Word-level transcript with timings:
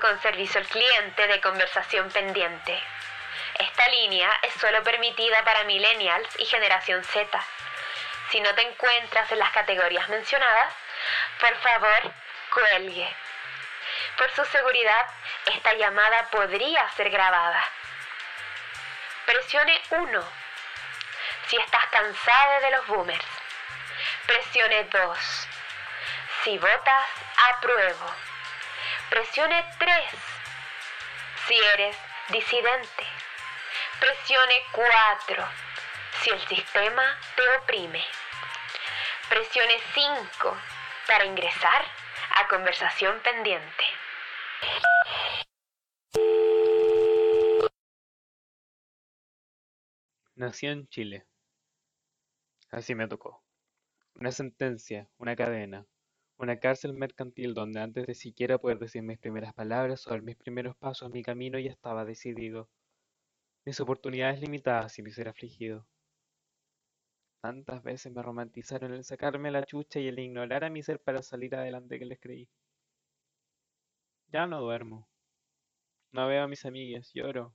con 0.00 0.20
servicio 0.22 0.60
al 0.60 0.66
cliente 0.66 1.26
de 1.26 1.40
conversación 1.40 2.10
pendiente. 2.10 2.82
Esta 3.58 3.88
línea 3.88 4.30
es 4.42 4.54
solo 4.54 4.82
permitida 4.82 5.44
para 5.44 5.64
millennials 5.64 6.28
y 6.38 6.46
generación 6.46 7.04
Z. 7.04 7.46
Si 8.30 8.40
no 8.40 8.54
te 8.54 8.62
encuentras 8.62 9.30
en 9.30 9.38
las 9.38 9.50
categorías 9.50 10.08
mencionadas, 10.08 10.72
por 11.38 11.54
favor, 11.56 12.12
cuelgue. 12.52 13.14
Por 14.16 14.30
su 14.32 14.44
seguridad, 14.46 15.06
esta 15.46 15.74
llamada 15.74 16.28
podría 16.30 16.88
ser 16.90 17.10
grabada. 17.10 17.62
Presione 19.26 19.80
1 19.90 20.24
si 21.46 21.56
estás 21.56 21.86
cansado 21.88 22.60
de 22.60 22.70
los 22.70 22.86
boomers. 22.86 23.26
Presione 24.26 24.84
2 24.84 25.48
si 26.42 26.58
votas 26.58 27.06
apruebo. 27.50 28.33
Presione 29.10 29.64
3 29.78 30.04
si 31.46 31.54
eres 31.54 31.96
disidente. 32.30 33.04
Presione 34.00 34.62
4 34.72 35.48
si 36.22 36.30
el 36.30 36.40
sistema 36.48 37.02
te 37.36 37.42
oprime. 37.58 38.04
Presione 39.28 39.78
5 39.94 40.56
para 41.06 41.24
ingresar 41.24 41.84
a 42.36 42.48
conversación 42.48 43.20
pendiente. 43.20 43.84
Nací 50.34 50.66
en 50.66 50.88
Chile. 50.88 51.26
Así 52.70 52.94
me 52.94 53.06
tocó. 53.06 53.44
Una 54.14 54.32
sentencia, 54.32 55.08
una 55.18 55.36
cadena, 55.36 55.86
una 56.38 56.58
cárcel 56.58 56.92
mercantil 56.94 57.54
donde 57.54 57.80
antes 57.80 58.06
de 58.06 58.14
siquiera 58.14 58.58
poder 58.58 58.78
decir 58.78 59.02
mis 59.02 59.18
primeras 59.18 59.54
palabras 59.54 60.06
o 60.06 60.10
dar 60.10 60.22
mis 60.22 60.36
primeros 60.36 60.76
pasos, 60.76 61.10
mi 61.10 61.22
camino 61.22 61.58
ya 61.58 61.70
estaba 61.70 62.04
decidido. 62.04 62.68
Mis 63.66 63.80
oportunidades 63.80 64.40
limitadas 64.40 64.98
y 64.98 65.02
mi 65.02 65.12
ser 65.12 65.28
afligido. 65.28 65.86
Tantas 67.42 67.82
veces 67.82 68.12
me 68.12 68.22
romantizaron 68.22 68.94
el 68.94 69.04
sacarme 69.04 69.50
la 69.50 69.64
chucha 69.64 70.00
y 70.00 70.08
el 70.08 70.18
ignorar 70.18 70.64
a 70.64 70.70
mi 70.70 70.82
ser 70.82 70.98
para 71.00 71.22
salir 71.22 71.54
adelante 71.54 71.98
que 71.98 72.06
les 72.06 72.18
creí. 72.18 72.48
Ya 74.32 74.46
no 74.46 74.60
duermo. 74.60 75.08
No 76.12 76.26
veo 76.28 76.42
a 76.44 76.48
mis 76.48 76.64
amigas, 76.64 77.10
lloro. 77.12 77.54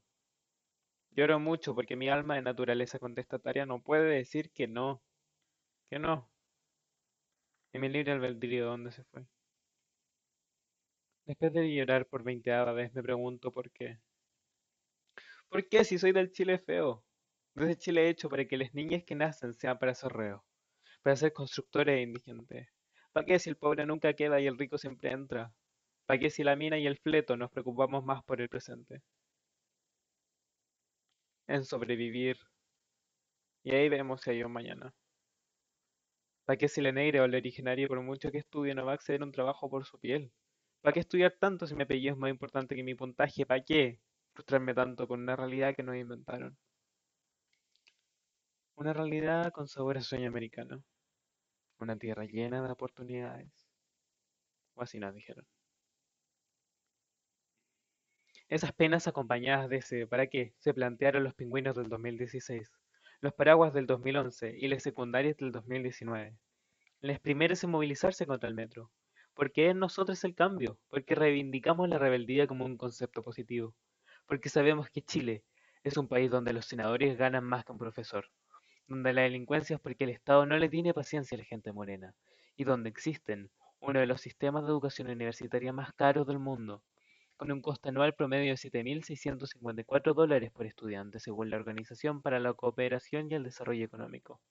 Lloro 1.11 1.39
mucho 1.39 1.75
porque 1.75 1.95
mi 1.95 2.09
alma 2.09 2.35
de 2.35 2.41
naturaleza 2.41 2.99
contestataria 2.99 3.65
no 3.65 3.81
puede 3.81 4.09
decir 4.15 4.51
que 4.51 4.67
no. 4.67 5.01
Que 5.89 5.99
no. 5.99 6.29
Y 7.73 7.79
mi 7.79 7.89
libre 7.89 8.11
albedrío, 8.11 8.65
¿dónde 8.65 8.91
se 8.91 9.03
fue? 9.05 9.25
Después 11.25 11.53
de 11.53 11.73
llorar 11.73 12.07
por 12.07 12.23
veinteava 12.23 12.73
vez 12.73 12.93
me 12.93 13.03
pregunto 13.03 13.51
por 13.51 13.71
qué. 13.71 13.99
¿Por 15.49 15.67
qué 15.67 15.83
si 15.83 15.97
soy 15.99 16.11
del 16.11 16.31
Chile 16.31 16.57
feo? 16.59 17.03
Desde 17.53 17.77
Chile 17.77 18.09
hecho 18.09 18.29
para 18.29 18.45
que 18.45 18.57
las 18.57 18.73
niñas 18.73 19.03
que 19.03 19.15
nacen 19.15 19.53
sean 19.53 19.77
para 19.77 19.93
sorreo, 19.95 20.43
para 21.03 21.15
ser 21.15 21.33
constructores 21.33 21.97
e 21.97 22.01
indigentes. 22.01 22.67
¿Para 23.11 23.25
qué 23.25 23.39
si 23.39 23.49
el 23.49 23.57
pobre 23.57 23.85
nunca 23.85 24.13
queda 24.13 24.39
y 24.39 24.47
el 24.47 24.57
rico 24.57 24.77
siempre 24.77 25.11
entra? 25.11 25.53
¿Para 26.05 26.19
qué 26.19 26.29
si 26.31 26.43
la 26.43 26.55
mina 26.55 26.79
y 26.79 26.87
el 26.87 26.97
fleto 26.97 27.37
nos 27.37 27.51
preocupamos 27.51 28.03
más 28.03 28.23
por 28.23 28.41
el 28.41 28.49
presente? 28.49 29.01
En 31.47 31.65
sobrevivir. 31.65 32.37
Y 33.63 33.71
ahí 33.71 33.87
vemos 33.89 34.21
si 34.21 34.31
hay 34.31 34.43
un 34.43 34.51
mañana. 34.51 34.93
¿Para 36.49 36.57
qué 36.57 36.67
si 36.67 36.81
la 36.81 36.91
negra 36.91 37.21
o 37.21 37.25
el 37.25 37.35
originario 37.35 37.87
por 37.87 38.01
mucho 38.01 38.31
que 38.31 38.39
estudie 38.39 38.73
no 38.73 38.83
va 38.83 38.93
a 38.93 38.95
acceder 38.95 39.21
a 39.21 39.25
un 39.25 39.31
trabajo 39.31 39.69
por 39.69 39.85
su 39.85 39.99
piel? 39.99 40.31
¿Para 40.81 40.93
qué 40.93 41.01
estudiar 41.01 41.33
tanto 41.39 41.67
si 41.67 41.75
mi 41.75 41.83
apellido 41.83 42.13
es 42.15 42.19
más 42.19 42.31
importante 42.31 42.75
que 42.75 42.81
mi 42.81 42.95
puntaje? 42.95 43.45
¿Para 43.45 43.63
qué 43.63 43.99
frustrarme 44.33 44.73
tanto 44.73 45.07
con 45.07 45.21
una 45.21 45.35
realidad 45.35 45.75
que 45.75 45.83
nos 45.83 45.95
inventaron? 45.95 46.57
Una 48.77 48.93
realidad 48.93 49.51
con 49.51 49.67
sabor 49.67 49.99
a 49.99 50.01
sueño 50.01 50.27
americano. 50.27 50.83
Una 51.77 51.95
tierra 51.99 52.25
llena 52.25 52.63
de 52.63 52.71
oportunidades. 52.71 53.69
O 54.73 54.81
así 54.81 54.97
nos 54.97 55.13
dijeron. 55.13 55.45
Esas 58.47 58.71
penas 58.71 59.07
acompañadas 59.07 59.69
de 59.69 59.77
ese 59.77 60.07
¿para 60.07 60.25
qué? 60.25 60.55
se 60.57 60.73
plantearon 60.73 61.23
los 61.23 61.35
pingüinos 61.35 61.75
del 61.75 61.89
2016, 61.89 62.71
los 63.21 63.33
paraguas 63.33 63.73
del 63.73 63.85
2011 63.85 64.55
y 64.57 64.69
las 64.69 64.81
secundarias 64.81 65.35
del 65.35 65.51
2019. 65.51 66.37
Las 67.01 67.19
primeras 67.19 67.61
en 67.65 67.71
movilizarse 67.71 68.25
contra 68.25 68.47
el 68.47 68.55
metro. 68.55 68.91
Porque 69.33 69.69
en 69.69 69.79
nosotros 69.79 70.23
el 70.23 70.35
cambio, 70.35 70.77
porque 70.89 71.15
reivindicamos 71.15 71.89
la 71.89 71.97
rebeldía 71.97 72.47
como 72.47 72.65
un 72.65 72.77
concepto 72.77 73.21
positivo, 73.21 73.75
porque 74.25 74.47
sabemos 74.47 74.89
que 74.89 75.01
Chile 75.01 75.43
es 75.83 75.97
un 75.97 76.07
país 76.07 76.31
donde 76.31 76.53
los 76.53 76.65
senadores 76.65 77.17
ganan 77.17 77.43
más 77.43 77.65
que 77.65 77.71
un 77.73 77.77
profesor, 77.77 78.29
donde 78.87 79.13
la 79.13 79.23
delincuencia 79.23 79.75
es 79.75 79.81
porque 79.81 80.05
el 80.05 80.11
Estado 80.11 80.45
no 80.45 80.57
le 80.57 80.69
tiene 80.69 80.93
paciencia 80.93 81.35
a 81.35 81.39
la 81.39 81.45
gente 81.45 81.71
morena, 81.71 82.15
y 82.55 82.63
donde 82.63 82.89
existen 82.89 83.49
uno 83.79 83.99
de 83.99 84.05
los 84.05 84.21
sistemas 84.21 84.63
de 84.63 84.69
educación 84.69 85.09
universitaria 85.09 85.71
más 85.73 85.93
caros 85.93 86.27
del 86.27 86.39
mundo, 86.39 86.83
con 87.39 87.53
un 87.53 87.61
costo 87.61 87.87
anual 87.87 88.13
promedio 88.15 88.51
de 88.51 88.57
7.654 88.57 90.13
dólares 90.13 90.51
por 90.51 90.65
estudiante, 90.65 91.21
según 91.21 91.49
la 91.49 91.55
Organización 91.55 92.21
para 92.21 92.37
la 92.37 92.53
Cooperación 92.53 93.31
y 93.31 93.35
el 93.35 93.45
Desarrollo 93.45 93.85
Económico. 93.85 94.41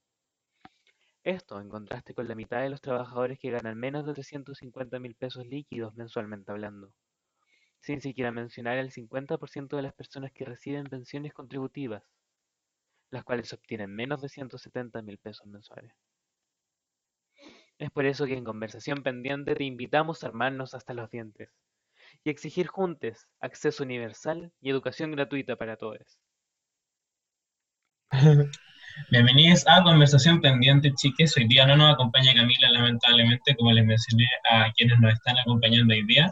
Esto 1.23 1.61
en 1.61 1.69
contraste 1.69 2.15
con 2.15 2.27
la 2.27 2.35
mitad 2.35 2.63
de 2.63 2.71
los 2.71 2.81
trabajadores 2.81 3.39
que 3.39 3.51
ganan 3.51 3.79
menos 3.79 4.07
de 4.07 4.15
350 4.15 5.01
mil 5.01 5.15
pesos 5.17 5.47
líquidos 5.47 5.97
mensualmente 5.97 6.51
hablando, 6.51 6.91
sin 7.79 8.01
siquiera 8.01 8.33
mencionar 8.33 8.79
el 8.79 8.91
50% 8.91 9.77
de 9.77 9.83
las 9.83 9.93
personas 9.93 10.33
que 10.33 10.47
reciben 10.47 10.85
pensiones 10.85 11.35
contributivas, 11.35 12.05
las 13.11 13.23
cuales 13.23 13.53
obtienen 13.53 13.95
menos 13.95 14.23
de 14.23 14.31
170 14.31 15.03
mil 15.03 15.19
pesos 15.19 15.47
mensuales. 15.47 15.93
Es 17.77 17.91
por 17.91 18.07
eso 18.07 18.25
que 18.25 18.39
en 18.39 18.45
conversación 18.45 19.03
pendiente 19.03 19.55
te 19.55 19.65
invitamos 19.65 20.25
a 20.25 20.29
armarnos 20.29 20.73
hasta 20.73 20.95
los 20.95 21.11
dientes 21.11 21.51
exigir 22.31 22.67
juntos 22.67 23.27
acceso 23.41 23.83
universal 23.83 24.53
y 24.61 24.71
educación 24.71 25.13
gratuita 25.13 25.57
para 25.57 25.77
todos. 25.77 26.19
Bienvenidos 29.11 29.65
a 29.69 29.83
Conversación 29.83 30.41
Pendiente, 30.41 30.93
chiques. 30.95 31.37
Hoy 31.37 31.47
día 31.47 31.67
no 31.67 31.77
nos 31.77 31.95
acompaña 31.95 32.35
Camila, 32.35 32.71
lamentablemente, 32.71 33.55
como 33.57 33.73
les 33.73 33.85
mencioné 33.85 34.27
a 34.51 34.73
quienes 34.73 34.99
nos 34.99 35.13
están 35.13 35.39
acompañando 35.39 35.95
hoy 35.95 36.05
día. 36.07 36.31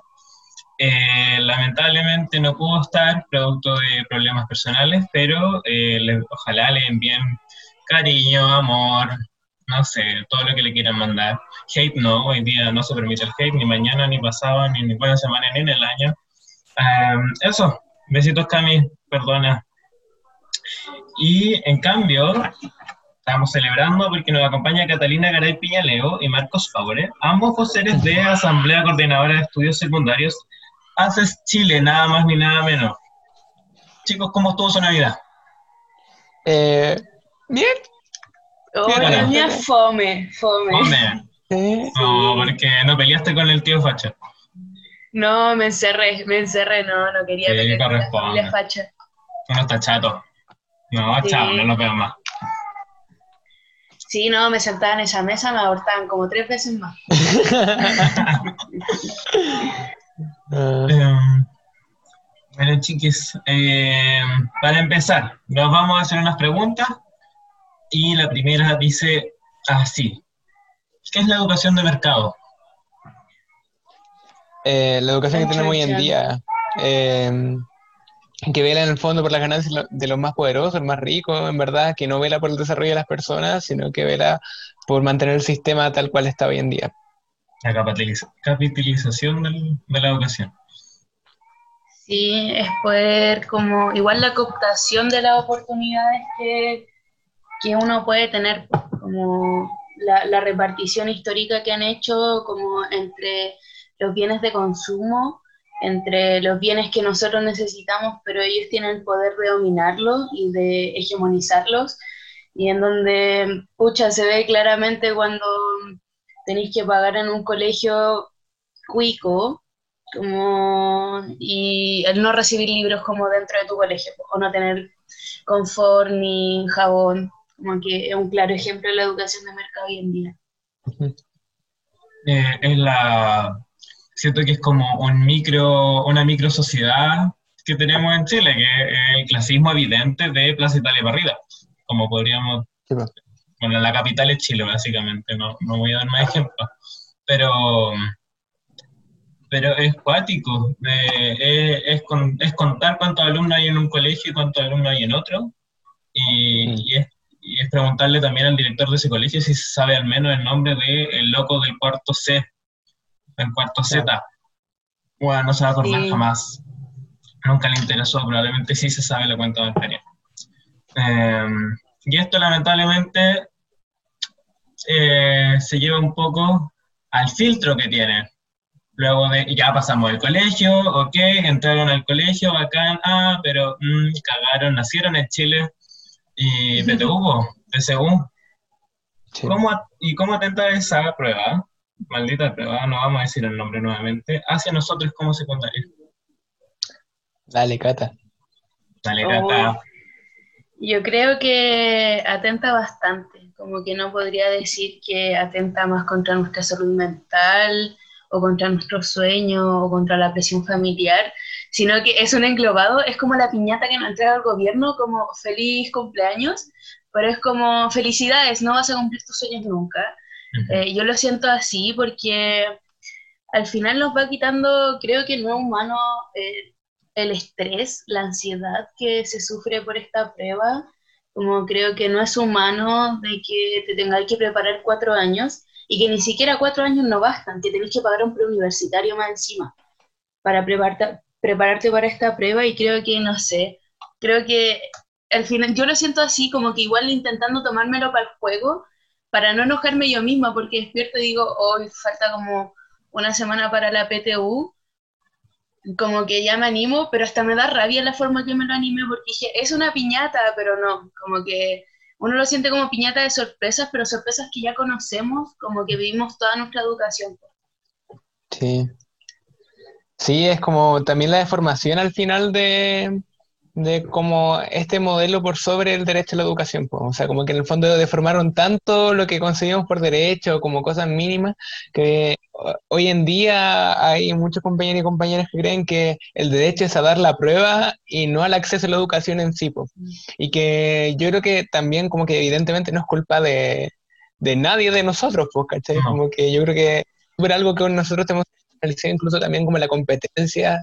Eh, 0.79 1.39
lamentablemente 1.41 2.39
no 2.41 2.57
pudo 2.57 2.83
estar, 2.83 3.25
producto 3.31 3.75
de 3.77 4.05
problemas 4.11 4.47
personales, 4.47 5.05
pero 5.13 5.63
eh, 5.65 6.21
ojalá 6.31 6.71
le 6.73 6.87
envíen 6.87 7.23
cariño, 7.87 8.47
amor, 8.47 9.17
no 9.67 9.85
sé, 9.85 10.03
todo 10.29 10.45
lo 10.45 10.55
que 10.55 10.63
le 10.63 10.73
quieran 10.73 10.99
mandar. 10.99 11.41
Hate 11.75 11.97
no, 11.97 12.25
hoy 12.27 12.43
día 12.43 12.71
no 12.71 12.83
se 12.83 12.95
permite 12.95 13.25
el 13.25 13.33
hate, 13.39 13.55
ni 13.55 13.65
mañana, 13.65 14.07
ni 14.07 14.19
pasado, 14.19 14.69
ni 14.69 14.81
en 14.81 14.99
buena 14.99 15.17
semana, 15.17 15.47
ni 15.55 15.61
en 15.61 15.69
el 15.69 15.83
año. 15.83 16.15
Em, 16.77 17.33
eso, 17.41 17.81
besitos 18.09 18.47
Cami, 18.47 18.89
perdona. 19.11 19.65
Y 21.19 21.61
en 21.69 21.81
cambio, 21.81 22.35
estamos 23.19 23.51
celebrando 23.51 24.09
porque 24.09 24.31
nos 24.31 24.45
acompaña 24.45 24.87
Catalina 24.87 25.33
Garay 25.33 25.59
Piñaleo 25.59 26.19
y 26.21 26.29
Marcos 26.29 26.71
Faure, 26.73 27.11
ambos 27.21 27.57
voceres 27.57 28.03
de 28.03 28.21
Asamblea 28.21 28.83
Coordinadora 28.85 29.35
de 29.35 29.41
Estudios 29.41 29.79
Secundarios 29.79 30.37
Haces 30.97 31.43
Chile, 31.45 31.81
nada 31.81 32.09
más 32.09 32.25
ni 32.25 32.37
nada 32.37 32.63
menos. 32.63 32.97
Chicos, 34.05 34.31
¿cómo 34.33 34.51
estuvo 34.51 34.71
su 34.71 34.81
Navidad? 34.81 35.19
Eh, 36.45 36.97
bien. 37.49 37.77
Oh, 38.77 38.89
la 39.01 39.23
mía 39.23 39.49
fome, 39.49 40.31
fome. 40.39 40.71
Fome. 40.71 41.91
No, 41.99 42.35
porque 42.37 42.69
no 42.85 42.97
peleaste 42.97 43.35
con 43.35 43.49
el 43.49 43.63
tío 43.63 43.81
Facha. 43.81 44.15
No, 45.13 45.57
me 45.57 45.67
encerré, 45.67 46.25
me 46.27 46.39
encerré, 46.41 46.85
no, 46.85 47.13
no 47.13 47.25
quería 47.27 47.49
Sí, 47.49 47.55
pelear 47.57 48.11
con 48.11 48.35
la 48.35 48.51
Facha. 48.51 48.83
Uno 49.49 49.61
está 49.61 49.81
chato. 49.81 50.23
No, 50.91 51.15
Sí. 51.23 51.29
chao, 51.31 51.53
no 51.53 51.65
lo 51.65 51.77
veo 51.77 51.93
más. 51.95 52.13
Sí, 54.09 54.29
no, 54.29 54.51
me 54.51 54.61
sentaba 54.61 54.95
en 54.95 55.01
esa 55.01 55.23
mesa, 55.23 55.53
me 55.53 55.59
abortaban 55.59 56.07
como 56.07 56.29
tres 56.29 56.49
veces 56.49 56.79
más. 56.79 56.97
Eh, 60.51 61.17
bueno, 62.55 62.81
chiquis, 62.81 63.39
eh, 63.45 64.21
para 64.63 64.79
empezar, 64.79 65.39
nos 65.49 65.71
vamos 65.71 65.99
a 65.99 66.03
hacer 66.03 66.19
unas 66.19 66.37
preguntas 66.37 66.89
y 67.91 68.15
la 68.17 68.29
primera 68.29 68.77
dice 68.77 69.33
así. 69.69 70.23
¿Qué 71.13 71.21
es 71.21 71.27
la 71.29 71.37
educación 71.37 71.75
de 71.75 71.83
mercado? 71.83 72.35
eh, 74.65 74.99
la 75.01 75.13
educación 75.13 75.43
que 75.43 75.49
tenemos 75.49 75.71
hoy 75.71 75.81
en 75.81 75.97
día, 75.97 76.41
eh, 76.83 77.57
que 78.53 78.63
vela 78.63 78.83
en 78.83 78.89
el 78.89 78.99
fondo 78.99 79.23
por 79.23 79.31
las 79.31 79.41
ganancias 79.41 79.73
de 79.73 79.81
lo- 79.83 79.87
de 79.89 80.07
los 80.09 80.19
más 80.19 80.33
poderosos, 80.33 80.75
los 80.75 80.83
más 80.83 80.99
ricos, 80.99 81.49
en 81.49 81.57
verdad, 81.57 81.95
que 81.97 82.09
no 82.09 82.19
vela 82.19 82.41
por 82.41 82.51
el 82.51 82.57
desarrollo 82.57 82.89
de 82.91 82.97
las 82.97 83.07
personas, 83.07 83.65
sino 83.65 83.93
que 83.93 84.05
vela 84.05 84.41
por 84.89 85.03
mantener 85.03 85.37
el 85.37 85.43
sistema 85.43 85.93
tal 85.93 86.11
cual 86.11 86.27
está 86.27 86.49
hoy 86.49 86.59
en 86.59 86.71
día. 86.71 86.93
La 87.63 87.73
capitaliza- 87.73 88.33
capitalización 88.43 89.45
del- 89.45 89.79
de 89.87 90.01
la 90.01 90.09
educación. 90.09 90.53
Sí, 92.05 92.53
es 92.55 92.69
poder 92.83 93.47
como, 93.47 93.93
igual 93.93 94.21
la 94.21 94.35
cooptación 94.35 95.09
de 95.09 95.23
las 95.23 95.45
oportunidades 95.45 96.23
que, 96.39 96.89
que 97.63 97.77
uno 97.77 98.05
puede 98.05 98.29
tener, 98.29 98.69
como 99.01 99.71
la, 99.97 100.25
la 100.27 100.41
repartición 100.41 101.09
histórica 101.09 101.63
que 101.63 101.73
han 101.73 101.83
hecho 101.83 102.43
como 102.45 102.85
entre 102.91 103.55
los 103.99 104.15
bienes 104.15 104.41
de 104.43 104.53
consumo, 104.53 105.41
entre 105.81 106.41
los 106.41 106.59
bienes 106.59 106.91
que 106.91 107.03
nosotros 107.03 107.43
necesitamos, 107.43 108.21
pero 108.25 108.41
ellos 108.41 108.69
tienen 108.71 108.97
el 108.97 109.05
poder 109.05 109.37
de 109.37 109.49
dominarlos 109.51 110.29
y 110.33 110.53
de 110.53 110.89
hegemonizarlos, 110.97 111.99
y 112.55 112.69
en 112.71 112.81
donde, 112.81 113.67
pucha, 113.77 114.11
se 114.11 114.25
ve 114.25 114.47
claramente 114.47 115.15
cuando 115.15 115.45
tenéis 116.47 116.75
que 116.75 116.85
pagar 116.85 117.17
en 117.17 117.29
un 117.29 117.45
colegio 117.45 118.29
cuico, 118.89 119.63
como, 120.15 121.23
y 121.39 122.05
el 122.07 122.23
no 122.23 122.33
recibir 122.33 122.69
libros 122.69 123.03
como 123.03 123.29
dentro 123.29 123.59
de 123.61 123.67
tu 123.69 123.77
colegio, 123.77 124.13
o 124.33 124.39
no 124.39 124.51
tener 124.51 124.91
confort 125.45 126.11
ni 126.11 126.67
jabón, 126.71 127.31
como 127.57 127.81
que 127.81 128.09
es 128.09 128.15
un 128.15 128.31
claro 128.31 128.55
ejemplo 128.55 128.89
de 128.91 128.97
la 128.97 129.03
educación 129.05 129.45
de 129.45 129.53
mercado 129.55 129.87
hoy 129.89 129.99
en 129.99 130.13
día. 130.13 130.37
Eh, 132.27 132.59
es 132.61 132.79
la, 132.79 133.57
siento 134.15 134.43
que 134.45 134.53
es 134.53 134.61
como 134.61 134.99
un 135.01 135.25
micro, 135.25 136.05
una 136.07 136.25
micro 136.25 136.51
sociedad 136.51 137.29
que 137.65 137.75
tenemos 137.77 138.15
en 138.15 138.25
Chile, 138.27 138.55
que 138.55 138.63
es 138.65 138.99
el 139.21 139.25
clasismo 139.27 139.71
evidente 139.73 140.31
de 140.31 140.55
Plaza 140.55 140.79
Italia 140.79 141.03
Barrida, 141.03 141.37
como 141.87 142.09
podríamos, 142.09 142.65
pues. 142.89 143.05
bueno, 143.61 143.81
la 143.81 143.93
capital 143.93 144.31
es 144.31 144.39
Chile 144.39 144.65
básicamente, 144.65 145.37
no, 145.37 145.57
no 145.61 145.79
voy 145.79 145.93
a 145.93 145.99
dar 145.99 146.07
más 146.07 146.29
ejemplos, 146.29 146.69
pero, 147.25 147.93
pero 149.51 149.77
es 149.77 149.95
cuático, 149.95 150.77
eh, 150.87 151.37
es, 151.39 151.83
es 151.87 152.03
con- 152.05 152.37
es 152.41 152.53
contar 152.55 152.99
cuántos 152.99 153.25
alumnos 153.25 153.59
hay 153.59 153.69
en 153.69 153.79
un 153.79 153.89
colegio 153.89 154.31
y 154.31 154.35
cuántos 154.35 154.63
alumnos 154.65 154.89
hay 154.89 155.05
en 155.05 155.15
otro, 155.15 155.53
y, 156.13 156.69
Mm. 156.69 156.75
y 156.79 156.95
es, 156.97 157.07
y 157.47 157.61
es 157.61 157.71
preguntarle 157.71 158.21
también 158.21 158.49
al 158.49 158.57
director 158.57 158.91
de 158.91 158.97
ese 158.97 159.09
colegio 159.09 159.41
si 159.41 159.55
sabe 159.55 159.95
al 159.95 160.05
menos 160.05 160.37
el 160.37 160.43
nombre 160.43 160.75
del 160.75 161.31
loco 161.31 161.61
del 161.61 161.79
cuarto 161.79 162.13
C, 162.13 162.45
del 163.37 163.53
cuarto 163.55 163.85
Z. 163.85 164.21
Bueno, 165.21 165.45
no 165.45 165.55
se 165.55 165.63
va 165.63 165.71
a 165.71 165.73
acordar 165.73 166.03
Sí. 166.03 166.11
jamás. 166.11 166.61
Nunca 167.45 167.69
le 167.69 167.79
interesó, 167.79 168.19
probablemente 168.27 168.75
sí 168.75 168.91
se 168.91 169.01
sabe 169.01 169.27
la 169.27 169.37
cuenta 169.37 169.63
bancaria. 169.63 170.03
Eh, 170.97 171.47
y 172.07 172.19
esto 172.19 172.37
lamentablemente 172.41 173.47
eh, 174.89 175.55
se 175.61 175.79
lleva 175.79 176.01
un 176.01 176.15
poco 176.15 176.75
al 177.13 177.29
filtro 177.29 177.77
que 177.77 177.89
tiene. 177.89 178.29
Luego 178.95 179.29
de, 179.29 179.55
ya 179.55 179.73
pasamos 179.73 180.11
el 180.11 180.19
colegio, 180.19 180.77
ok, 180.81 181.15
entraron 181.15 181.91
al 181.91 182.05
colegio, 182.05 182.53
bacán, 182.53 182.99
ah, 183.05 183.39
pero 183.41 183.77
mm, 183.79 184.09
cagaron, 184.25 184.75
nacieron 184.75 185.15
en 185.15 185.29
Chile 185.29 185.71
y 186.37 186.83
PTU, 186.83 187.09
po, 187.09 187.49
PSU. 187.73 188.31
Sí. 189.33 189.47
¿Cómo, 189.47 189.71
¿Y 189.99 190.15
cómo 190.15 190.35
atenta 190.35 190.69
esa 190.69 191.15
prueba, 191.17 191.67
maldita 192.09 192.55
prueba, 192.55 192.87
no 192.87 192.97
vamos 192.97 193.19
a 193.19 193.23
decir 193.23 193.45
el 193.45 193.57
nombre 193.57 193.81
nuevamente, 193.81 194.43
hacia 194.49 194.73
nosotros 194.73 195.13
como 195.15 195.35
secundarios? 195.35 195.87
Dale, 197.47 197.79
Cata. 197.79 198.13
Dale, 199.03 199.27
Oh. 199.27 199.49
Cata. 199.49 199.81
Yo 200.79 201.03
creo 201.03 201.39
que 201.39 202.23
atenta 202.27 202.73
bastante, 202.73 203.51
como 203.57 203.83
que 203.83 203.95
no 203.95 204.13
podría 204.13 204.51
decir 204.51 205.01
que 205.05 205.35
atenta 205.35 205.87
más 205.87 206.05
contra 206.05 206.35
nuestra 206.35 206.63
salud 206.63 206.95
mental 206.95 207.97
o 208.31 208.41
contra 208.41 208.69
nuestros 208.69 209.11
sueños 209.11 209.65
o 209.67 209.89
contra 209.89 210.19
la 210.19 210.33
presión 210.35 210.67
familiar, 210.67 211.33
sino 211.77 212.03
que 212.03 212.19
es 212.19 212.33
un 212.33 212.43
englobado, 212.43 213.05
es 213.05 213.19
como 213.19 213.35
la 213.35 213.51
piñata 213.51 213.87
que 213.87 213.99
nos 213.99 214.09
entrega 214.09 214.37
el 214.37 214.41
gobierno 214.41 214.97
como 214.97 215.29
feliz 215.43 215.93
cumpleaños, 215.93 216.71
pero 217.13 217.29
es 217.29 217.39
como 217.41 217.91
felicidades, 217.91 218.63
no 218.63 218.71
vas 218.73 218.89
a 218.89 218.95
cumplir 218.95 219.21
tus 219.27 219.39
sueños 219.39 219.67
nunca. 219.67 220.01
Ujú. 220.59 220.73
Eh, 220.73 220.95
yo 220.95 221.05
lo 221.05 221.13
siento 221.13 221.51
así 221.51 221.93
porque 221.95 222.65
al 223.53 223.67
final 223.67 223.99
nos 223.99 224.17
va 224.17 224.27
quitando, 224.31 224.99
creo 225.03 225.27
que 225.27 225.37
no 225.37 225.59
humano, 225.59 225.97
eh, 226.35 226.73
el 227.15 227.33
estrés, 227.33 228.05
la 228.07 228.21
ansiedad 228.23 228.89
que 228.99 229.27
se 229.27 229.39
sufre 229.39 229.83
por 229.83 229.99
esta 229.99 230.33
prueba. 230.35 230.89
Como 231.35 231.67
creo 231.67 231.95
que 231.95 232.09
no 232.09 232.23
es 232.23 232.39
humano 232.39 233.21
de 233.21 233.43
que 233.47 233.85
te 233.87 233.95
tengáis 233.97 234.27
que 234.27 234.39
preparar 234.39 234.81
cuatro 234.83 235.13
años 235.13 235.67
y 235.89 235.99
que 235.99 236.11
ni 236.11 236.23
siquiera 236.23 236.59
cuatro 236.59 236.85
años 236.85 237.05
no 237.05 237.21
bastan, 237.21 237.61
que 237.61 237.71
tenéis 237.71 237.93
que 237.93 238.01
pagar 238.01 238.25
un 238.25 238.35
preuniversitario 238.35 239.15
más 239.15 239.29
encima 239.29 239.75
para 240.43 240.65
prepararte, 240.65 241.21
prepararte 241.47 241.91
para 241.93 242.09
esta 242.09 242.37
prueba 242.37 242.67
y 242.67 242.75
creo 242.75 243.05
que, 243.05 243.21
no 243.21 243.39
sé, 243.39 243.79
creo 244.19 244.45
que 244.45 244.81
al 245.31 245.45
final 245.45 245.75
yo 245.75 245.87
lo 245.87 245.95
siento 245.95 246.21
así, 246.21 246.51
como 246.51 246.75
que 246.75 246.83
igual 246.83 247.09
intentando 247.09 247.63
tomármelo 247.63 248.11
para 248.13 248.25
el 248.25 248.31
juego, 248.41 248.85
para 249.31 249.53
no 249.55 249.63
enojarme 249.63 250.11
yo 250.11 250.23
misma, 250.23 250.53
porque 250.55 250.81
despierto 250.81 251.19
y 251.19 251.23
digo, 251.23 251.45
hoy 251.59 251.89
falta 252.03 252.33
como 252.33 252.75
una 253.13 253.33
semana 253.33 253.71
para 253.71 253.93
la 253.93 254.09
PTU, 254.09 254.75
como 255.97 256.27
que 256.27 256.43
ya 256.45 256.57
me 256.57 256.67
animo, 256.67 257.11
pero 257.13 257.25
hasta 257.25 257.45
me 257.45 257.55
da 257.55 257.69
rabia 257.69 258.03
la 258.03 258.13
forma 258.13 258.45
que 258.45 258.55
me 258.57 258.65
lo 258.67 258.75
animé, 258.75 259.03
porque 259.09 259.23
dije, 259.29 259.47
es 259.61 259.71
una 259.71 259.93
piñata, 259.93 260.41
pero 260.57 260.77
no, 260.81 261.13
como 261.21 261.45
que 261.45 261.85
uno 262.19 262.35
lo 262.35 262.45
siente 262.45 262.71
como 262.71 262.91
piñata 262.91 263.23
de 263.23 263.31
sorpresas, 263.31 263.89
pero 263.93 264.05
sorpresas 264.05 264.49
que 264.53 264.63
ya 264.63 264.75
conocemos, 264.75 265.55
como 265.61 265.87
que 265.87 265.97
vivimos 265.97 266.39
toda 266.39 266.57
nuestra 266.57 266.81
educación. 266.83 267.39
Sí. 268.51 268.89
Sí, 270.19 270.47
es 270.47 270.61
como 270.61 271.05
también 271.05 271.31
la 271.31 271.39
deformación 271.39 271.99
al 271.99 272.13
final 272.13 272.51
de, 272.53 273.21
de 273.75 274.03
como 274.05 274.61
este 274.71 274.99
modelo 274.99 275.43
por 275.43 275.57
sobre 275.59 275.95
el 275.95 276.05
derecho 276.07 276.37
a 276.37 276.39
la 276.39 276.43
educación. 276.45 276.89
po. 276.89 276.99
O 277.09 277.13
sea, 277.13 277.27
como 277.29 277.45
que 277.45 277.53
en 277.53 277.59
el 277.59 277.67
fondo 277.67 277.97
deformaron 277.99 278.55
tanto 278.55 279.13
lo 279.15 279.27
que 279.27 279.39
conseguimos 279.41 279.87
por 279.87 280.01
derecho, 280.01 280.61
como 280.61 280.83
cosas 280.83 281.09
mínimas, 281.09 281.55
que 281.93 282.37
ho- 282.53 282.75
hoy 282.89 283.09
en 283.09 283.25
día 283.27 284.03
hay 284.11 284.33
muchos 284.35 284.63
compañeros 284.63 285.01
y 285.01 285.05
compañeras 285.05 285.49
que 285.53 285.59
creen 285.61 285.85
que 285.87 286.17
el 286.35 286.51
derecho 286.51 286.85
es 286.87 286.97
a 286.97 287.03
dar 287.03 287.19
la 287.19 287.37
prueba 287.37 287.95
y 288.07 288.27
no 288.27 288.43
al 288.43 288.55
acceso 288.55 288.87
a 288.87 288.91
la 288.91 288.97
educación 288.97 289.39
en 289.41 289.53
sí. 289.53 289.71
po. 289.71 289.87
Y 290.39 290.51
que 290.51 291.15
yo 291.19 291.29
creo 291.29 291.43
que 291.43 291.65
también 291.71 292.09
como 292.09 292.25
que 292.27 292.39
evidentemente 292.39 292.91
no 292.93 293.01
es 293.01 293.07
culpa 293.07 293.41
de, 293.41 293.91
de 294.39 294.57
nadie 294.57 294.91
de 294.91 295.03
nosotros, 295.03 295.49
pues, 295.53 295.67
¿cachai? 295.69 296.03
Como 296.03 296.31
que 296.31 296.53
yo 296.53 296.63
creo 296.63 296.75
que 296.75 297.05
es 297.39 297.51
algo 297.53 297.75
que 297.75 297.89
nosotros 297.91 298.27
tenemos 298.27 298.45
incluso 299.11 299.39
también 299.41 299.65
como 299.65 299.79
la 299.79 299.89
competencia 299.89 300.83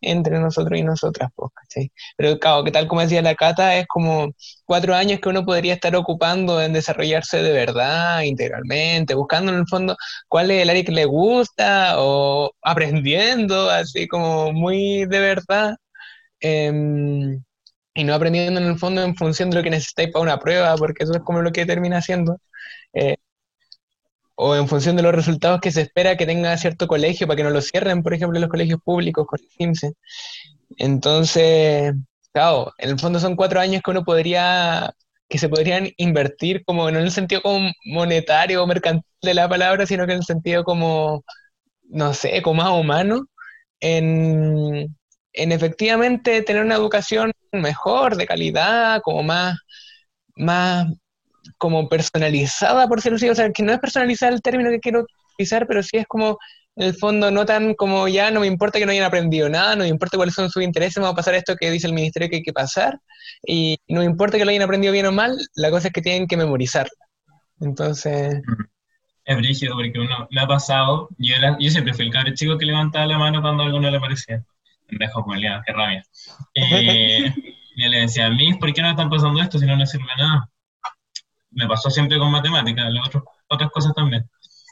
entre 0.00 0.38
nosotros 0.38 0.78
y 0.78 0.82
nosotras, 0.82 1.30
¿cachai? 1.54 1.90
Pero 2.16 2.38
claro, 2.38 2.64
que 2.64 2.70
tal 2.72 2.86
como 2.88 3.00
decía 3.02 3.22
la 3.22 3.34
Cata, 3.34 3.76
es 3.78 3.86
como 3.86 4.28
cuatro 4.64 4.94
años 4.94 5.20
que 5.20 5.28
uno 5.28 5.44
podría 5.44 5.74
estar 5.74 5.94
ocupando 5.96 6.60
en 6.62 6.72
desarrollarse 6.72 7.42
de 7.42 7.52
verdad, 7.52 8.22
integralmente, 8.22 9.14
buscando 9.14 9.52
en 9.52 9.58
el 9.60 9.66
fondo 9.68 9.96
cuál 10.28 10.50
es 10.50 10.62
el 10.62 10.70
área 10.70 10.84
que 10.84 10.92
le 10.92 11.04
gusta 11.04 11.94
o 11.98 12.52
aprendiendo, 12.62 13.70
así 13.70 14.06
como 14.08 14.52
muy 14.52 15.04
de 15.06 15.20
verdad. 15.20 15.74
em, 16.40 17.42
y 17.94 18.04
no 18.04 18.14
aprendiendo 18.14 18.60
en 18.60 18.66
el 18.68 18.78
fondo 18.78 19.02
en 19.02 19.16
función 19.16 19.50
de 19.50 19.56
lo 19.58 19.62
que 19.62 19.70
necesitáis 19.70 20.10
para 20.12 20.22
una 20.22 20.38
prueba, 20.40 20.76
porque 20.76 21.04
eso 21.04 21.14
es 21.14 21.22
como 21.22 21.42
lo 21.42 21.52
que 21.52 21.66
termina 21.66 21.98
haciendo. 21.98 22.38
eh, 22.94 23.16
o 24.36 24.56
en 24.56 24.68
función 24.68 24.96
de 24.96 25.02
los 25.02 25.14
resultados 25.14 25.60
que 25.60 25.72
se 25.72 25.82
espera 25.82 26.16
que 26.16 26.26
tenga 26.26 26.56
cierto 26.58 26.86
colegio 26.88 27.26
para 27.26 27.36
que 27.36 27.44
no 27.44 27.50
lo 27.50 27.60
cierren, 27.62 28.02
por 28.02 28.14
ejemplo, 28.14 28.40
los 28.40 28.50
colegios 28.50 28.80
públicos 28.82 29.26
con 29.26 29.38
el 29.40 29.48
CIMSE. 29.50 29.92
Entonces, 30.78 31.94
claro, 32.32 32.72
en 32.78 32.90
el 32.90 32.98
fondo 32.98 33.20
son 33.20 33.36
cuatro 33.36 33.60
años 33.60 33.82
que 33.84 33.90
uno 33.90 34.04
podría, 34.04 34.92
que 35.28 35.38
se 35.38 35.48
podrían 35.48 35.90
invertir 35.96 36.64
como 36.64 36.90
no 36.90 36.98
en 36.98 37.04
el 37.06 37.12
sentido 37.12 37.42
como 37.42 37.70
monetario 37.86 38.62
o 38.62 38.66
mercantil 38.66 39.04
de 39.22 39.34
la 39.34 39.48
palabra, 39.48 39.86
sino 39.86 40.06
que 40.06 40.12
en 40.12 40.18
el 40.18 40.24
sentido 40.24 40.64
como, 40.64 41.24
no 41.84 42.14
sé, 42.14 42.42
como 42.42 42.62
más 42.62 42.72
humano, 42.80 43.26
en, 43.80 44.96
en 45.32 45.52
efectivamente 45.52 46.42
tener 46.42 46.64
una 46.64 46.76
educación 46.76 47.32
mejor, 47.52 48.16
de 48.16 48.26
calidad, 48.26 49.00
como 49.02 49.22
más, 49.22 49.58
más 50.36 50.86
como 51.58 51.88
personalizada, 51.88 52.86
por 52.88 52.98
decirlo 52.98 53.16
así, 53.16 53.28
o 53.28 53.34
sea, 53.34 53.50
que 53.52 53.62
no 53.62 53.72
es 53.72 53.78
personalizada 53.80 54.32
el 54.32 54.42
término 54.42 54.70
que 54.70 54.80
quiero 54.80 55.04
utilizar, 55.34 55.66
pero 55.66 55.82
sí 55.82 55.96
es 55.98 56.06
como, 56.06 56.38
en 56.76 56.88
el 56.88 56.94
fondo, 56.94 57.30
no 57.30 57.44
tan 57.46 57.74
como 57.74 58.08
ya 58.08 58.30
no 58.30 58.40
me 58.40 58.46
importa 58.46 58.78
que 58.78 58.86
no 58.86 58.92
hayan 58.92 59.04
aprendido 59.04 59.48
nada, 59.48 59.76
no 59.76 59.84
me 59.84 59.88
importa 59.88 60.16
cuáles 60.16 60.34
son 60.34 60.50
sus 60.50 60.62
intereses, 60.62 60.96
vamos 60.96 61.12
a 61.12 61.16
pasar 61.16 61.34
esto 61.34 61.54
que 61.56 61.70
dice 61.70 61.86
el 61.86 61.92
ministerio 61.92 62.28
que 62.28 62.36
hay 62.36 62.42
que 62.42 62.52
pasar, 62.52 62.98
y 63.46 63.78
no 63.88 64.00
me 64.00 64.06
importa 64.06 64.38
que 64.38 64.44
lo 64.44 64.50
hayan 64.50 64.62
aprendido 64.62 64.92
bien 64.92 65.06
o 65.06 65.12
mal, 65.12 65.36
la 65.54 65.70
cosa 65.70 65.88
es 65.88 65.92
que 65.94 66.02
tienen 66.02 66.26
que 66.26 66.36
memorizar. 66.36 66.88
Entonces, 67.60 68.40
Es 69.26 69.36
brígido 69.38 69.74
porque 69.74 69.98
uno 69.98 70.28
me 70.30 70.40
ha 70.40 70.46
pasado, 70.46 71.08
yo, 71.18 71.34
era- 71.36 71.56
yo 71.58 71.70
siempre 71.70 71.94
fui 71.94 72.04
el 72.06 72.12
cabrón 72.12 72.34
chico 72.34 72.58
que 72.58 72.66
levantaba 72.66 73.06
la 73.06 73.16
mano 73.18 73.40
cuando 73.40 73.62
algo 73.62 73.80
no 73.80 73.90
le 73.90 73.98
parecía. 74.00 74.44
Dejo 74.90 75.24
culiado, 75.24 75.62
qué 75.66 75.72
rabia. 75.72 76.02
Eh, 76.54 77.32
y 77.76 77.82
yo 77.82 77.88
le 77.88 78.00
decía, 78.02 78.28
Miss, 78.30 78.56
¿por 78.58 78.72
qué 78.72 78.82
no 78.82 78.90
están 78.90 79.10
pasando 79.10 79.40
esto 79.40 79.58
si 79.58 79.66
no 79.66 79.76
nos 79.76 79.90
sirve 79.90 80.06
nada? 80.16 80.48
Me 81.54 81.66
pasó 81.68 81.90
siempre 81.90 82.18
con 82.18 82.30
matemáticas, 82.30 82.90
las 82.92 83.08
otras- 83.48 83.70
cosas 83.72 83.94
también. 83.94 84.28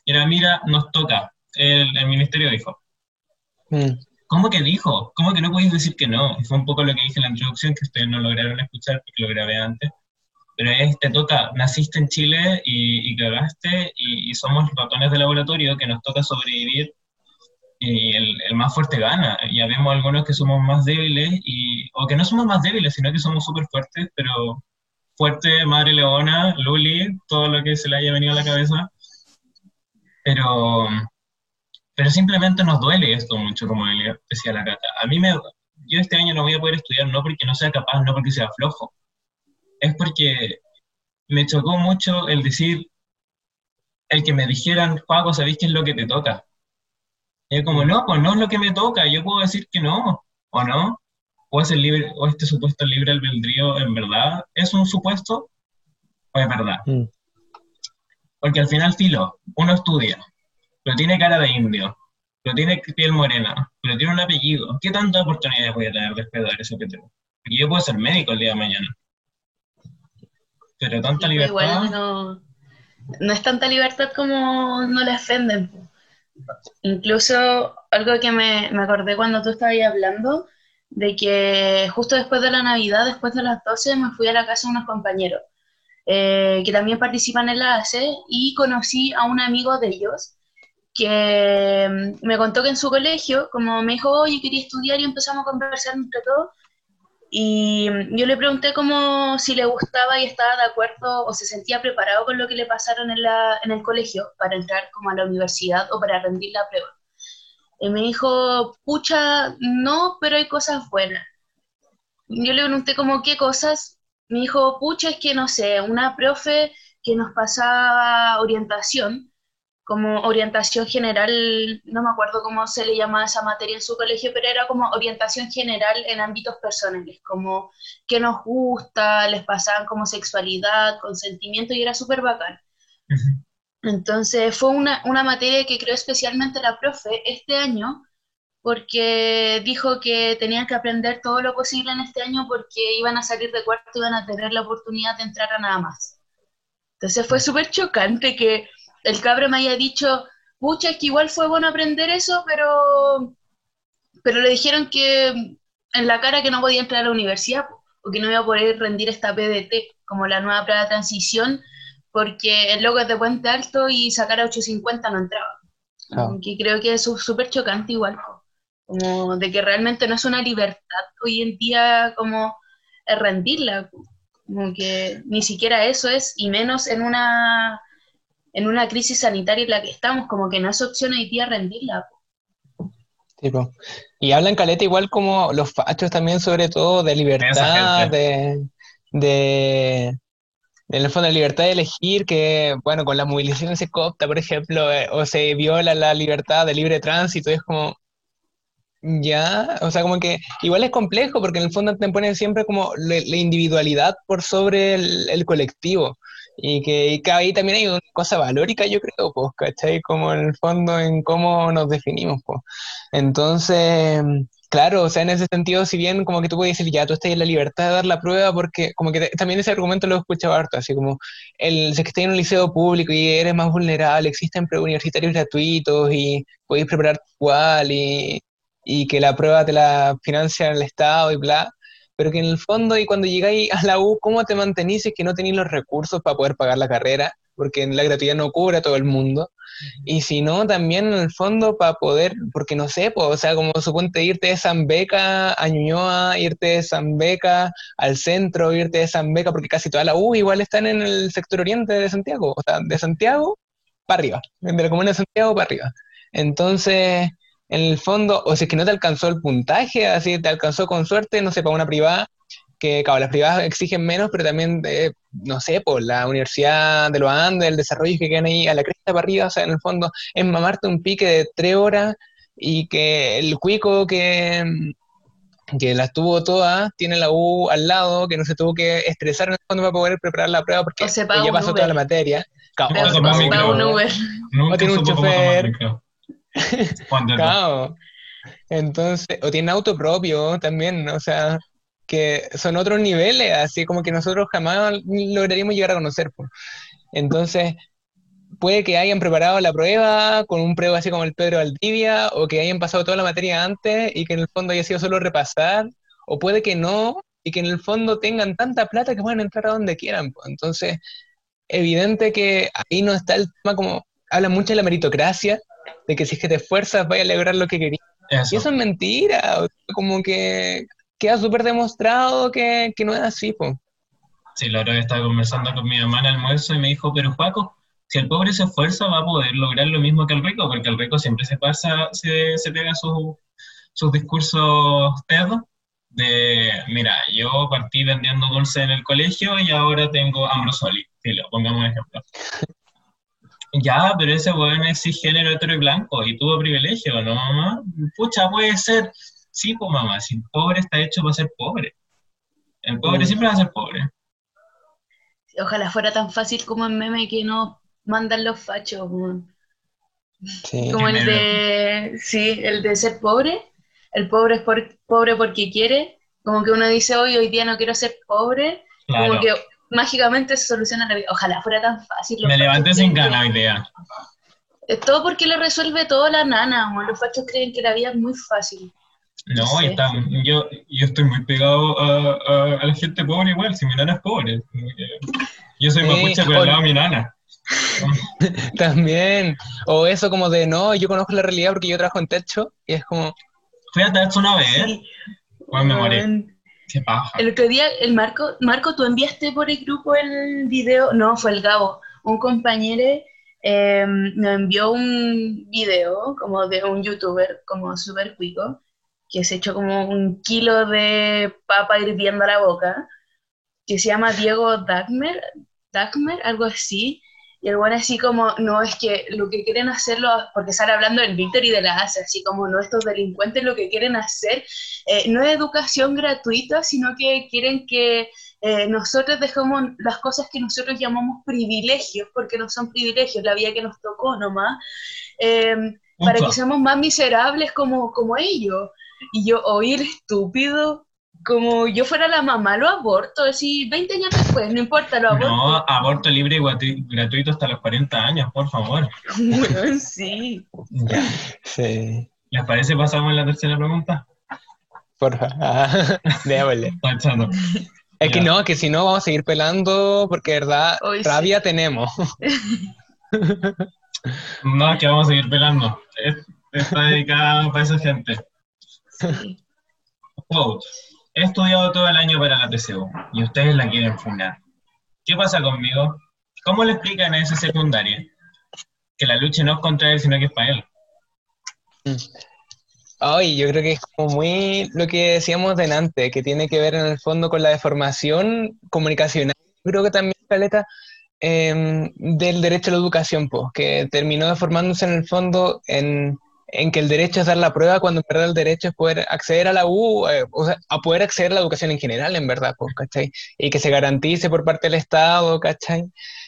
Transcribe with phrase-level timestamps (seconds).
[0.06, 1.32] Era, mira, nos toca.
[1.54, 2.80] El, el ministerio dijo,
[3.70, 3.90] mm,
[4.26, 5.12] ¿cómo que dijo?
[5.14, 6.36] ¿Cómo que no podéis decir que no?
[6.40, 9.02] Y fue un poco lo que dije en la introducción, que ustedes no lograron escuchar
[9.04, 9.90] porque lo grabé antes.
[10.56, 15.18] Pero es, te toca, naciste en Chile y, y cagaste, y, y somos ratones de
[15.18, 16.92] laboratorio que nos toca sobrevivir
[17.78, 19.38] y el, el, más fuerte gana.
[19.52, 23.12] Ya vemos algunos que somos más débiles, y, o que no somos más débiles, sino
[23.12, 24.62] que somos súper fuertes, pero
[25.16, 28.90] fuerte, madre leona, Luli, todo lo que se le haya venido a la cabeza.
[30.24, 30.88] Pero,
[31.94, 33.84] pero simplemente nos duele esto mucho, como
[34.30, 34.86] decía la Cata.
[35.02, 35.32] A mí me,
[35.86, 38.30] yo este año no voy a poder estudiar no porque no sea capaz, no porque
[38.30, 38.92] sea flojo.
[39.80, 40.58] Es porque
[41.28, 42.86] me chocó mucho el decir,
[44.08, 46.44] el que me dijeran, Juaco, ¿sabéis qué es lo que te toca?
[47.58, 50.24] es como, no, pues no es lo que me toca, yo puedo decir que no,
[50.50, 51.01] o no,
[51.54, 55.50] o, es el libre, o este supuesto libre albedrío en verdad es un supuesto,
[56.32, 56.78] o es verdad.
[56.86, 57.04] Mm.
[58.40, 60.18] Porque al final, filo, uno estudia,
[60.82, 61.96] pero tiene cara de indio,
[62.42, 64.78] pero tiene piel morena, pero tiene un apellido.
[64.80, 67.02] ¿Qué tantas oportunidades voy a tener después de dar ese apellido?
[67.02, 68.88] Porque yo puedo ser médico el día de mañana.
[70.78, 71.50] Pero tanta libertad.
[71.50, 72.42] Igual no,
[73.20, 75.70] no es tanta libertad como no le ofenden.
[76.80, 80.48] Incluso algo que me, me acordé cuando tú estabas hablando,
[80.94, 84.46] de que justo después de la Navidad, después de las 12, me fui a la
[84.46, 85.40] casa de unos compañeros
[86.06, 90.34] eh, que también participan en la ACE y conocí a un amigo de ellos
[90.94, 95.04] que mm, me contó que en su colegio, como me dijo, oye, quería estudiar y
[95.04, 96.50] empezamos a conversar entre todos,
[97.34, 101.80] y yo le pregunté como si le gustaba y estaba de acuerdo o se sentía
[101.80, 105.14] preparado con lo que le pasaron en, la, en el colegio para entrar como a
[105.14, 106.88] la universidad o para rendir la prueba.
[107.82, 111.22] Y me dijo, pucha, no, pero hay cosas buenas.
[112.28, 113.98] Yo le pregunté como, ¿qué cosas?
[114.28, 116.72] Me dijo, pucha, es que no sé, una profe
[117.02, 119.32] que nos pasaba orientación
[119.84, 121.30] como orientación general,
[121.84, 124.88] no me acuerdo cómo se le llama esa materia en su colegio, pero era como
[124.90, 127.70] orientación general en ámbitos personales, como
[128.08, 132.58] qué nos gusta, les pasaban como sexualidad, consentimiento y era súper bacán.
[133.82, 138.02] Entonces fue una, una materia que creó especialmente la profe este año,
[138.62, 143.22] porque dijo que tenían que aprender todo lo posible en este año porque iban a
[143.22, 146.20] salir de cuarto y iban a tener la oportunidad de entrar a nada más.
[146.94, 148.68] Entonces fue súper chocante que
[149.02, 150.24] el cabro me haya dicho,
[150.60, 153.34] pucha, es que igual fue bueno aprender eso, pero,
[154.22, 155.28] pero le dijeron que
[155.94, 157.66] en la cara que no podía entrar a la universidad
[158.02, 161.60] o que no iba a poder rendir esta PDT, como la nueva prueba de transición,
[162.12, 165.58] porque el loco es de Puente Alto y sacar a 850 no entraba.
[166.12, 166.30] Ah.
[166.42, 168.18] Que creo que es súper chocante igual,
[168.86, 172.56] como de que realmente no es una libertad hoy en día como
[173.06, 173.90] rendirla,
[174.46, 177.80] como que ni siquiera eso es, y menos en una
[178.52, 181.46] en una crisis sanitaria en la que estamos, como que no es opción hoy día
[181.46, 182.06] rendirla.
[183.40, 183.72] Tipo.
[184.20, 188.68] Y hablan caleta igual como los fachos también, sobre todo, de libertad, de,
[189.10, 190.18] de,
[190.92, 194.38] en el fondo, de libertad de elegir, que, bueno, con la movilización se copta, por
[194.38, 197.96] ejemplo, eh, o se viola la libertad de libre tránsito, es como,
[199.02, 202.64] ya, o sea, como que igual es complejo, porque en el fondo te ponen siempre
[202.64, 206.16] como la, individualidad por sobre el, el colectivo.
[206.56, 210.00] Y que, ahí también hay una cosa valórica, yo creo, pues, ¿cachai?
[210.02, 212.60] Como en el fondo en cómo nos definimos, pues.
[213.12, 214.22] Entonces,
[214.72, 217.12] claro, o sea, en ese sentido, si bien como que tú puedes decir, ya, tú
[217.14, 220.16] estás en la libertad de dar la prueba, porque como que también ese argumento lo
[220.16, 221.18] he escuchado harto, así como,
[221.58, 225.32] el, si es que estás en un liceo público y eres más vulnerable, existen preuniversitarios
[225.32, 228.40] gratuitos y podéis preparar igual y,
[228.84, 231.70] y que la prueba te la financia el Estado y bla,
[232.16, 235.12] pero que en el fondo y cuando llegáis a la U, ¿cómo te mantenís si
[235.12, 237.32] que no tenéis los recursos para poder pagar la carrera?
[237.54, 239.50] Porque la gratuidad no cubre a todo el mundo.
[240.04, 243.72] Y si no, también en el fondo para poder, porque no sé, o sea, como
[243.80, 249.08] suponte irte de San Beca a Ñuñoa, irte de San Beca al centro, irte de
[249.08, 252.54] San Beca, porque casi toda la U igual están en el sector oriente de Santiago,
[252.56, 253.58] o sea, de Santiago
[254.06, 255.92] para arriba, de la comuna de Santiago para arriba.
[256.32, 257.28] Entonces,
[257.68, 260.86] en el fondo, o si es que no te alcanzó el puntaje, así te alcanzó
[260.86, 262.28] con suerte, no sé, para una privada,
[262.78, 267.18] que claro, las privadas exigen menos, pero también, eh, no sé, por la Universidad de
[267.20, 269.80] los Andes, el desarrollo que quedan ahí a la para arriba, o sea, en el
[269.80, 272.14] fondo es mamarte un pique de tres horas
[272.56, 274.64] y que el cuico que,
[275.78, 279.48] que las tuvo todas, tiene la U al lado, que no se tuvo que estresar
[279.48, 282.44] en el fondo para poder preparar la prueba porque ya pasó toda la materia.
[282.74, 284.10] Claro, o, un Uber.
[284.72, 285.72] o tiene un chofer.
[287.36, 287.94] claro.
[288.68, 291.58] Entonces, o tiene auto propio también, o sea,
[292.06, 296.30] que son otros niveles, así como que nosotros jamás lograríamos llegar a conocer.
[297.12, 297.74] Entonces,
[298.58, 302.48] puede que hayan preparado la prueba con un prueba así como el Pedro Valdivia, o
[302.48, 305.18] que hayan pasado toda la materia antes y que en el fondo haya sido solo
[305.18, 305.88] repasar,
[306.26, 309.66] o puede que no, y que en el fondo tengan tanta plata que puedan entrar
[309.66, 310.32] a donde quieran.
[310.46, 310.98] Entonces,
[311.68, 315.60] evidente que ahí no está el tema como, habla mucho de la meritocracia,
[316.06, 318.00] de que si es que te esfuerzas vaya a lograr lo que querías.
[318.50, 320.86] Y eso es mentira, como que
[321.18, 323.52] queda súper demostrado que, que, no es así.
[323.52, 323.74] pues.
[324.54, 327.12] Sí, la otra vez estaba conversando con mi mamá en el almuerzo y me dijo,
[327.12, 327.76] pero Paco,
[328.12, 330.90] si el pobre se esfuerza va a poder lograr lo mismo que el rico, porque
[330.90, 333.36] el rico siempre se pasa, se, se pega sus,
[333.94, 335.62] sus discursos pedos
[336.10, 341.80] de, mira, yo partí vendiendo dulce en el colegio y ahora tengo Ambrosoli, lo pongamos
[341.80, 342.20] un ejemplo.
[343.82, 347.82] Ya, pero ese weón es cisgénero hetero y blanco y tuvo privilegio, ¿no, mamá?
[348.14, 349.10] Pucha, puede ser.
[349.50, 351.94] Sí, pues mamá, si el pobre está hecho para ser pobre.
[352.82, 353.26] El pobre mm.
[353.26, 354.10] siempre va a ser pobre.
[355.58, 359.08] Ojalá fuera tan fácil como el meme que no mandan los fachos,
[360.92, 363.62] Como el de, sí, el de ser pobre.
[364.12, 364.62] El pobre es
[365.06, 366.18] pobre porque quiere.
[366.42, 368.84] Como que uno dice, hoy, hoy día no quiero ser pobre.
[369.06, 369.54] Como que
[369.90, 371.26] mágicamente se soluciona la vida.
[371.30, 372.44] Ojalá fuera tan fácil.
[372.46, 373.88] Me levanté sin ganas idea.
[374.88, 378.16] Es todo porque lo resuelve todo la nana, los fachos creen que la vida es
[378.16, 378.92] muy fácil.
[379.46, 379.64] No,
[380.44, 384.20] yo, yo estoy muy pegado a, a, la gente pobre igual, si mi nana es
[384.20, 384.60] pobre.
[385.80, 387.34] Yo soy mapuche, pero al lado de mi nana.
[388.76, 389.56] También.
[389.86, 392.94] O eso como de, no, yo conozco la realidad porque yo trabajo en techo y
[392.94, 393.34] es como...
[393.92, 395.00] Fui a techo una vez.
[395.66, 396.48] Pues me morí.
[397.38, 401.52] El otro día, el Marco, Marco, tú enviaste por el grupo el video, no, fue
[401.52, 403.22] el Gabo, un compañero
[403.62, 408.82] eh, me envió un video como de un youtuber, como súper cuico,
[409.28, 413.08] que se echó como un kilo de papa hirviendo a la boca,
[413.86, 415.40] que se llama Diego Dagmer,
[415.92, 417.22] Dagmer, algo así,
[417.64, 421.22] y el bueno así como, no, es que lo que quieren hacerlo, porque sale hablando
[421.22, 424.64] del Víctor y de la ASE, así como, no, estos delincuentes lo que quieren hacer
[425.06, 428.28] eh, no es educación gratuita, sino que quieren que
[428.62, 433.72] eh, nosotros dejemos las cosas que nosotros llamamos privilegios, porque no son privilegios, la vida
[433.72, 434.78] que nos tocó nomás,
[435.38, 435.76] eh,
[436.18, 438.90] para que seamos más miserables como, como ellos.
[439.32, 441.06] Y yo oír estúpido,
[441.44, 445.48] como yo fuera la mamá, lo aborto, así 20 años después, no importa, lo aborto.
[445.48, 449.08] No, aborto libre y gratuito hasta los 40 años, por favor.
[449.36, 450.66] Bueno, sí.
[450.90, 451.22] Ya.
[451.64, 452.28] Sí.
[452.50, 454.26] ¿Les parece pasamos a la tercera pregunta?
[455.18, 456.92] Porfa, ah, déjale.
[458.18, 462.10] Es que no, que si no vamos a seguir pelando, porque verdad, rabia tenemos.
[464.64, 465.98] no, que vamos a seguir pelando.
[466.72, 468.36] Está dedicada para esa gente.
[469.08, 469.58] Sí.
[470.48, 470.86] Quote.
[471.34, 474.58] He estudiado todo el año para la TCU y ustedes la quieren fundar.
[475.24, 476.16] ¿Qué pasa conmigo?
[476.62, 478.22] ¿Cómo le explican a esa secundaria
[479.16, 480.84] que la lucha no es contra él, sino que es para él?
[483.18, 486.94] Ay, yo creo que es como muy lo que decíamos delante, que tiene que ver
[486.96, 489.54] en el fondo con la deformación comunicacional.
[489.84, 490.86] Creo que también, Caleta,
[491.40, 496.36] em, del derecho a la educación, pues, que terminó deformándose en el fondo en
[496.72, 499.26] en que el derecho es dar la prueba cuando en verdad el derecho es poder
[499.30, 502.34] acceder a la U, eh, o sea, a poder acceder a la educación en general,
[502.34, 503.30] en verdad, pues, ¿cachai?
[503.58, 506.04] Y que se garantice por parte del Estado, ¿cachai?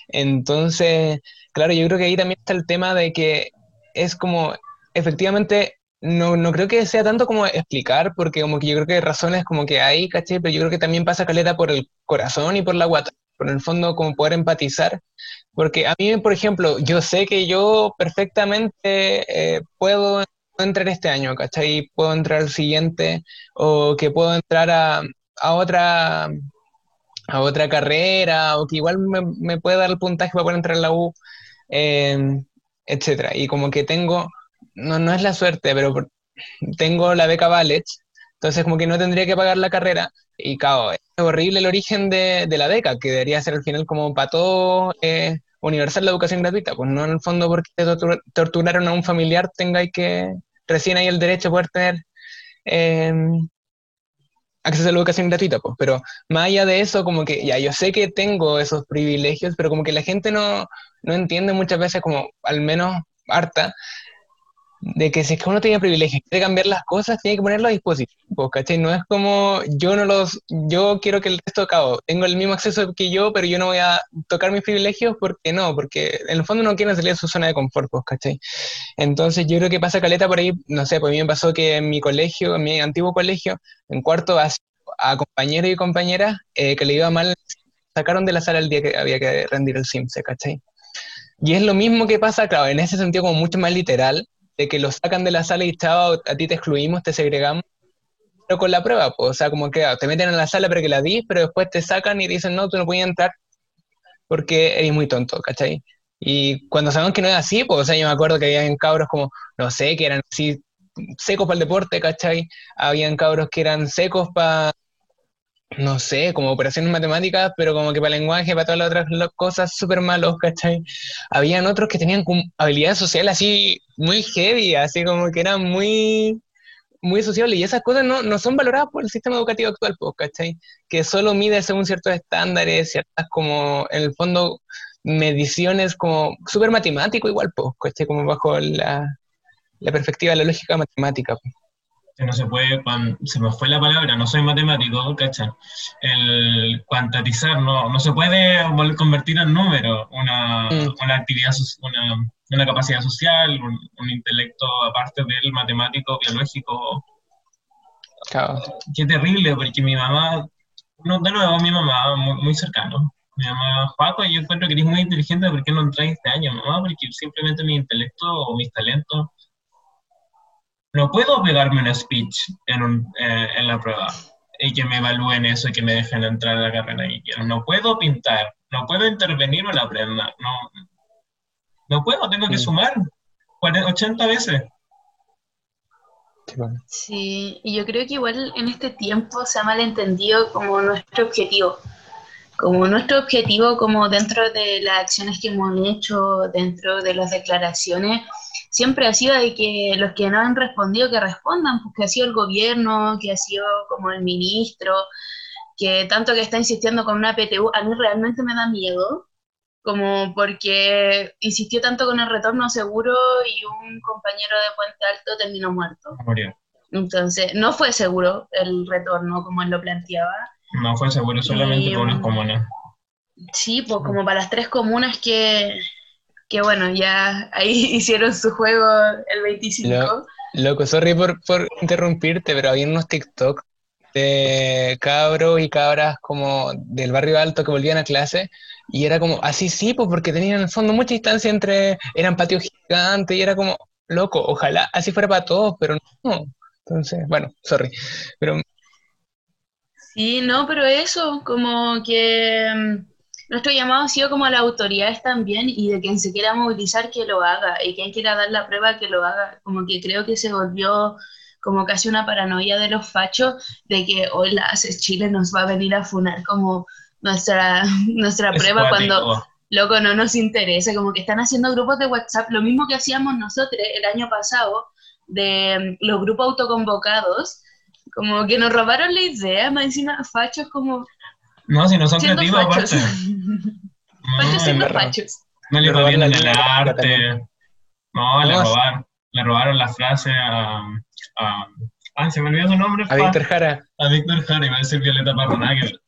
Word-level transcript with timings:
Entonces, 0.08 1.20
claro, 1.52 1.72
yo 1.74 1.86
creo 1.86 1.98
que 1.98 2.04
ahí 2.04 2.16
también 2.16 2.38
está 2.40 2.54
el 2.54 2.66
tema 2.66 2.94
de 2.94 3.12
que 3.12 3.50
es 3.94 4.16
como, 4.16 4.54
efectivamente, 4.94 5.74
no, 6.00 6.36
no 6.36 6.52
creo 6.52 6.68
que 6.68 6.86
sea 6.86 7.04
tanto 7.04 7.26
como 7.26 7.46
explicar, 7.46 8.14
porque 8.16 8.40
como 8.42 8.58
que 8.58 8.66
yo 8.68 8.76
creo 8.76 8.86
que 8.86 9.00
razones 9.02 9.44
como 9.44 9.66
que 9.66 9.80
hay, 9.82 10.08
¿cachai? 10.08 10.40
Pero 10.40 10.54
yo 10.54 10.60
creo 10.60 10.70
que 10.70 10.78
también 10.78 11.04
pasa 11.04 11.26
caleta 11.26 11.56
por 11.56 11.70
el 11.70 11.90
corazón 12.06 12.56
y 12.56 12.62
por 12.62 12.74
la 12.74 12.86
guata, 12.86 13.10
por 13.36 13.50
el 13.50 13.60
fondo 13.60 13.94
como 13.94 14.14
poder 14.14 14.32
empatizar 14.34 15.00
porque 15.54 15.86
a 15.86 15.94
mí, 15.98 16.16
por 16.18 16.32
ejemplo, 16.32 16.78
yo 16.80 17.00
sé 17.02 17.26
que 17.26 17.46
yo 17.46 17.94
perfectamente 17.98 19.56
eh, 19.56 19.62
puedo 19.78 20.24
entrar 20.58 20.88
este 20.88 21.08
año, 21.08 21.34
¿cachai? 21.34 21.90
Puedo 21.94 22.12
entrar 22.12 22.42
al 22.42 22.50
siguiente, 22.50 23.22
o 23.54 23.96
que 23.96 24.10
puedo 24.10 24.34
entrar 24.34 24.70
a, 24.70 25.02
a 25.42 25.54
otra 25.54 26.28
a 27.28 27.40
otra 27.40 27.68
carrera, 27.68 28.58
o 28.58 28.66
que 28.66 28.76
igual 28.76 28.98
me, 28.98 29.20
me 29.38 29.60
puede 29.60 29.76
dar 29.78 29.90
el 29.90 29.98
puntaje 29.98 30.32
para 30.32 30.44
poder 30.44 30.56
entrar 30.56 30.76
a 30.76 30.80
la 30.80 30.92
U, 30.92 31.14
eh, 31.70 32.18
etcétera. 32.86 33.32
Y 33.36 33.46
como 33.48 33.70
que 33.70 33.84
tengo, 33.84 34.28
no, 34.74 34.98
no 34.98 35.12
es 35.14 35.22
la 35.22 35.32
suerte, 35.34 35.74
pero 35.74 35.94
tengo 36.78 37.14
la 37.14 37.26
beca 37.26 37.48
Ballet, 37.48 37.84
entonces 38.44 38.64
como 38.64 38.76
que 38.76 38.86
no 38.86 38.98
tendría 38.98 39.24
que 39.24 39.36
pagar 39.36 39.56
la 39.56 39.70
carrera, 39.70 40.10
y 40.36 40.58
claro, 40.58 40.92
es 40.92 40.98
horrible 41.16 41.60
el 41.60 41.66
origen 41.66 42.10
de, 42.10 42.46
de 42.46 42.58
la 42.58 42.68
beca, 42.68 42.98
que 42.98 43.10
debería 43.10 43.40
ser 43.40 43.54
al 43.54 43.62
final 43.62 43.86
como 43.86 44.12
para 44.12 44.28
todo 44.28 44.92
eh, 45.00 45.38
universal 45.60 46.04
la 46.04 46.10
educación 46.10 46.42
gratuita, 46.42 46.74
pues 46.74 46.90
no 46.90 47.04
en 47.06 47.12
el 47.12 47.20
fondo 47.20 47.48
porque 47.48 47.70
te 47.74 47.86
torturaron 48.34 48.86
a 48.86 48.92
un 48.92 49.02
familiar 49.02 49.50
tengáis 49.56 49.90
que 49.92 50.34
recién 50.66 50.98
hay 50.98 51.06
el 51.06 51.18
derecho 51.18 51.48
a 51.48 51.52
poder 51.52 51.68
tener 51.70 51.96
em, 52.66 53.48
acceso 54.62 54.88
a 54.88 54.92
la 54.92 54.98
educación 54.98 55.28
gratuita, 55.28 55.58
pues, 55.60 55.74
pero 55.78 56.00
más 56.28 56.46
allá 56.46 56.64
de 56.66 56.80
eso, 56.80 57.04
como 57.04 57.24
que 57.24 57.44
ya 57.44 57.58
yo 57.58 57.72
sé 57.72 57.92
que 57.92 58.08
tengo 58.10 58.58
esos 58.58 58.84
privilegios, 58.86 59.54
pero 59.56 59.68
como 59.70 59.82
que 59.84 59.92
la 59.92 60.02
gente 60.02 60.32
no, 60.32 60.66
no 61.02 61.14
entiende 61.14 61.52
muchas 61.52 61.78
veces, 61.78 62.00
como 62.02 62.30
al 62.42 62.60
menos 62.60 62.94
harta, 63.28 63.74
de 64.84 65.10
que 65.10 65.24
si 65.24 65.34
es 65.34 65.42
que 65.42 65.48
uno 65.48 65.62
tiene 65.62 65.80
privilegios, 65.80 66.22
quiere 66.28 66.44
cambiar 66.44 66.66
las 66.66 66.84
cosas, 66.84 67.18
tiene 67.22 67.36
que 67.36 67.42
ponerlo 67.42 67.68
a 67.68 67.70
disposición, 67.70 68.20
¿cachai? 68.52 68.76
No 68.76 68.92
es 68.92 69.02
como 69.08 69.60
yo 69.66 69.96
no 69.96 70.04
los, 70.04 70.40
yo 70.48 71.00
quiero 71.00 71.22
que 71.22 71.30
el 71.30 71.40
resto 71.44 71.66
cabo, 71.66 72.00
tengo 72.06 72.26
el 72.26 72.36
mismo 72.36 72.52
acceso 72.52 72.92
que 72.92 73.10
yo, 73.10 73.32
pero 73.32 73.46
yo 73.46 73.58
no 73.58 73.66
voy 73.66 73.78
a 73.78 74.00
tocar 74.28 74.52
mis 74.52 74.62
privilegios 74.62 75.16
porque 75.18 75.54
no, 75.54 75.74
porque 75.74 76.20
en 76.28 76.36
el 76.38 76.44
fondo 76.44 76.62
no 76.62 76.76
quieren 76.76 76.94
salir 76.96 77.12
de 77.12 77.16
su 77.16 77.28
zona 77.28 77.46
de 77.46 77.54
confort, 77.54 77.90
¿cachai? 78.04 78.38
Entonces 78.96 79.46
yo 79.46 79.58
creo 79.58 79.70
que 79.70 79.80
pasa 79.80 80.00
caleta 80.02 80.28
por 80.28 80.38
ahí, 80.38 80.52
no 80.68 80.84
sé, 80.84 81.00
pues 81.00 81.10
a 81.10 81.12
mí 81.12 81.18
me 81.18 81.26
pasó 81.26 81.54
que 81.54 81.76
en 81.76 81.88
mi 81.88 82.00
colegio, 82.00 82.56
en 82.56 82.62
mi 82.62 82.80
antiguo 82.80 83.12
colegio, 83.14 83.56
en 83.88 84.02
cuarto 84.02 84.38
a, 84.38 84.48
a 84.98 85.16
compañeros 85.16 85.70
y 85.70 85.76
compañeras 85.76 86.36
eh, 86.54 86.76
que 86.76 86.84
le 86.84 86.94
iba 86.94 87.10
mal, 87.10 87.34
sacaron 87.94 88.26
de 88.26 88.32
la 88.32 88.42
sala 88.42 88.58
el 88.58 88.68
día 88.68 88.82
que 88.82 88.96
había 88.98 89.18
que 89.18 89.46
rendir 89.46 89.76
el 89.78 89.86
SIMSE, 89.86 90.22
¿cachai? 90.22 90.60
Y 91.40 91.54
es 91.54 91.62
lo 91.62 91.74
mismo 91.74 92.06
que 92.06 92.18
pasa, 92.18 92.48
claro, 92.48 92.68
en 92.68 92.80
ese 92.80 92.96
sentido 92.96 93.24
como 93.24 93.34
mucho 93.34 93.58
más 93.58 93.72
literal, 93.72 94.28
de 94.56 94.68
que 94.68 94.78
lo 94.78 94.90
sacan 94.92 95.24
de 95.24 95.30
la 95.30 95.44
sala 95.44 95.64
y 95.64 95.76
chao, 95.76 96.20
a 96.26 96.36
ti 96.36 96.46
te 96.48 96.54
excluimos, 96.54 97.02
te 97.02 97.12
segregamos, 97.12 97.62
pero 98.48 98.58
con 98.58 98.70
la 98.70 98.82
prueba, 98.82 99.12
pues, 99.16 99.30
o 99.30 99.34
sea, 99.34 99.50
como 99.50 99.70
que 99.70 99.84
ah, 99.84 99.96
te 99.96 100.06
meten 100.06 100.28
en 100.28 100.36
la 100.36 100.46
sala 100.46 100.68
para 100.68 100.80
que 100.82 100.88
la 100.88 101.02
dis, 101.02 101.24
pero 101.28 101.40
después 101.42 101.68
te 101.70 101.82
sacan 101.82 102.20
y 102.20 102.28
dicen, 102.28 102.54
no, 102.54 102.68
tú 102.68 102.76
no 102.78 102.86
puedes 102.86 103.04
entrar 103.04 103.32
porque 104.28 104.78
eres 104.78 104.92
muy 104.92 105.06
tonto, 105.08 105.40
¿cachai? 105.40 105.82
Y 106.20 106.68
cuando 106.68 106.90
sabemos 106.90 107.14
que 107.14 107.22
no 107.22 107.28
es 107.28 107.34
así, 107.34 107.64
pues, 107.64 107.80
o 107.80 107.84
sea, 107.84 107.96
yo 107.96 108.06
me 108.06 108.12
acuerdo 108.12 108.38
que 108.38 108.46
habían 108.58 108.76
cabros 108.76 109.08
como, 109.08 109.30
no 109.58 109.70
sé, 109.70 109.96
que 109.96 110.06
eran 110.06 110.22
así 110.30 110.62
secos 111.18 111.46
para 111.46 111.54
el 111.54 111.60
deporte, 111.60 112.00
¿cachai? 112.00 112.48
Habían 112.76 113.16
cabros 113.16 113.48
que 113.50 113.60
eran 113.60 113.88
secos 113.88 114.28
para, 114.34 114.72
no 115.78 115.98
sé, 115.98 116.32
como 116.34 116.50
operaciones 116.52 116.90
matemáticas, 116.92 117.52
pero 117.56 117.74
como 117.74 117.92
que 117.92 118.00
para 118.00 118.10
lenguaje, 118.16 118.54
para 118.54 118.64
todas 118.64 118.78
las 118.78 118.88
otras 118.88 119.30
cosas 119.36 119.72
súper 119.76 120.00
malos, 120.00 120.36
¿cachai? 120.38 120.82
Habían 121.30 121.66
otros 121.66 121.88
que 121.88 121.98
tenían 121.98 122.24
habilidades 122.58 122.98
sociales 122.98 123.32
así 123.32 123.80
muy 123.96 124.22
heavy, 124.22 124.74
así 124.74 125.04
como 125.04 125.30
que 125.30 125.40
eran 125.40 125.62
muy, 125.64 126.40
muy 127.02 127.22
sociables, 127.22 127.58
y 127.58 127.64
esas 127.64 127.82
cosas 127.82 128.04
no, 128.04 128.22
no 128.22 128.38
son 128.38 128.56
valoradas 128.56 128.88
por 128.92 129.04
el 129.04 129.10
sistema 129.10 129.36
educativo 129.36 129.70
actual, 129.70 129.96
pues, 129.98 130.14
¿cachai? 130.16 130.58
Que 130.88 131.04
solo 131.04 131.34
mide 131.34 131.62
según 131.62 131.86
ciertos 131.86 132.14
estándares, 132.14 132.92
ciertas 132.92 133.26
como, 133.30 133.86
en 133.90 134.02
el 134.04 134.14
fondo, 134.14 134.60
mediciones 135.04 135.94
como 135.96 136.36
súper 136.46 136.70
matemático 136.70 137.28
igual, 137.28 137.52
pues, 137.54 137.68
¿cachai? 137.80 138.06
Como 138.06 138.24
bajo 138.24 138.58
la, 138.60 139.06
la 139.80 139.92
perspectiva 139.92 140.32
de 140.32 140.36
la 140.36 140.44
lógica 140.44 140.76
matemática. 140.76 141.36
pues. 141.42 141.63
Que 142.16 142.24
no 142.24 142.32
se 142.32 142.46
puede, 142.46 142.80
se 143.24 143.40
me 143.40 143.50
fue 143.50 143.68
la 143.68 143.80
palabra, 143.80 144.14
no 144.16 144.26
soy 144.26 144.42
matemático, 144.42 145.16
¿cachan? 145.16 145.52
El 146.00 146.84
cuantatizar, 146.86 147.60
no, 147.60 147.88
no 147.88 147.98
se 147.98 148.12
puede 148.12 148.58
convertir 148.96 149.38
en 149.38 149.52
número 149.52 150.08
una, 150.12 150.68
Mm. 150.70 150.94
una 151.02 151.16
actividad, 151.16 151.52
una, 151.82 152.30
una 152.50 152.66
capacidad 152.66 153.00
social, 153.00 153.60
un, 153.60 153.78
un 153.98 154.10
intelecto 154.10 154.66
aparte 154.84 155.24
del 155.24 155.52
matemático, 155.52 156.18
biológico. 156.24 157.04
Claro. 158.30 158.62
Qué 158.94 159.04
terrible, 159.06 159.54
porque 159.56 159.82
mi 159.82 159.96
mamá, 159.96 160.46
no, 161.04 161.18
de 161.18 161.30
nuevo, 161.32 161.58
mi 161.60 161.70
mamá, 161.70 162.16
muy, 162.16 162.34
muy 162.42 162.54
cercano. 162.54 163.12
Mi 163.36 163.44
mamá, 163.46 163.92
Paco, 163.98 164.22
yo 164.24 164.40
encuentro 164.40 164.68
que 164.68 164.74
eres 164.74 164.84
muy 164.86 165.00
inteligente, 165.00 165.50
¿por 165.50 165.64
qué 165.64 165.72
no 165.72 165.82
entras 165.82 166.08
este 166.08 166.30
año, 166.30 166.52
mamá? 166.54 166.80
Porque 166.80 167.08
simplemente 167.10 167.64
mi 167.64 167.74
intelecto 167.74 168.26
o 168.32 168.56
mis 168.56 168.72
talentos 168.72 169.26
no 170.94 171.10
puedo 171.10 171.42
pegarme 171.42 171.82
un 171.82 171.94
speech 171.94 172.36
en, 172.66 172.82
un, 172.82 173.12
eh, 173.18 173.48
en 173.56 173.66
la 173.66 173.80
prueba 173.80 174.06
y 174.60 174.72
que 174.72 174.84
me 174.84 174.98
evalúen 174.98 175.44
eso 175.44 175.68
y 175.68 175.72
que 175.72 175.82
me 175.82 175.94
dejen 175.94 176.22
entrar 176.22 176.56
a 176.56 176.60
la 176.60 176.72
carrera 176.72 177.08
que 177.08 177.20
quiero. 177.22 177.44
No 177.44 177.64
puedo 177.64 177.98
pintar, 177.98 178.54
no 178.70 178.86
puedo 178.86 179.06
intervenir 179.06 179.64
en 179.68 179.74
la 179.74 179.88
prenda, 179.88 180.32
no, 180.38 180.70
no 181.88 182.04
puedo, 182.04 182.30
tengo 182.30 182.48
que 182.48 182.58
sumar 182.58 182.94
40, 183.58 183.90
80 183.90 184.26
veces. 184.26 184.62
Sí, 186.86 187.60
y 187.64 187.74
yo 187.76 187.84
creo 187.84 188.06
que 188.06 188.14
igual 188.14 188.52
en 188.54 188.68
este 188.68 188.90
tiempo 188.90 189.44
se 189.44 189.58
ha 189.58 189.64
malentendido 189.64 190.52
como 190.52 190.80
nuestro 190.80 191.26
objetivo. 191.26 191.78
Como 192.56 192.86
nuestro 192.86 193.18
objetivo, 193.18 193.76
como 193.76 194.08
dentro 194.08 194.48
de 194.52 194.80
las 194.82 195.00
acciones 195.00 195.40
que 195.40 195.48
hemos 195.48 195.76
hecho, 195.88 196.42
dentro 196.52 197.02
de 197.02 197.14
las 197.14 197.32
declaraciones, 197.32 198.22
siempre 198.70 199.06
ha 199.06 199.14
sido 199.14 199.34
de 199.34 199.54
que 199.54 199.94
los 199.96 200.12
que 200.12 200.30
no 200.30 200.38
han 200.38 200.56
respondido, 200.56 201.10
que 201.10 201.20
respondan, 201.20 201.82
porque 201.82 202.04
ha 202.04 202.08
sido 202.08 202.26
el 202.26 202.32
gobierno, 202.32 203.18
que 203.20 203.32
ha 203.32 203.36
sido 203.36 203.64
como 203.88 204.10
el 204.10 204.22
ministro, 204.22 204.94
que 205.76 206.06
tanto 206.08 206.34
que 206.34 206.40
está 206.40 206.58
insistiendo 206.58 207.04
con 207.04 207.16
una 207.16 207.34
PTU, 207.34 207.70
a 207.74 207.82
mí 207.82 207.94
realmente 207.94 208.42
me 208.42 208.54
da 208.54 208.68
miedo, 208.68 209.26
como 209.82 210.32
porque 210.34 211.34
insistió 211.40 211.80
tanto 211.80 212.06
con 212.06 212.18
el 212.18 212.30
retorno 212.30 212.68
seguro 212.70 213.12
y 213.46 213.64
un 213.64 214.00
compañero 214.00 214.56
de 214.56 214.76
Puente 214.76 215.04
Alto 215.12 215.36
terminó 215.38 215.72
muerto. 215.72 216.16
Murió. 216.24 216.56
Entonces, 216.90 217.54
no 217.54 217.72
fue 217.72 217.92
seguro 217.92 218.48
el 218.52 218.86
retorno 218.86 219.42
como 219.42 219.62
él 219.62 219.70
lo 219.70 219.80
planteaba. 219.80 220.32
No 220.80 220.96
fue 220.96 221.10
seguro 221.10 221.42
solamente 221.42 221.90
Y, 221.90 221.94
por 221.94 222.04
unas 222.04 222.16
um, 222.16 222.22
comunas. 222.22 222.68
Sí, 223.52 223.82
pues 223.82 224.00
como 224.04 224.24
para 224.24 224.40
las 224.40 224.50
tres 224.50 224.68
comunas 224.68 225.18
que, 225.18 225.80
que 226.54 226.62
bueno, 226.62 226.94
ya 226.94 227.50
ahí 227.52 227.70
hicieron 227.96 228.32
su 228.34 228.50
juego 228.52 228.86
el 229.28 229.42
25. 229.42 230.08
Lo- 230.08 230.26
Loco, 230.54 230.86
sorry 230.86 231.14
por, 231.14 231.40
por 231.44 231.68
interrumpirte, 231.82 232.54
pero 232.54 232.70
había 232.70 232.86
unos 232.86 233.08
TikTok 233.08 233.62
de 234.14 234.96
cabros 235.00 235.60
y 235.60 235.68
cabras 235.68 236.16
como 236.20 236.72
del 236.76 237.10
barrio 237.12 237.38
alto 237.38 237.64
que 237.64 237.72
volvían 237.72 237.98
a 237.98 238.04
clase 238.04 238.50
y 238.92 239.04
era 239.04 239.18
como, 239.18 239.40
así 239.42 239.68
sí, 239.68 239.92
pues 239.94 240.08
porque 240.08 240.32
tenían 240.32 240.56
en 240.58 240.62
el 240.64 240.68
fondo 240.70 240.92
mucha 240.92 241.14
distancia 241.14 241.50
entre, 241.50 241.98
eran 242.14 242.36
patios 242.36 242.62
gigantes 242.62 243.36
y 243.36 243.42
era 243.42 243.56
como, 243.56 243.76
loco, 244.08 244.40
ojalá 244.46 244.88
así 244.92 245.10
fuera 245.12 245.28
para 245.28 245.44
todos, 245.44 245.74
pero 245.80 245.96
no. 246.22 246.44
Entonces, 246.86 247.20
bueno, 247.28 247.48
sorry. 247.64 247.90
Pero 248.38 248.60
Sí, 250.14 250.40
no, 250.42 250.66
pero 250.66 250.84
eso, 250.84 251.42
como 251.44 252.02
que 252.04 252.66
mm, 252.74 253.06
nuestro 253.54 253.72
llamado 253.72 254.04
ha 254.04 254.08
sido 254.08 254.28
como 254.28 254.44
a 254.44 254.50
las 254.50 254.60
autoridades 254.60 255.22
también 255.22 255.68
y 255.68 255.88
de 255.88 256.00
quien 256.00 256.18
se 256.18 256.32
quiera 256.32 256.54
movilizar 256.54 257.10
que 257.10 257.24
lo 257.24 257.42
haga 257.42 257.76
y 257.84 257.94
quien 257.94 258.12
quiera 258.12 258.34
dar 258.34 258.50
la 258.50 258.66
prueba 258.66 258.98
que 258.98 259.08
lo 259.08 259.24
haga. 259.24 259.60
Como 259.62 259.86
que 259.86 260.00
creo 260.00 260.26
que 260.26 260.36
se 260.36 260.52
volvió 260.52 261.16
como 261.60 261.86
casi 261.86 262.08
una 262.08 262.26
paranoia 262.26 262.78
de 262.78 262.90
los 262.90 263.08
fachos 263.08 263.54
de 263.84 264.04
que 264.04 264.28
hoy 264.32 264.50
la 264.50 264.66
haces 264.66 265.00
Chile 265.00 265.30
nos 265.30 265.54
va 265.54 265.62
a 265.62 265.66
venir 265.66 265.94
a 265.94 266.04
funar 266.04 266.42
como 266.44 266.86
nuestra, 267.22 267.84
nuestra 268.08 268.50
Es 268.50 268.60
prueba 268.60 268.88
cuático. 268.88 269.14
cuando 269.14 269.44
loco 269.70 270.00
no 270.00 270.14
nos 270.14 270.34
interesa, 270.34 270.94
como 270.94 271.12
que 271.12 271.20
están 271.20 271.38
haciendo 271.38 271.72
grupos 271.72 271.98
de 271.98 272.06
WhatsApp, 272.06 272.50
lo 272.50 272.60
mismo 272.60 272.86
que 272.88 272.96
hacíamos 272.96 273.36
nosotros 273.38 273.80
el 273.94 274.04
año 274.04 274.28
pasado 274.28 274.86
de 275.26 275.98
mm, 276.00 276.06
los 276.06 276.20
grupos 276.20 276.48
autoconvocados, 276.48 277.62
como 278.14 278.46
que 278.46 278.58
nos 278.58 278.72
robaron 278.72 279.14
la 279.14 279.22
idea, 279.22 279.70
más 279.70 279.84
encima 279.84 280.22
fachos 280.24 280.68
como 280.68 281.06
No, 281.66 281.88
si 281.88 281.96
no 281.98 282.06
son 282.06 282.20
siendo 282.20 282.40
creativos 282.42 282.74
fachos. 282.74 282.92
aparte. 282.92 282.98
fachos 284.36 284.52
No, 284.52 284.60
siendo 284.60 284.88
fachos. 284.88 285.38
no 285.70 285.80
le 285.80 285.92
robaron 285.92 286.20
robaron 286.20 286.30
la 286.30 286.50
el 286.50 286.58
arte. 286.58 287.46
No, 288.12 288.44
le 288.44 288.54
robaron, 288.54 289.06
le 289.32 289.44
robaron 289.44 289.78
la 289.78 289.88
frase 289.88 290.30
a, 290.32 290.78
a- 291.38 291.66
Ay, 292.16 292.30
se 292.30 292.40
me 292.40 292.48
olvidó 292.50 292.68
su 292.68 292.76
nombre. 292.76 293.04
a. 293.10 293.16
Víctor 293.16 293.42
Jara, 293.44 293.84
a 293.98 294.08
Víctor 294.08 294.44
Jara, 294.44 294.66
iba 294.66 294.76
a 294.76 294.78
decir 294.78 295.00
Violeta 295.00 295.34
Parra, 295.34 295.56
nada 295.56 295.74
que 295.74 295.80
ver. 295.86 296.00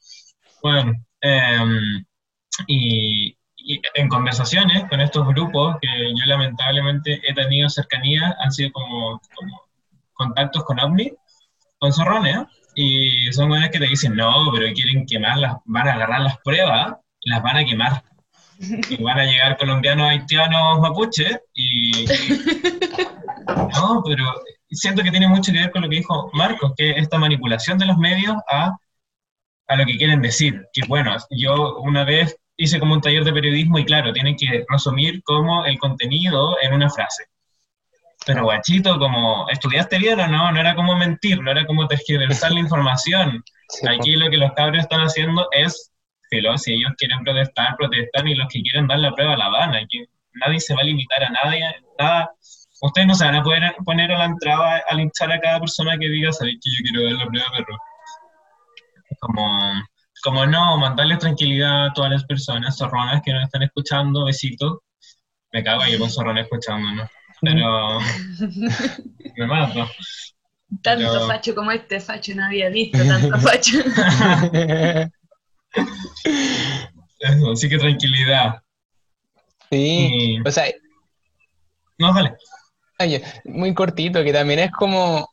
Bueno, 0.62 0.92
em, 1.20 2.04
y, 2.68 3.36
y 3.56 3.80
en 3.94 4.08
conversaciones 4.08 4.84
con 4.88 5.00
estos 5.00 5.26
grupos 5.26 5.76
que 5.80 5.88
yo 6.14 6.24
lamentablemente 6.26 7.20
he 7.28 7.34
tenido 7.34 7.68
cercanía, 7.68 8.36
han 8.40 8.52
sido 8.52 8.70
como, 8.72 9.20
como 9.34 9.62
contactos 10.12 10.62
con 10.64 10.78
OVNI, 10.78 11.12
con 11.78 11.92
zorrones, 11.92 12.36
¿eh? 12.36 12.46
Y 12.76 13.32
son 13.32 13.48
buenas 13.48 13.70
que 13.70 13.78
te 13.78 13.86
dicen, 13.86 14.14
no, 14.14 14.52
pero 14.52 14.72
quieren 14.74 15.06
quemarlas, 15.06 15.56
van 15.64 15.88
a 15.88 15.94
agarrar 15.94 16.20
las 16.20 16.38
pruebas 16.38 16.96
y 17.20 17.30
las 17.30 17.42
van 17.42 17.56
a 17.56 17.64
quemar. 17.64 18.02
Y 18.58 19.02
van 19.02 19.18
a 19.18 19.24
llegar 19.26 19.58
colombianos, 19.58 20.08
haitianos, 20.08 20.80
mapuches, 20.80 21.40
y, 21.52 22.06
no, 23.46 24.02
pero 24.02 24.24
siento 24.70 25.02
que 25.02 25.10
tiene 25.10 25.28
mucho 25.28 25.52
que 25.52 25.58
ver 25.58 25.70
con 25.70 25.82
lo 25.82 25.90
que 25.90 25.96
dijo 25.96 26.30
Marcos, 26.32 26.72
que 26.74 26.92
esta 26.92 27.18
manipulación 27.18 27.76
de 27.76 27.84
los 27.84 27.98
medios 27.98 28.34
a, 28.50 28.76
a 29.68 29.76
lo 29.76 29.84
que 29.84 29.98
quieren 29.98 30.22
decir. 30.22 30.64
Que 30.72 30.86
bueno, 30.88 31.14
yo 31.30 31.76
una 31.80 32.04
vez 32.04 32.36
hice 32.56 32.78
como 32.80 32.94
un 32.94 33.02
taller 33.02 33.24
de 33.24 33.32
periodismo 33.32 33.78
y 33.78 33.84
claro, 33.84 34.12
tienen 34.12 34.36
que 34.36 34.64
resumir 34.68 35.22
como 35.24 35.64
el 35.66 35.78
contenido 35.78 36.56
en 36.62 36.72
una 36.72 36.88
frase. 36.88 37.24
Pero 38.26 38.42
guachito, 38.42 38.98
como, 38.98 39.48
¿estudiaste 39.48 39.98
bien 39.98 40.18
o 40.18 40.26
no? 40.26 40.50
No 40.50 40.60
era 40.60 40.74
como 40.74 40.96
mentir, 40.96 41.40
no 41.40 41.52
era 41.52 41.64
como 41.64 41.86
tergiversar 41.86 42.50
la 42.50 42.60
información. 42.66 43.42
sí, 43.68 43.86
po. 43.86 43.92
Aquí 43.92 44.16
lo 44.16 44.28
que 44.28 44.36
los 44.36 44.52
cabros 44.52 44.82
están 44.82 45.00
haciendo 45.00 45.46
es, 45.52 45.92
filo, 46.28 46.58
si 46.58 46.74
ellos 46.74 46.92
quieren 46.98 47.22
protestar, 47.22 47.76
protestan 47.76 48.26
y 48.26 48.34
los 48.34 48.48
que 48.48 48.62
quieren 48.62 48.88
dar 48.88 48.98
la 48.98 49.12
prueba 49.12 49.36
la 49.36 49.48
dan. 49.50 49.76
Aquí 49.76 50.04
nadie 50.44 50.58
se 50.58 50.74
va 50.74 50.80
a 50.80 50.84
limitar 50.84 51.22
a 51.22 51.30
nadie, 51.30 51.64
nada. 52.00 52.30
Ustedes 52.82 53.06
no 53.06 53.14
se 53.14 53.24
van 53.24 53.36
a 53.36 53.42
poder 53.44 53.74
poner 53.84 54.10
a 54.10 54.18
la 54.18 54.24
entrada 54.24 54.82
a 54.88 54.94
linchar 54.96 55.30
a 55.30 55.40
cada 55.40 55.60
persona 55.60 55.96
que 55.96 56.08
diga, 56.08 56.32
sabéis 56.32 56.58
que 56.62 56.70
yo 56.70 56.90
quiero 56.90 57.08
dar 57.08 57.24
la 57.24 57.30
prueba, 57.30 57.46
perro. 57.56 57.78
Como, 59.20 59.72
como 60.24 60.46
no, 60.46 60.76
mandarles 60.78 61.20
tranquilidad 61.20 61.86
a 61.86 61.92
todas 61.92 62.10
las 62.10 62.24
personas, 62.24 62.76
zorronas 62.76 63.22
que 63.24 63.32
nos 63.32 63.44
están 63.44 63.62
escuchando, 63.62 64.24
besitos. 64.24 64.78
Me 65.52 65.62
cago 65.62 65.86
yo 65.86 66.00
con 66.00 66.10
zorrones 66.10 66.44
escuchando, 66.44 66.90
¿no? 66.90 67.08
Pero 67.42 67.98
me 69.36 69.46
mato. 69.46 69.88
Tanto 70.82 71.12
Pero- 71.12 71.26
facho 71.26 71.54
como 71.54 71.70
este 71.70 72.00
facho 72.00 72.34
no 72.34 72.44
había 72.46 72.68
visto 72.70 72.98
tanto 73.06 73.38
facho. 73.40 73.78
Eso, 77.18 77.50
así 77.52 77.68
que 77.68 77.78
tranquilidad. 77.78 78.62
sí, 79.70 80.36
Y- 80.36 80.40
o 80.46 80.50
sea, 80.50 80.64
No, 81.98 82.12
dale. 82.12 82.34
Oye, 82.98 83.22
muy 83.44 83.74
cortito, 83.74 84.22
que 84.24 84.32
también 84.32 84.58
es 84.60 84.70
como 84.72 85.30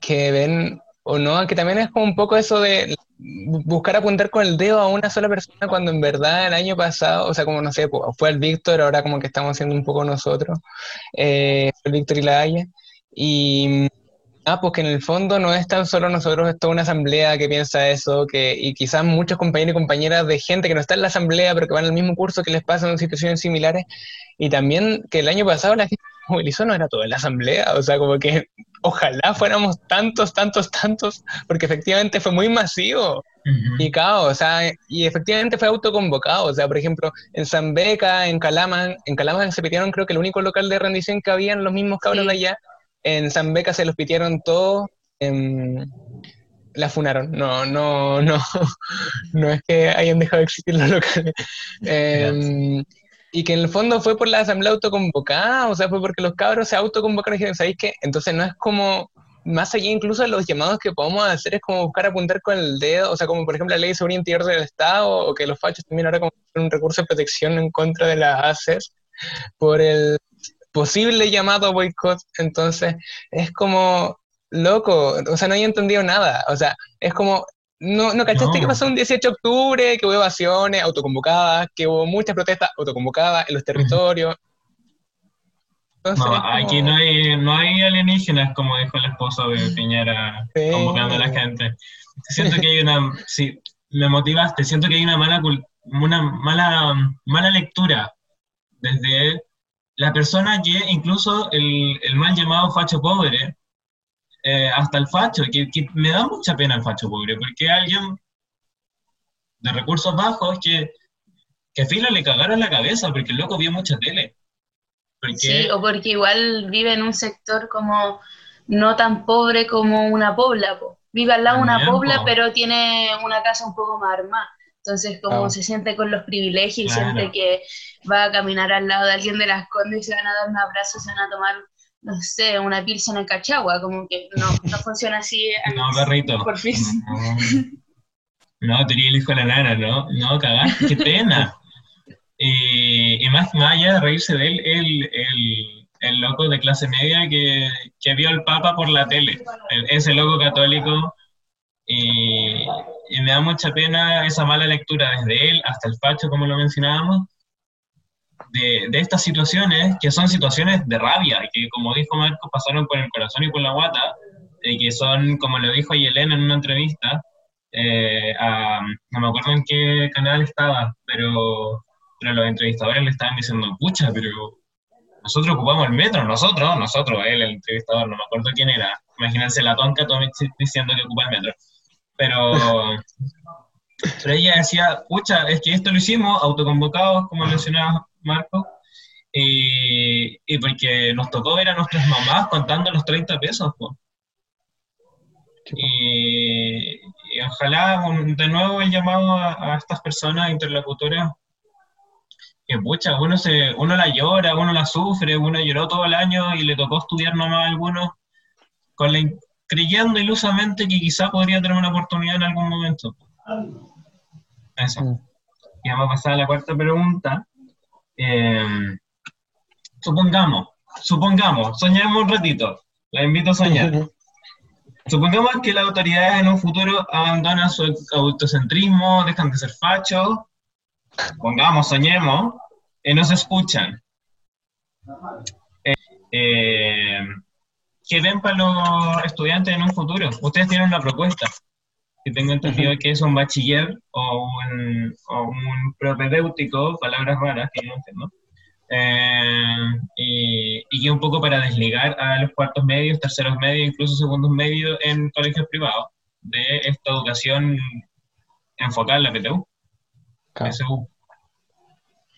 que 0.00 0.30
ven 0.32 0.80
o 1.08 1.18
no, 1.18 1.46
que 1.46 1.54
también 1.54 1.78
es 1.78 1.90
como 1.90 2.04
un 2.04 2.16
poco 2.16 2.36
eso 2.36 2.60
de 2.60 2.94
buscar 3.18 3.96
apuntar 3.96 4.28
con 4.28 4.44
el 4.44 4.56
dedo 4.56 4.80
a 4.80 4.88
una 4.88 5.08
sola 5.08 5.28
persona 5.28 5.68
cuando 5.68 5.90
en 5.90 6.00
verdad 6.00 6.48
el 6.48 6.54
año 6.54 6.76
pasado, 6.76 7.28
o 7.28 7.34
sea, 7.34 7.44
como 7.44 7.62
no 7.62 7.72
sé, 7.72 7.88
fue 8.18 8.30
el 8.30 8.38
Víctor, 8.38 8.80
ahora 8.80 9.02
como 9.02 9.20
que 9.20 9.28
estamos 9.28 9.52
haciendo 9.52 9.74
un 9.74 9.84
poco 9.84 10.04
nosotros, 10.04 10.58
eh, 11.16 11.70
el 11.84 11.92
Víctor 11.92 12.18
y 12.18 12.22
la 12.22 12.40
Haya, 12.40 12.66
y 13.14 13.88
Ah, 14.48 14.60
pues 14.60 14.74
que 14.74 14.80
en 14.80 14.86
el 14.86 15.02
fondo 15.02 15.40
no 15.40 15.52
es 15.52 15.66
tan 15.66 15.86
solo 15.86 16.08
nosotros, 16.08 16.48
es 16.48 16.56
toda 16.56 16.72
una 16.72 16.82
asamblea 16.82 17.36
que 17.36 17.48
piensa 17.48 17.88
eso, 17.88 18.28
que, 18.28 18.54
y 18.56 18.74
quizás 18.74 19.04
muchos 19.04 19.38
compañeros 19.38 19.72
y 19.72 19.74
compañeras 19.74 20.24
de 20.24 20.38
gente 20.38 20.68
que 20.68 20.74
no 20.74 20.80
está 20.80 20.94
en 20.94 21.00
la 21.02 21.08
asamblea, 21.08 21.52
pero 21.52 21.66
que 21.66 21.74
van 21.74 21.84
al 21.84 21.92
mismo 21.92 22.14
curso 22.14 22.44
que 22.44 22.52
les 22.52 22.62
pasan 22.62 22.90
en 22.90 22.98
situaciones 22.98 23.40
similares, 23.40 23.84
y 24.38 24.48
también 24.48 25.02
que 25.10 25.18
el 25.18 25.28
año 25.28 25.44
pasado 25.44 25.74
la 25.74 25.88
gente 25.88 26.02
movilizó 26.28 26.64
no 26.64 26.74
era 26.74 26.86
toda 26.86 27.08
la 27.08 27.16
asamblea, 27.16 27.74
o 27.76 27.82
sea, 27.82 27.98
como 27.98 28.20
que 28.20 28.46
ojalá 28.82 29.34
fuéramos 29.34 29.78
tantos, 29.88 30.32
tantos, 30.32 30.70
tantos, 30.70 31.24
porque 31.46 31.66
efectivamente 31.66 32.20
fue 32.20 32.32
muy 32.32 32.48
masivo. 32.48 33.24
Y 33.78 33.92
caos, 33.92 34.32
o 34.32 34.34
sea, 34.34 34.72
y 34.88 35.06
efectivamente 35.06 35.56
fue 35.56 35.68
autoconvocado, 35.68 36.46
o 36.46 36.54
sea, 36.54 36.66
por 36.66 36.78
ejemplo, 36.78 37.12
en 37.32 37.46
San 37.46 37.74
Beca, 37.74 38.26
en 38.26 38.40
Calaman, 38.40 38.96
en 39.04 39.14
Calaman 39.14 39.52
se 39.52 39.62
pidieron 39.62 39.92
creo 39.92 40.04
que 40.04 40.14
el 40.14 40.18
único 40.18 40.40
local 40.40 40.68
de 40.68 40.80
rendición 40.80 41.22
que 41.22 41.30
habían 41.30 41.62
los 41.62 41.72
mismos 41.72 42.00
cabros 42.00 42.26
de 42.26 42.32
allá, 42.32 42.58
en 43.04 43.30
San 43.30 43.54
Beca 43.54 43.72
se 43.72 43.84
los 43.84 43.94
pidieron 43.94 44.40
todos, 44.44 44.88
la 46.76 46.88
funaron. 46.88 47.30
No, 47.32 47.64
no, 47.64 48.20
no, 48.20 48.38
no 49.32 49.50
es 49.50 49.62
que 49.66 49.90
hayan 49.90 50.18
dejado 50.18 50.38
de 50.38 50.44
existir 50.44 50.74
los 50.74 50.88
locales. 50.90 51.32
Em, 51.82 52.84
y 53.36 53.44
que 53.44 53.52
en 53.52 53.58
el 53.58 53.68
fondo 53.68 54.00
fue 54.00 54.16
por 54.16 54.28
la 54.28 54.40
asamblea 54.40 54.72
autoconvocada, 54.72 55.68
o 55.68 55.74
sea, 55.74 55.90
fue 55.90 56.00
porque 56.00 56.22
los 56.22 56.32
cabros 56.36 56.68
se 56.68 56.76
autoconvocaron 56.76 57.34
y 57.34 57.38
dijeron, 57.38 57.54
¿sabéis 57.54 57.76
qué? 57.78 57.92
Entonces 58.00 58.32
no 58.32 58.42
es 58.44 58.54
como, 58.54 59.10
más 59.44 59.74
allá 59.74 59.90
incluso 59.90 60.22
de 60.22 60.28
los 60.28 60.46
llamados 60.46 60.78
que 60.78 60.92
podemos 60.92 61.22
hacer, 61.22 61.54
es 61.54 61.60
como 61.60 61.84
buscar 61.84 62.06
apuntar 62.06 62.40
con 62.40 62.56
el 62.56 62.78
dedo, 62.78 63.12
o 63.12 63.16
sea, 63.16 63.26
como 63.26 63.44
por 63.44 63.54
ejemplo 63.54 63.76
la 63.76 63.80
ley 63.80 63.90
de 63.90 63.94
seguridad 63.94 64.20
interior 64.20 64.44
del 64.46 64.62
Estado, 64.62 65.10
o 65.10 65.34
que 65.34 65.46
los 65.46 65.60
fachos 65.60 65.84
también 65.84 66.06
ahora 66.06 66.20
como 66.20 66.32
un 66.54 66.70
recurso 66.70 67.02
de 67.02 67.08
protección 67.08 67.58
en 67.58 67.70
contra 67.70 68.06
de 68.06 68.16
las 68.16 68.42
ACES, 68.42 68.94
por 69.58 69.82
el 69.82 70.16
posible 70.72 71.30
llamado 71.30 71.74
boicot, 71.74 72.18
entonces 72.38 72.94
es 73.30 73.52
como 73.52 74.18
loco, 74.48 75.16
o 75.30 75.36
sea, 75.36 75.46
no 75.46 75.54
he 75.56 75.62
entendido 75.62 76.02
nada, 76.02 76.42
o 76.48 76.56
sea, 76.56 76.74
es 77.00 77.12
como, 77.12 77.44
no, 77.78 78.14
no 78.14 78.24
cachaste 78.24 78.60
que 78.60 78.66
pasó 78.66 78.86
un 78.86 78.94
18 78.94 79.28
de 79.28 79.32
octubre, 79.34 79.98
que 79.98 80.06
hubo 80.06 80.14
evasiones 80.14 80.82
autoconvocadas, 80.82 81.68
que 81.74 81.86
hubo 81.86 82.06
muchas 82.06 82.34
protestas 82.34 82.70
autoconvocadas 82.76 83.48
en 83.48 83.54
los 83.54 83.64
territorios. 83.64 84.34
no, 86.04 86.34
aquí 86.34 86.80
no 86.82 86.94
hay, 86.94 87.36
no 87.36 87.56
hay 87.56 87.82
alienígenas, 87.82 88.54
como 88.54 88.78
dijo 88.78 88.96
el 88.96 89.06
esposo 89.06 89.48
de 89.48 89.70
Piñera, 89.70 90.48
convocando 90.72 91.16
a 91.16 91.18
la 91.18 91.28
gente. 91.28 91.76
Siento 92.28 92.60
que 92.60 92.66
hay 92.66 92.80
una, 92.80 93.12
sí, 93.26 93.60
me 93.90 94.08
motivaste, 94.08 94.64
siento 94.64 94.88
que 94.88 94.94
hay 94.94 95.04
una 95.04 95.18
mala, 95.18 95.42
una 95.84 96.22
mala, 96.22 96.94
mala 97.26 97.50
lectura 97.50 98.10
desde 98.80 99.42
la 99.96 100.12
persona 100.12 100.60
que 100.62 100.80
incluso 100.88 101.50
el, 101.52 101.98
el 102.02 102.16
mal 102.16 102.34
llamado 102.34 102.70
facho 102.70 103.00
pobre, 103.00 103.56
eh, 104.48 104.70
hasta 104.70 104.98
el 104.98 105.08
facho, 105.08 105.42
que, 105.50 105.68
me 105.94 106.10
da 106.10 106.24
mucha 106.28 106.54
pena 106.54 106.76
el 106.76 106.82
facho 106.82 107.10
pobre, 107.10 107.36
porque 107.36 107.68
alguien 107.68 108.16
de 109.58 109.72
recursos 109.72 110.14
bajos 110.14 110.60
que, 110.62 110.92
que 111.74 111.84
filo 111.84 112.08
le 112.10 112.22
cagaron 112.22 112.60
la 112.60 112.70
cabeza, 112.70 113.12
porque 113.12 113.32
el 113.32 113.38
loco 113.38 113.58
vio 113.58 113.72
mucha 113.72 113.98
tele. 113.98 114.36
Sí, 115.36 115.68
o 115.68 115.80
porque 115.80 116.10
igual 116.10 116.70
vive 116.70 116.92
en 116.92 117.02
un 117.02 117.12
sector 117.12 117.68
como 117.68 118.20
no 118.68 118.94
tan 118.94 119.26
pobre 119.26 119.66
como 119.66 120.06
una 120.06 120.36
pobla, 120.36 120.78
vive 121.10 121.32
al 121.32 121.42
lado 121.42 121.56
de 121.56 121.62
una 121.64 121.84
pobla, 121.84 122.22
pero 122.24 122.52
tiene 122.52 123.08
una 123.24 123.42
casa 123.42 123.66
un 123.66 123.74
poco 123.74 123.98
más 123.98 124.16
armada. 124.16 124.48
Entonces, 124.76 125.18
como 125.20 125.50
se 125.50 125.64
siente 125.64 125.96
con 125.96 126.12
los 126.12 126.22
privilegios 126.22 126.86
y 126.86 126.88
siente 126.88 127.32
que 127.32 127.62
va 128.08 128.24
a 128.26 128.30
caminar 128.30 128.70
al 128.70 128.86
lado 128.86 129.06
de 129.06 129.12
alguien 129.14 129.38
de 129.38 129.46
las 129.46 129.68
condes 129.70 130.02
y 130.02 130.02
se 130.04 130.14
van 130.14 130.28
a 130.28 130.34
dar 130.34 130.48
un 130.50 130.56
abrazo, 130.56 131.00
se 131.00 131.10
van 131.10 131.18
a 131.18 131.30
tomar, 131.30 131.56
no 132.06 132.14
sé, 132.22 132.58
una 132.60 132.84
pilsen 132.84 133.16
en 133.16 133.24
Cachagua, 133.26 133.80
como 133.80 134.06
que 134.08 134.28
no, 134.36 134.46
no 134.62 134.78
funciona 134.78 135.18
así. 135.18 135.50
no, 135.74 135.90
perrito. 135.92 136.38
Por 136.44 136.56
fin. 136.56 136.76
No, 138.60 138.86
tenía 138.86 139.08
el 139.08 139.16
hijo 139.16 139.32
de 139.32 139.44
la 139.44 139.44
nana, 139.44 139.74
¿no? 139.74 140.08
No, 140.12 140.38
cagaste, 140.38 140.86
qué 140.86 140.96
pena. 140.96 141.54
y 142.38 143.28
más, 143.30 143.52
más 143.54 143.74
allá 143.74 143.94
de 143.94 144.00
reírse 144.00 144.36
de 144.36 144.46
él, 144.46 144.60
el, 144.64 145.10
el, 145.12 145.88
el 146.00 146.20
loco 146.20 146.48
de 146.48 146.60
clase 146.60 146.86
media 146.88 147.28
que, 147.28 147.68
que, 148.00 148.14
vio 148.14 148.28
al 148.28 148.44
Papa 148.44 148.76
por 148.76 148.88
la 148.88 149.06
tele, 149.06 149.42
ese 149.88 150.14
loco 150.14 150.38
católico. 150.38 151.14
Y, 151.88 152.66
y 153.10 153.20
me 153.22 153.30
da 153.30 153.40
mucha 153.40 153.72
pena 153.72 154.26
esa 154.26 154.44
mala 154.44 154.66
lectura 154.66 155.10
desde 155.18 155.50
él 155.50 155.62
hasta 155.64 155.88
el 155.88 155.96
facho, 156.00 156.28
como 156.28 156.46
lo 156.46 156.56
mencionábamos, 156.56 157.28
de, 158.52 158.86
de, 158.90 158.98
estas 158.98 159.22
situaciones 159.22 159.96
que 160.00 160.10
son 160.10 160.28
situaciones 160.28 160.86
de 160.86 160.98
rabia, 160.98 161.40
que 161.52 161.68
como 161.70 161.94
dijo 161.94 162.16
Marco, 162.16 162.48
pasaron 162.50 162.86
por 162.86 162.98
el 162.98 163.08
corazón 163.10 163.44
y 163.44 163.50
por 163.50 163.60
la 163.60 163.72
guata, 163.72 164.14
y 164.62 164.78
que 164.78 164.90
son, 164.90 165.36
como 165.38 165.58
lo 165.58 165.72
dijo 165.72 165.94
Yelena 165.94 166.34
en 166.34 166.42
una 166.42 166.54
entrevista, 166.54 167.22
eh, 167.72 168.34
no 169.10 169.20
me 169.20 169.28
acuerdo 169.28 169.52
en 169.52 169.64
qué 169.64 170.10
canal 170.14 170.42
estaba, 170.42 170.94
pero, 171.04 171.84
pero 172.20 172.34
los 172.34 172.46
entrevistadores 172.46 173.02
le 173.02 173.10
estaban 173.10 173.36
diciendo, 173.36 173.76
pucha, 173.78 174.10
pero 174.12 174.58
nosotros 175.22 175.56
ocupamos 175.56 175.86
el 175.86 175.92
metro, 175.92 176.24
nosotros, 176.24 176.78
nosotros, 176.78 177.20
él, 177.26 177.42
el 177.42 177.50
entrevistador, 177.52 178.08
no 178.08 178.16
me 178.16 178.22
acuerdo 178.24 178.50
quién 178.54 178.70
era, 178.70 178.98
imagínense 179.18 179.62
la 179.62 179.76
tonca 179.76 180.06
diciendo 180.58 180.94
que 180.94 181.02
ocupa 181.02 181.24
el 181.24 181.30
metro 181.30 181.52
pero, 182.16 182.52
pero 184.22 184.34
ella 184.34 184.54
decía, 184.56 185.04
pucha, 185.08 185.48
es 185.48 185.60
que 185.60 185.72
esto 185.72 185.90
lo 185.90 185.98
hicimos 185.98 186.42
autoconvocados, 186.42 187.28
como 187.28 187.46
mencionaba 187.46 188.06
Marco, 188.26 188.66
y, 189.32 190.36
y, 190.46 190.58
porque 190.58 191.12
nos 191.14 191.30
tocó 191.30 191.56
ver 191.56 191.68
a 191.68 191.74
nuestras 191.74 192.06
mamás 192.08 192.48
contando 192.48 192.90
los 192.90 193.04
30 193.04 193.38
pesos. 193.38 193.72
Y, 195.74 197.00
ojalá 197.44 198.02
de 198.24 198.48
nuevo 198.48 198.80
el 198.80 198.90
llamado 198.90 199.36
a, 199.36 199.76
estas 199.76 200.00
personas 200.00 200.50
interlocutoras 200.50 201.32
que 202.66 202.78
pucha, 202.78 203.20
uno, 203.20 203.36
se, 203.36 203.74
uno 203.74 203.96
la 203.96 204.08
llora, 204.08 204.56
uno 204.56 204.72
la 204.72 204.84
sufre, 204.86 205.36
uno 205.36 205.60
lloró 205.60 205.86
todo 205.86 206.04
el 206.04 206.14
año 206.14 206.54
y 206.56 206.64
le 206.64 206.74
tocó 206.74 206.98
estudiar 206.98 207.36
nomás 207.36 207.64
a 207.64 207.68
algunos 207.68 208.10
con 208.96 209.12
la, 209.12 209.20
creyendo 209.66 210.18
ilusamente 210.18 210.88
que 210.88 210.98
quizá 210.98 211.30
podría 211.30 211.60
tener 211.60 211.76
una 211.76 211.90
oportunidad 211.90 212.36
en 212.36 212.42
algún 212.44 212.68
momento. 212.68 213.14
Eso. 214.76 215.02
Mm. 215.02 215.18
Y 215.84 215.90
vamos 215.90 216.06
a 216.06 216.10
pasar 216.10 216.32
a 216.32 216.36
la 216.36 216.46
cuarta 216.46 216.74
pregunta. 216.74 217.46
Em, 218.16 218.98
supongamos, 220.00 220.68
supongamos, 221.02 221.78
soñemos 221.78 222.22
un 222.22 222.28
ratito. 222.28 222.80
La 223.10 223.24
invito 223.24 223.50
a 223.50 223.54
soñar. 223.54 223.92
supongamos 225.06 225.60
que 225.62 225.72
las 225.72 225.84
autoridades 225.84 226.40
en 226.40 226.48
un 226.48 226.58
futuro 226.58 227.06
abandonan 227.12 227.70
su 227.70 227.94
autocentrismo, 228.12 229.24
dejan 229.24 229.50
de 229.50 229.58
ser 229.58 229.70
fachos. 229.78 230.38
Pongamos, 231.38 231.88
soñemos, 231.88 232.54
y 233.02 233.14
no 233.14 233.24
se 233.24 233.34
escuchan. 233.34 234.02
Eh, 235.84 235.94
eh, 236.32 237.26
¿qué 238.08 238.20
ven 238.20 238.40
para 238.40 238.56
los 238.56 239.24
estudiantes 239.24 239.74
en 239.74 239.82
un 239.82 239.92
futuro? 239.92 240.30
Ustedes 240.42 240.68
tienen 240.68 240.88
una 240.88 241.00
propuesta, 241.00 241.46
que 242.24 242.32
tengo 242.32 242.52
entendido 242.52 242.92
que 242.98 243.12
es 243.12 243.20
un 243.22 243.34
bachiller 243.34 243.96
o 244.10 244.48
un, 244.48 245.14
o 245.28 245.42
un 245.42 245.75
propedéutico, 245.94 246.96
palabras 246.98 247.38
raras 247.40 247.70
que 247.72 247.86
no 247.86 247.94
entiendo, 247.94 248.32
eh, 248.88 250.00
y, 250.16 250.84
y 250.90 251.08
un 251.08 251.18
poco 251.18 251.40
para 251.40 251.60
desligar 251.60 252.16
a 252.20 252.42
los 252.42 252.52
cuartos 252.52 252.84
medios, 252.84 253.20
terceros 253.20 253.56
medios, 253.58 253.88
incluso 253.88 254.16
segundos 254.16 254.50
medios 254.50 254.98
en 255.02 255.30
colegios 255.30 255.66
privados 255.70 256.06
de 256.42 256.78
esta 256.84 257.10
educación 257.10 257.78
enfocada 258.76 259.18
en 259.18 259.24
la 259.24 259.32
PTU. 259.32 259.68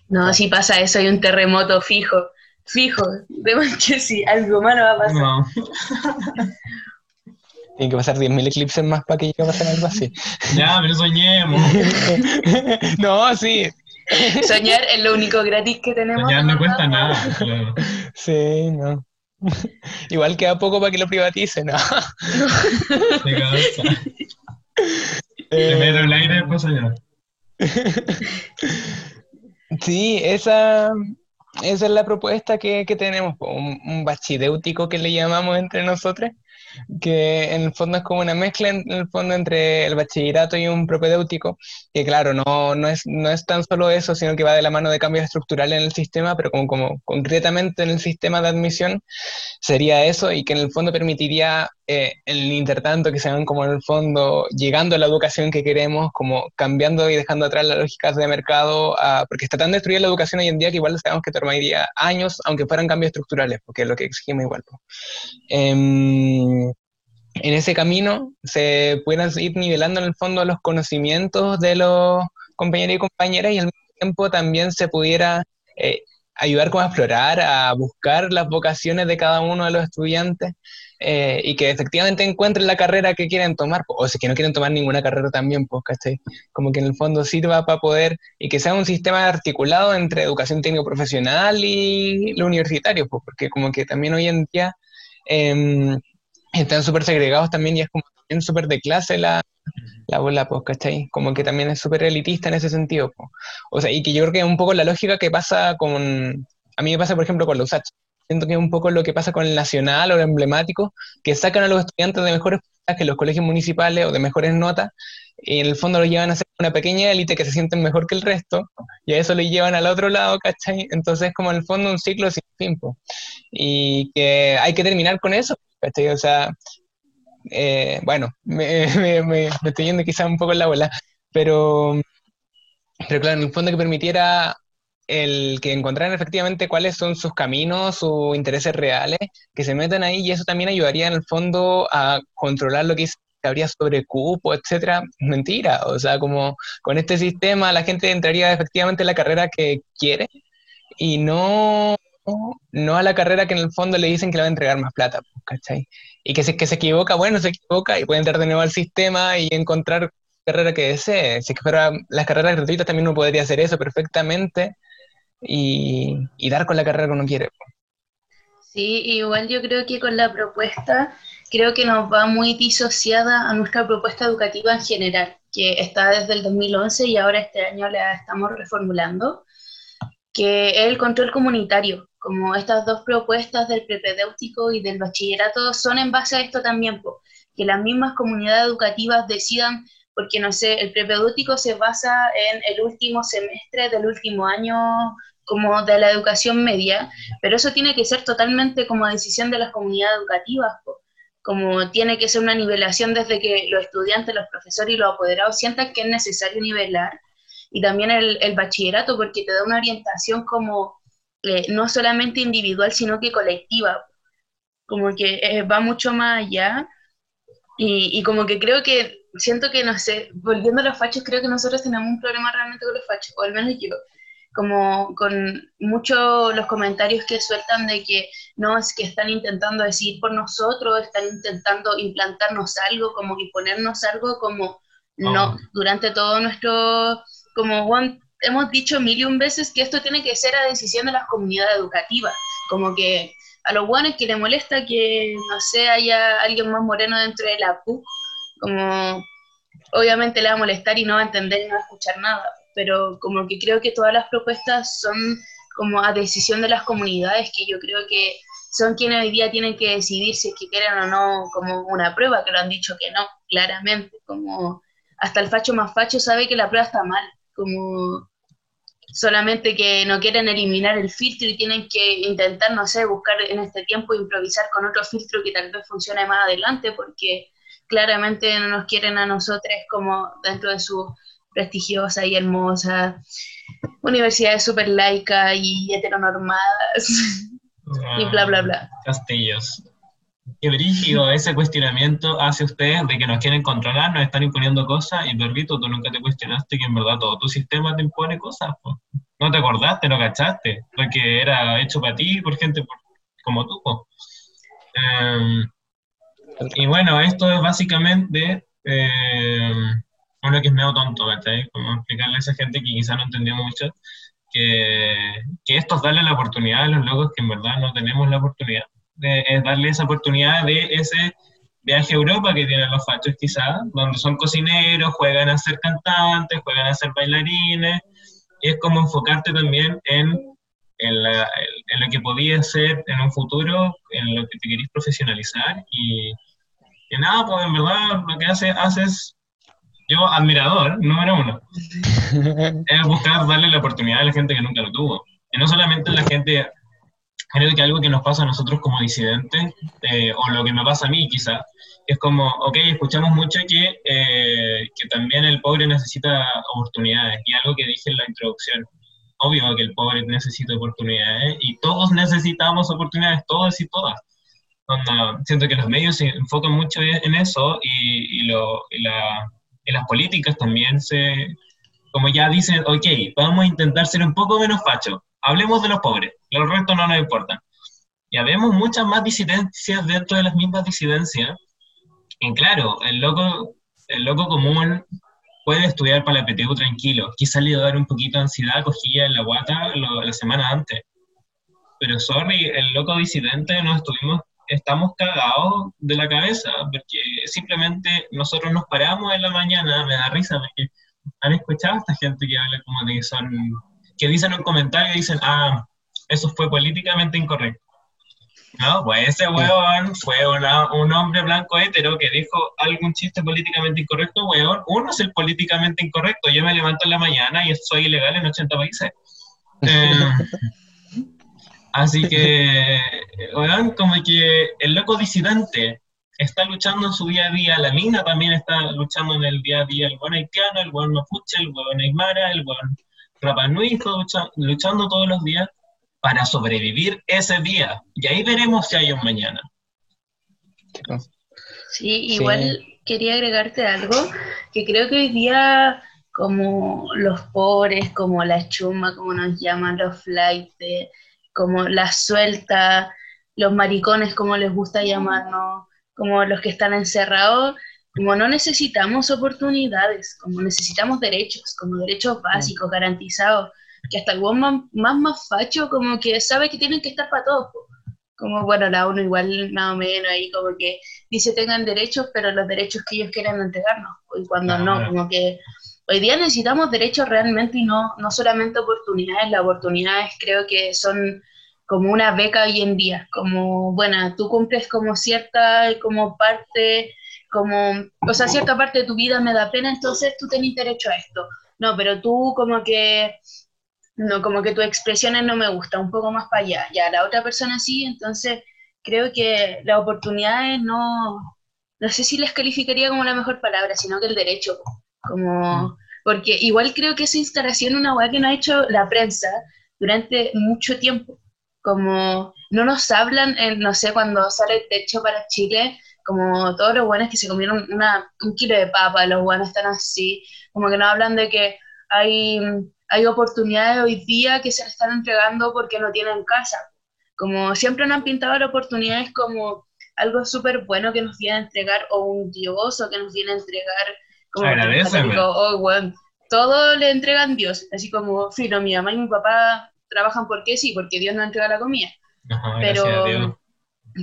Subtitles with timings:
[0.08, 2.16] No, si pasa eso hay un terremoto fijo.
[2.64, 3.54] Fijo, de
[3.86, 5.14] que sí, algo malo va a pasar.
[5.14, 5.46] No.
[7.78, 10.12] Tienen que pasar 10.000 eclipses más para que llegue a pasar algo así.
[10.56, 11.62] Ya, pero soñemos.
[12.98, 13.68] no, sí.
[14.44, 16.22] Soñar es lo único gratis que tenemos.
[16.22, 17.14] Soñar no cuesta nada.
[18.14, 19.06] Sí, no.
[20.10, 21.76] Igual queda poco para que lo privaticen, ¿no?
[25.48, 26.96] Primero el aire, después soñar.
[29.82, 30.90] Sí, esa,
[31.62, 36.32] esa es la propuesta que, tenemos, un, un, bachidéutico que le llamamos entre nosotros,
[37.00, 40.68] que en el fondo es como una mezcla en el fondo entre el bachillerato y
[40.68, 41.58] un propedéutico,
[41.92, 44.70] que claro, no, no, es, no es tan solo eso, sino que va de la
[44.70, 48.48] mano de cambios estructurales en el sistema, pero como, como concretamente en el sistema de
[48.48, 49.02] admisión
[49.60, 53.46] sería eso y que en el fondo permitiría eh, en el intertanto que se van
[53.46, 57.64] como en el fondo llegando a la educación que queremos, como cambiando y dejando atrás
[57.64, 58.94] las lógicas de mercado,
[59.30, 62.42] porque está tan destruida la educación hoy en día que igual sabemos que tomaría años,
[62.44, 64.62] aunque fueran cambios estructurales, porque es lo que exigimos igual.
[65.48, 72.22] Em, en ese camino se puedan ir nivelando en el fondo los conocimientos de los
[72.56, 75.42] compañeros y compañeras y al mismo tiempo también se pudiera
[75.76, 76.02] eh,
[76.34, 80.52] ayudar como a explorar, a buscar las vocaciones de cada uno de los estudiantes
[81.00, 84.52] eh, y que efectivamente encuentren la carrera que quieren tomar, o si que no quieren
[84.52, 86.20] tomar ninguna carrera también, pues, ¿cachai?
[86.52, 90.22] Como que en el fondo sirva para poder, y que sea un sistema articulado entre
[90.22, 94.74] educación técnico profesional y lo universitario, pues, porque como que también hoy en día
[95.26, 96.00] em,
[96.52, 99.42] están súper segregados también y es como también súper de clase la,
[100.08, 101.08] la bola, pues, ¿cachai?
[101.10, 103.28] Como que también es súper elitista en ese sentido, pues.
[103.70, 106.46] O sea, y que yo creo que es un poco la lógica que pasa con,
[106.76, 107.88] a mí me pasa, por ejemplo, con la USACH.
[108.28, 111.34] Siento que es un poco lo que pasa con el nacional o el emblemático, que
[111.34, 112.60] sacan a los estudiantes de mejores
[112.96, 114.90] que los colegios municipales o de mejores notas,
[115.36, 118.06] y en el fondo lo llevan a ser una pequeña élite que se sienten mejor
[118.06, 118.70] que el resto,
[119.04, 120.86] y a eso lo llevan al otro lado, ¿cachai?
[120.90, 122.78] Entonces es como en el fondo un ciclo sin fin,
[123.50, 126.08] y que hay que terminar con eso, ¿cachai?
[126.08, 126.50] O sea,
[127.50, 130.90] eh, bueno, me, estoy yendo quizá un poco en la bola,
[131.32, 132.00] pero,
[133.08, 134.56] pero claro, en el fondo que permitiera
[135.08, 139.18] el que encontraran efectivamente cuáles son sus caminos, sus intereses reales,
[139.54, 143.08] que se metan ahí y eso también ayudaría en el fondo a controlar lo que
[143.42, 145.02] habría sobre cupo, etcétera.
[145.20, 149.80] Mentira, o sea, como con este sistema la gente entraría efectivamente en la carrera que
[149.98, 150.28] quiere
[150.98, 151.96] y no,
[152.72, 154.78] no a la carrera que en el fondo le dicen que le va a entregar
[154.78, 155.88] más plata, ¿cachai?
[156.24, 158.70] Y que si que se equivoca, bueno, se equivoca y puede entrar de nuevo al
[158.70, 160.10] sistema y encontrar
[160.44, 161.42] carrera que desee.
[161.42, 164.76] Si es que fuera las carreras gratuitas también uno podría hacer eso perfectamente
[165.40, 167.50] y, dar con la carrera que uno quiere.
[168.72, 171.16] Sí, igual yo creo que con la propuesta,
[171.50, 176.34] creo que nos va muy disociada a nuestra propuesta educativa en general, que está desde
[176.34, 179.44] el 2011 y ahora este año la estamos reformulando,
[180.32, 185.98] que es el control comunitario, como estas dos propuestas del prepedéutico y del bachillerato son
[185.98, 187.02] en base a esto también,
[187.56, 189.84] que las mismas comunidades educativas decidan
[190.18, 192.12] porque no sé, el prepedéutico se basa
[192.50, 194.74] en el último semestre del último año
[195.44, 197.08] como de la educación media,
[197.40, 200.72] pero eso tiene que ser totalmente como decisión de las comunidades educativas,
[201.40, 205.56] como tiene que ser una nivelación desde que los estudiantes, los profesores y los apoderados
[205.56, 207.20] sientan que es necesario nivelar,
[207.70, 210.98] y también el, el bachillerato, porque te da una orientación como
[211.44, 214.04] eh, no solamente individual, sino que colectiva,
[214.84, 216.88] como que eh, va mucho más allá,
[217.78, 221.40] y, y como que creo que siento que, no sé, volviendo a los fachos, creo
[221.40, 223.94] que nosotros tenemos un problema realmente con los fachos, o al menos yo,
[224.54, 230.18] como con muchos los comentarios que sueltan de que no, es que están intentando decir
[230.20, 234.80] por nosotros, están intentando implantarnos algo, como ponernos algo, como
[235.16, 235.56] no, oh.
[235.72, 237.22] durante todo nuestro,
[237.54, 237.88] como
[238.40, 241.26] hemos dicho mil y un veces que esto tiene que ser a decisión de las
[241.28, 242.34] comunidades educativas,
[242.70, 243.32] como que
[243.64, 247.58] a los buenos que le molesta que, no sé, haya alguien más moreno dentro de
[247.58, 248.04] la PUC,
[248.60, 249.24] como
[249.92, 252.18] obviamente le va a molestar y no va a entender y no va a escuchar
[252.18, 252.44] nada,
[252.74, 255.38] pero como que creo que todas las propuestas son
[255.76, 258.36] como a decisión de las comunidades que yo creo que
[258.70, 262.14] son quienes hoy día tienen que decidir si es que quieren o no como una
[262.14, 264.82] prueba, que lo han dicho que no, claramente, como
[265.18, 268.28] hasta el facho más facho sabe que la prueba está mal, como
[269.12, 273.60] solamente que no quieren eliminar el filtro y tienen que intentar, no sé, buscar en
[273.60, 277.50] este tiempo improvisar con otro filtro que tal vez funcione más adelante, porque
[277.88, 281.14] claramente no nos quieren a nosotros como dentro de su
[281.52, 283.20] prestigiosa y hermosa
[284.02, 287.08] universidades super laica y heteronormadas
[288.18, 288.90] y bla, bla, bla.
[289.04, 289.82] Castillos.
[290.60, 295.26] Qué brígido ese cuestionamiento hacia ustedes de que nos quieren controlar, nos están imponiendo cosas
[295.26, 298.70] y perrito, tú nunca te cuestionaste que en verdad todo tu sistema te impone cosas.
[299.40, 302.84] No te acordaste, no cachaste, porque era hecho para ti por gente
[303.44, 303.80] como tú.
[306.74, 309.72] Y bueno, esto es básicamente eh,
[310.42, 311.68] que es medio tonto, ¿cachai?
[311.70, 313.90] Como explicarle a esa gente que quizá no entendió mucho,
[314.50, 315.14] que,
[315.64, 318.38] que esto es darle la oportunidad a los locos que en verdad no tenemos la
[318.38, 318.84] oportunidad.
[319.14, 321.32] De, es darle esa oportunidad de ese
[321.82, 326.60] viaje a Europa que tienen los fachos quizá, donde son cocineros, juegan a ser cantantes,
[326.64, 328.00] juegan a ser bailarines,
[328.62, 330.38] y es como enfocarte también en
[330.98, 336.32] en, lo que podía ser en un futuro, en lo que te querís profesionalizar y,
[337.10, 339.36] Y nada, pues en verdad lo que hace, haces,
[340.08, 341.60] yo admirador, número uno,
[342.86, 345.24] es buscar darle la oportunidad a la gente que nunca lo tuvo.
[345.52, 346.68] Y no solamente la gente,
[347.50, 350.84] creo que algo que nos pasa a nosotros como disidentes, eh, o lo que me
[350.84, 351.64] pasa a mí quizá,
[352.06, 357.74] es como, ok, escuchamos mucho que, eh, que también el pobre necesita oportunidades, y algo
[357.74, 358.84] que dije en la introducción,
[359.38, 364.20] obvio que el pobre necesita oportunidades, y todos necesitamos oportunidades, todos y todas.
[365.44, 369.50] Siento que los medios se enfocan mucho en eso y, y, lo, y, la,
[369.84, 371.56] y las políticas también se,
[372.12, 376.00] como ya dicen, ok, vamos a intentar ser un poco menos fachos, hablemos de los
[376.00, 377.58] pobres, los restos no nos importan.
[378.30, 381.56] Ya vemos muchas más disidencias dentro de las mismas disidencias.
[382.38, 383.74] Y claro, el loco,
[384.08, 385.02] el loco común
[385.64, 387.30] puede estudiar para la PTU tranquilo.
[387.36, 391.00] Quizá le dar un poquito de ansiedad, cogía en la guata la semana antes.
[392.00, 398.72] Pero sorry, el loco disidente no estuvimos, estamos cagados de la cabeza, porque simplemente nosotros
[398.72, 400.90] nos paramos en la mañana, me da risa, porque
[401.40, 403.50] han escuchado a esta gente que habla como de que son
[404.18, 405.86] que dicen un comentario y dicen, ah,
[406.28, 407.80] eso fue políticamente incorrecto.
[408.78, 414.46] No, pues ese huevón fue un hombre blanco hetero que dijo algún chiste políticamente incorrecto,
[414.46, 414.82] huevón.
[414.86, 416.50] Uno es el políticamente incorrecto.
[416.50, 419.10] Yo me levanto en la mañana y soy ilegal en 80 países.
[419.80, 420.12] Eh,
[422.02, 423.00] así que,
[423.54, 426.00] huevón, como que el loco disidente
[426.38, 429.80] está luchando en su día a día, la mina también está luchando en el día
[429.80, 432.78] a día, el buen haitiano, el buen mapuche, el buen aymara, el buen
[433.40, 433.98] Rapa Nui
[434.56, 435.68] luchando todos los días
[436.20, 438.02] para sobrevivir ese día.
[438.14, 439.60] Y ahí veremos si hay un mañana.
[441.90, 444.16] Sí, igual quería agregarte algo,
[444.72, 450.22] que creo que hoy día como los pobres, como la chuma, como nos llaman los
[450.22, 450.76] flights,
[451.58, 453.12] como la suelta,
[453.56, 457.74] los maricones, como les gusta llamarnos, como los que están encerrados,
[458.14, 463.70] como no necesitamos oportunidades, como necesitamos derechos, como derechos básicos, garantizados,
[464.08, 467.44] que hasta el más, más, más facho como que sabe que tienen que estar para
[467.44, 467.66] todos.
[468.36, 472.52] Como, bueno, la ONU igual más o menos ahí como que dice tengan derechos, pero
[472.52, 475.58] los derechos que ellos quieren entregarnos, y cuando no, como que
[476.08, 481.42] hoy día necesitamos derechos realmente y no, no solamente oportunidades, las oportunidades creo que son
[481.86, 487.14] como una beca hoy en día, como, bueno, tú cumples como cierta, como parte
[487.50, 491.10] como, o sea, cierta parte de tu vida me da pena, entonces tú tenés derecho
[491.10, 491.48] a esto.
[491.78, 493.36] No, pero tú como que,
[494.16, 496.86] no, como que tus expresiones no me gustan, un poco más para allá.
[496.92, 498.62] Ya, la otra persona sí, entonces
[499.02, 501.56] creo que las oportunidades no,
[502.00, 504.78] no sé si les calificaría como la mejor palabra, sino que el derecho,
[505.28, 509.08] como, porque igual creo que esa instalación es una hueá que no ha hecho la
[509.08, 509.48] prensa
[510.00, 511.38] durante mucho tiempo,
[511.82, 517.06] como no nos hablan, no sé, cuando sale el techo para Chile, como todos los
[517.06, 520.98] buenos que se comieron una, un kilo de papa, los buenos están así, como que
[520.98, 521.78] no hablan de que
[522.10, 522.60] hay,
[523.08, 526.76] hay oportunidades hoy día que se le están entregando porque no tienen casa.
[527.36, 531.60] Como siempre nos han pintado las oportunidades como algo súper bueno que nos viene a
[531.60, 534.06] entregar o un dios o que nos viene a entregar
[534.52, 536.12] como oh, bueno,
[536.48, 540.92] todo le entregan Dios, así como, filo, mi mamá y mi papá trabajan porque sí,
[540.94, 542.08] porque Dios nos entrega la comida.
[542.80, 543.58] Pero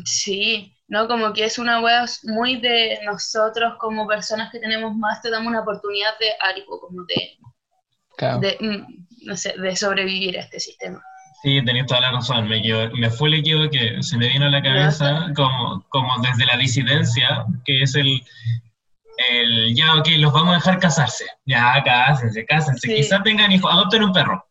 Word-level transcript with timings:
sí, 0.06 0.76
¿no? 0.88 1.08
Como 1.08 1.34
que 1.34 1.46
es 1.46 1.60
una 1.60 1.80
wea 1.82 2.06
muy 2.24 2.58
de 2.58 3.00
nosotros 3.06 3.76
como 3.80 4.08
personas 4.08 4.52
que 4.52 4.60
tenemos 4.60 4.96
más, 4.96 5.22
te 5.22 5.30
damos 5.30 5.48
una 5.48 5.62
oportunidad 5.62 6.18
de 6.20 6.32
algo, 6.42 6.80
como 6.80 7.04
de, 7.06 7.38
de 8.40 8.58
mm, 8.60 9.28
no 9.28 9.38
sé, 9.38 9.54
de 9.58 9.76
sobrevivir 9.76 10.38
a 10.38 10.42
este 10.42 10.60
sistema. 10.60 11.02
Sí, 11.44 11.64
tenías 11.64 11.86
toda 11.86 12.02
la 12.02 12.12
razón, 12.12 12.48
me, 12.48 12.60
me 12.96 13.10
fue 13.12 13.28
el 13.30 13.36
equivoque, 13.36 14.02
se 14.02 14.18
me 14.18 14.28
vino 14.30 14.46
a 14.46 14.50
la 14.50 14.64
cabeza 14.64 15.28
como, 15.36 15.86
como 15.90 16.20
desde 16.24 16.46
la 16.46 16.58
disidencia, 16.58 17.46
que 17.66 17.84
es 17.84 17.94
el, 17.94 18.20
el, 19.18 19.76
ya, 19.76 19.96
ok, 19.96 20.08
los 20.18 20.34
vamos 20.34 20.54
a 20.54 20.58
dejar 20.58 20.80
casarse, 20.80 21.26
ya, 21.46 21.82
cásense, 21.84 22.46
cásense, 22.46 22.88
quizás 22.88 23.24
tengan 23.24 23.52
hijos, 23.52 23.72
adopten 23.72 24.04
un 24.04 24.14
perro, 24.14 24.46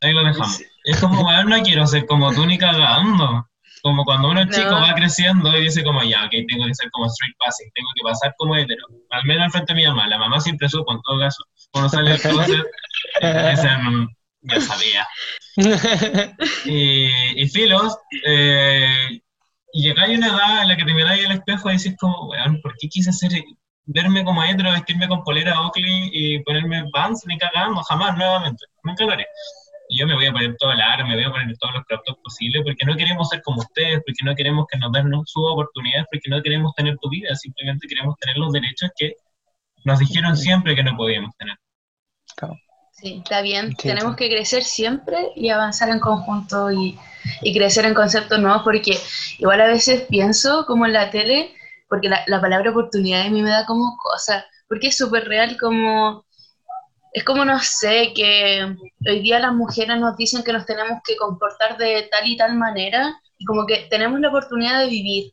ahí 0.00 0.12
lo 0.12 0.24
dejamos. 0.24 0.60
Es 0.84 0.98
como, 0.98 1.22
bueno, 1.22 1.44
no 1.44 1.62
quiero 1.62 1.86
ser 1.86 2.06
como 2.06 2.32
tú 2.32 2.46
ni 2.46 2.58
cagando. 2.58 3.46
Como 3.82 4.04
cuando 4.04 4.28
uno 4.28 4.42
es 4.42 4.50
chico 4.50 4.72
va 4.72 4.94
creciendo 4.94 5.56
y 5.56 5.62
dice 5.62 5.82
como, 5.82 6.02
ya, 6.02 6.24
ok, 6.24 6.32
tengo 6.48 6.66
que 6.66 6.74
ser 6.74 6.90
como 6.90 7.06
street 7.06 7.34
passing, 7.38 7.70
tengo 7.74 7.88
que 7.94 8.02
pasar 8.02 8.34
como 8.36 8.54
hetero. 8.56 8.84
Al 9.10 9.24
menos 9.24 9.44
al 9.44 9.50
frente 9.52 9.72
de 9.72 9.80
mi 9.80 9.86
mamá. 9.86 10.06
La 10.06 10.18
mamá 10.18 10.38
siempre 10.38 10.68
supo, 10.68 10.92
en 10.92 11.00
todo 11.00 11.18
caso. 11.18 11.42
Cuando 11.70 11.88
sale 11.88 12.12
el 12.12 12.20
closet, 12.20 12.66
dicen, 13.50 14.08
ya 14.42 14.60
sabía. 14.60 15.06
y, 16.66 17.42
y 17.42 17.48
filos, 17.48 17.96
eh, 18.26 19.20
y 19.72 19.82
llegáis 19.82 20.14
a 20.14 20.18
una 20.18 20.28
edad 20.28 20.62
en 20.62 20.68
la 20.68 20.76
que 20.76 20.84
te 20.84 20.94
miráis 20.94 21.24
al 21.26 21.32
espejo 21.32 21.70
y 21.70 21.76
decís 21.76 21.96
como, 21.98 22.28
weón, 22.28 22.60
¿por 22.60 22.74
qué 22.78 22.88
quise 22.88 23.10
hacer, 23.10 23.32
verme 23.92 24.24
como 24.24 24.42
hetero, 24.42 24.72
vestirme 24.72 25.08
con 25.08 25.22
polera 25.24 25.60
Oakley 25.60 26.10
y 26.12 26.38
ponerme 26.40 26.84
pants 26.92 27.24
ni 27.26 27.38
cagando? 27.38 27.82
Jamás, 27.82 28.16
nuevamente. 28.16 28.64
Nunca 28.84 29.04
lo 29.04 29.12
haré 29.12 29.26
yo 29.90 30.06
me 30.06 30.14
voy 30.14 30.26
a 30.26 30.32
poner 30.32 30.56
todo 30.56 30.72
el 30.72 30.80
aro, 30.80 31.06
me 31.06 31.14
voy 31.14 31.24
a 31.24 31.30
poner 31.30 31.56
todos 31.58 31.74
los 31.74 31.84
crop 31.84 32.02
posibles, 32.22 32.62
porque 32.64 32.84
no 32.86 32.96
queremos 32.96 33.28
ser 33.28 33.42
como 33.42 33.60
ustedes, 33.60 34.00
porque 34.06 34.24
no 34.24 34.34
queremos 34.34 34.66
que 34.70 34.78
nos 34.78 34.92
den 34.92 35.10
sus 35.26 35.42
oportunidades, 35.50 36.06
porque 36.10 36.30
no 36.30 36.42
queremos 36.42 36.74
tener 36.74 36.96
tu 36.98 37.08
vida, 37.08 37.34
simplemente 37.34 37.86
queremos 37.88 38.16
tener 38.18 38.36
los 38.36 38.52
derechos 38.52 38.90
que 38.96 39.14
nos 39.84 39.98
dijeron 39.98 40.36
siempre 40.36 40.76
que 40.76 40.82
no 40.82 40.96
podíamos 40.96 41.34
tener. 41.36 41.56
Sí, 42.92 43.22
está 43.24 43.40
bien. 43.40 43.74
Tenemos 43.76 44.14
que 44.14 44.28
crecer 44.28 44.62
siempre 44.62 45.30
y 45.34 45.48
avanzar 45.48 45.88
en 45.88 46.00
conjunto 46.00 46.70
y, 46.70 46.98
y, 47.40 47.54
crecer 47.54 47.86
en 47.86 47.94
conceptos 47.94 48.38
nuevos, 48.38 48.62
porque 48.62 48.98
igual 49.38 49.60
a 49.62 49.68
veces 49.68 50.02
pienso 50.02 50.66
como 50.66 50.84
en 50.84 50.92
la 50.92 51.10
tele, 51.10 51.54
porque 51.90 52.08
la, 52.08 52.22
la 52.26 52.40
palabra 52.40 52.70
oportunidad 52.70 53.26
a 53.26 53.30
mí 53.30 53.42
me 53.42 53.50
da 53.50 53.66
como 53.66 53.98
cosa, 53.98 54.46
porque 54.68 54.88
es 54.88 54.96
súper 54.96 55.28
real 55.28 55.58
como 55.60 56.24
es 57.12 57.24
como, 57.24 57.44
no 57.44 57.58
sé, 57.60 58.12
que 58.14 58.76
hoy 59.08 59.20
día 59.20 59.40
las 59.40 59.52
mujeres 59.52 59.98
nos 59.98 60.16
dicen 60.16 60.44
que 60.44 60.52
nos 60.52 60.66
tenemos 60.66 61.00
que 61.04 61.16
comportar 61.16 61.76
de 61.76 62.08
tal 62.10 62.26
y 62.26 62.36
tal 62.36 62.56
manera 62.56 63.20
y 63.38 63.44
como 63.44 63.66
que 63.66 63.88
tenemos 63.90 64.20
la 64.20 64.28
oportunidad 64.28 64.80
de 64.80 64.88
vivir. 64.88 65.32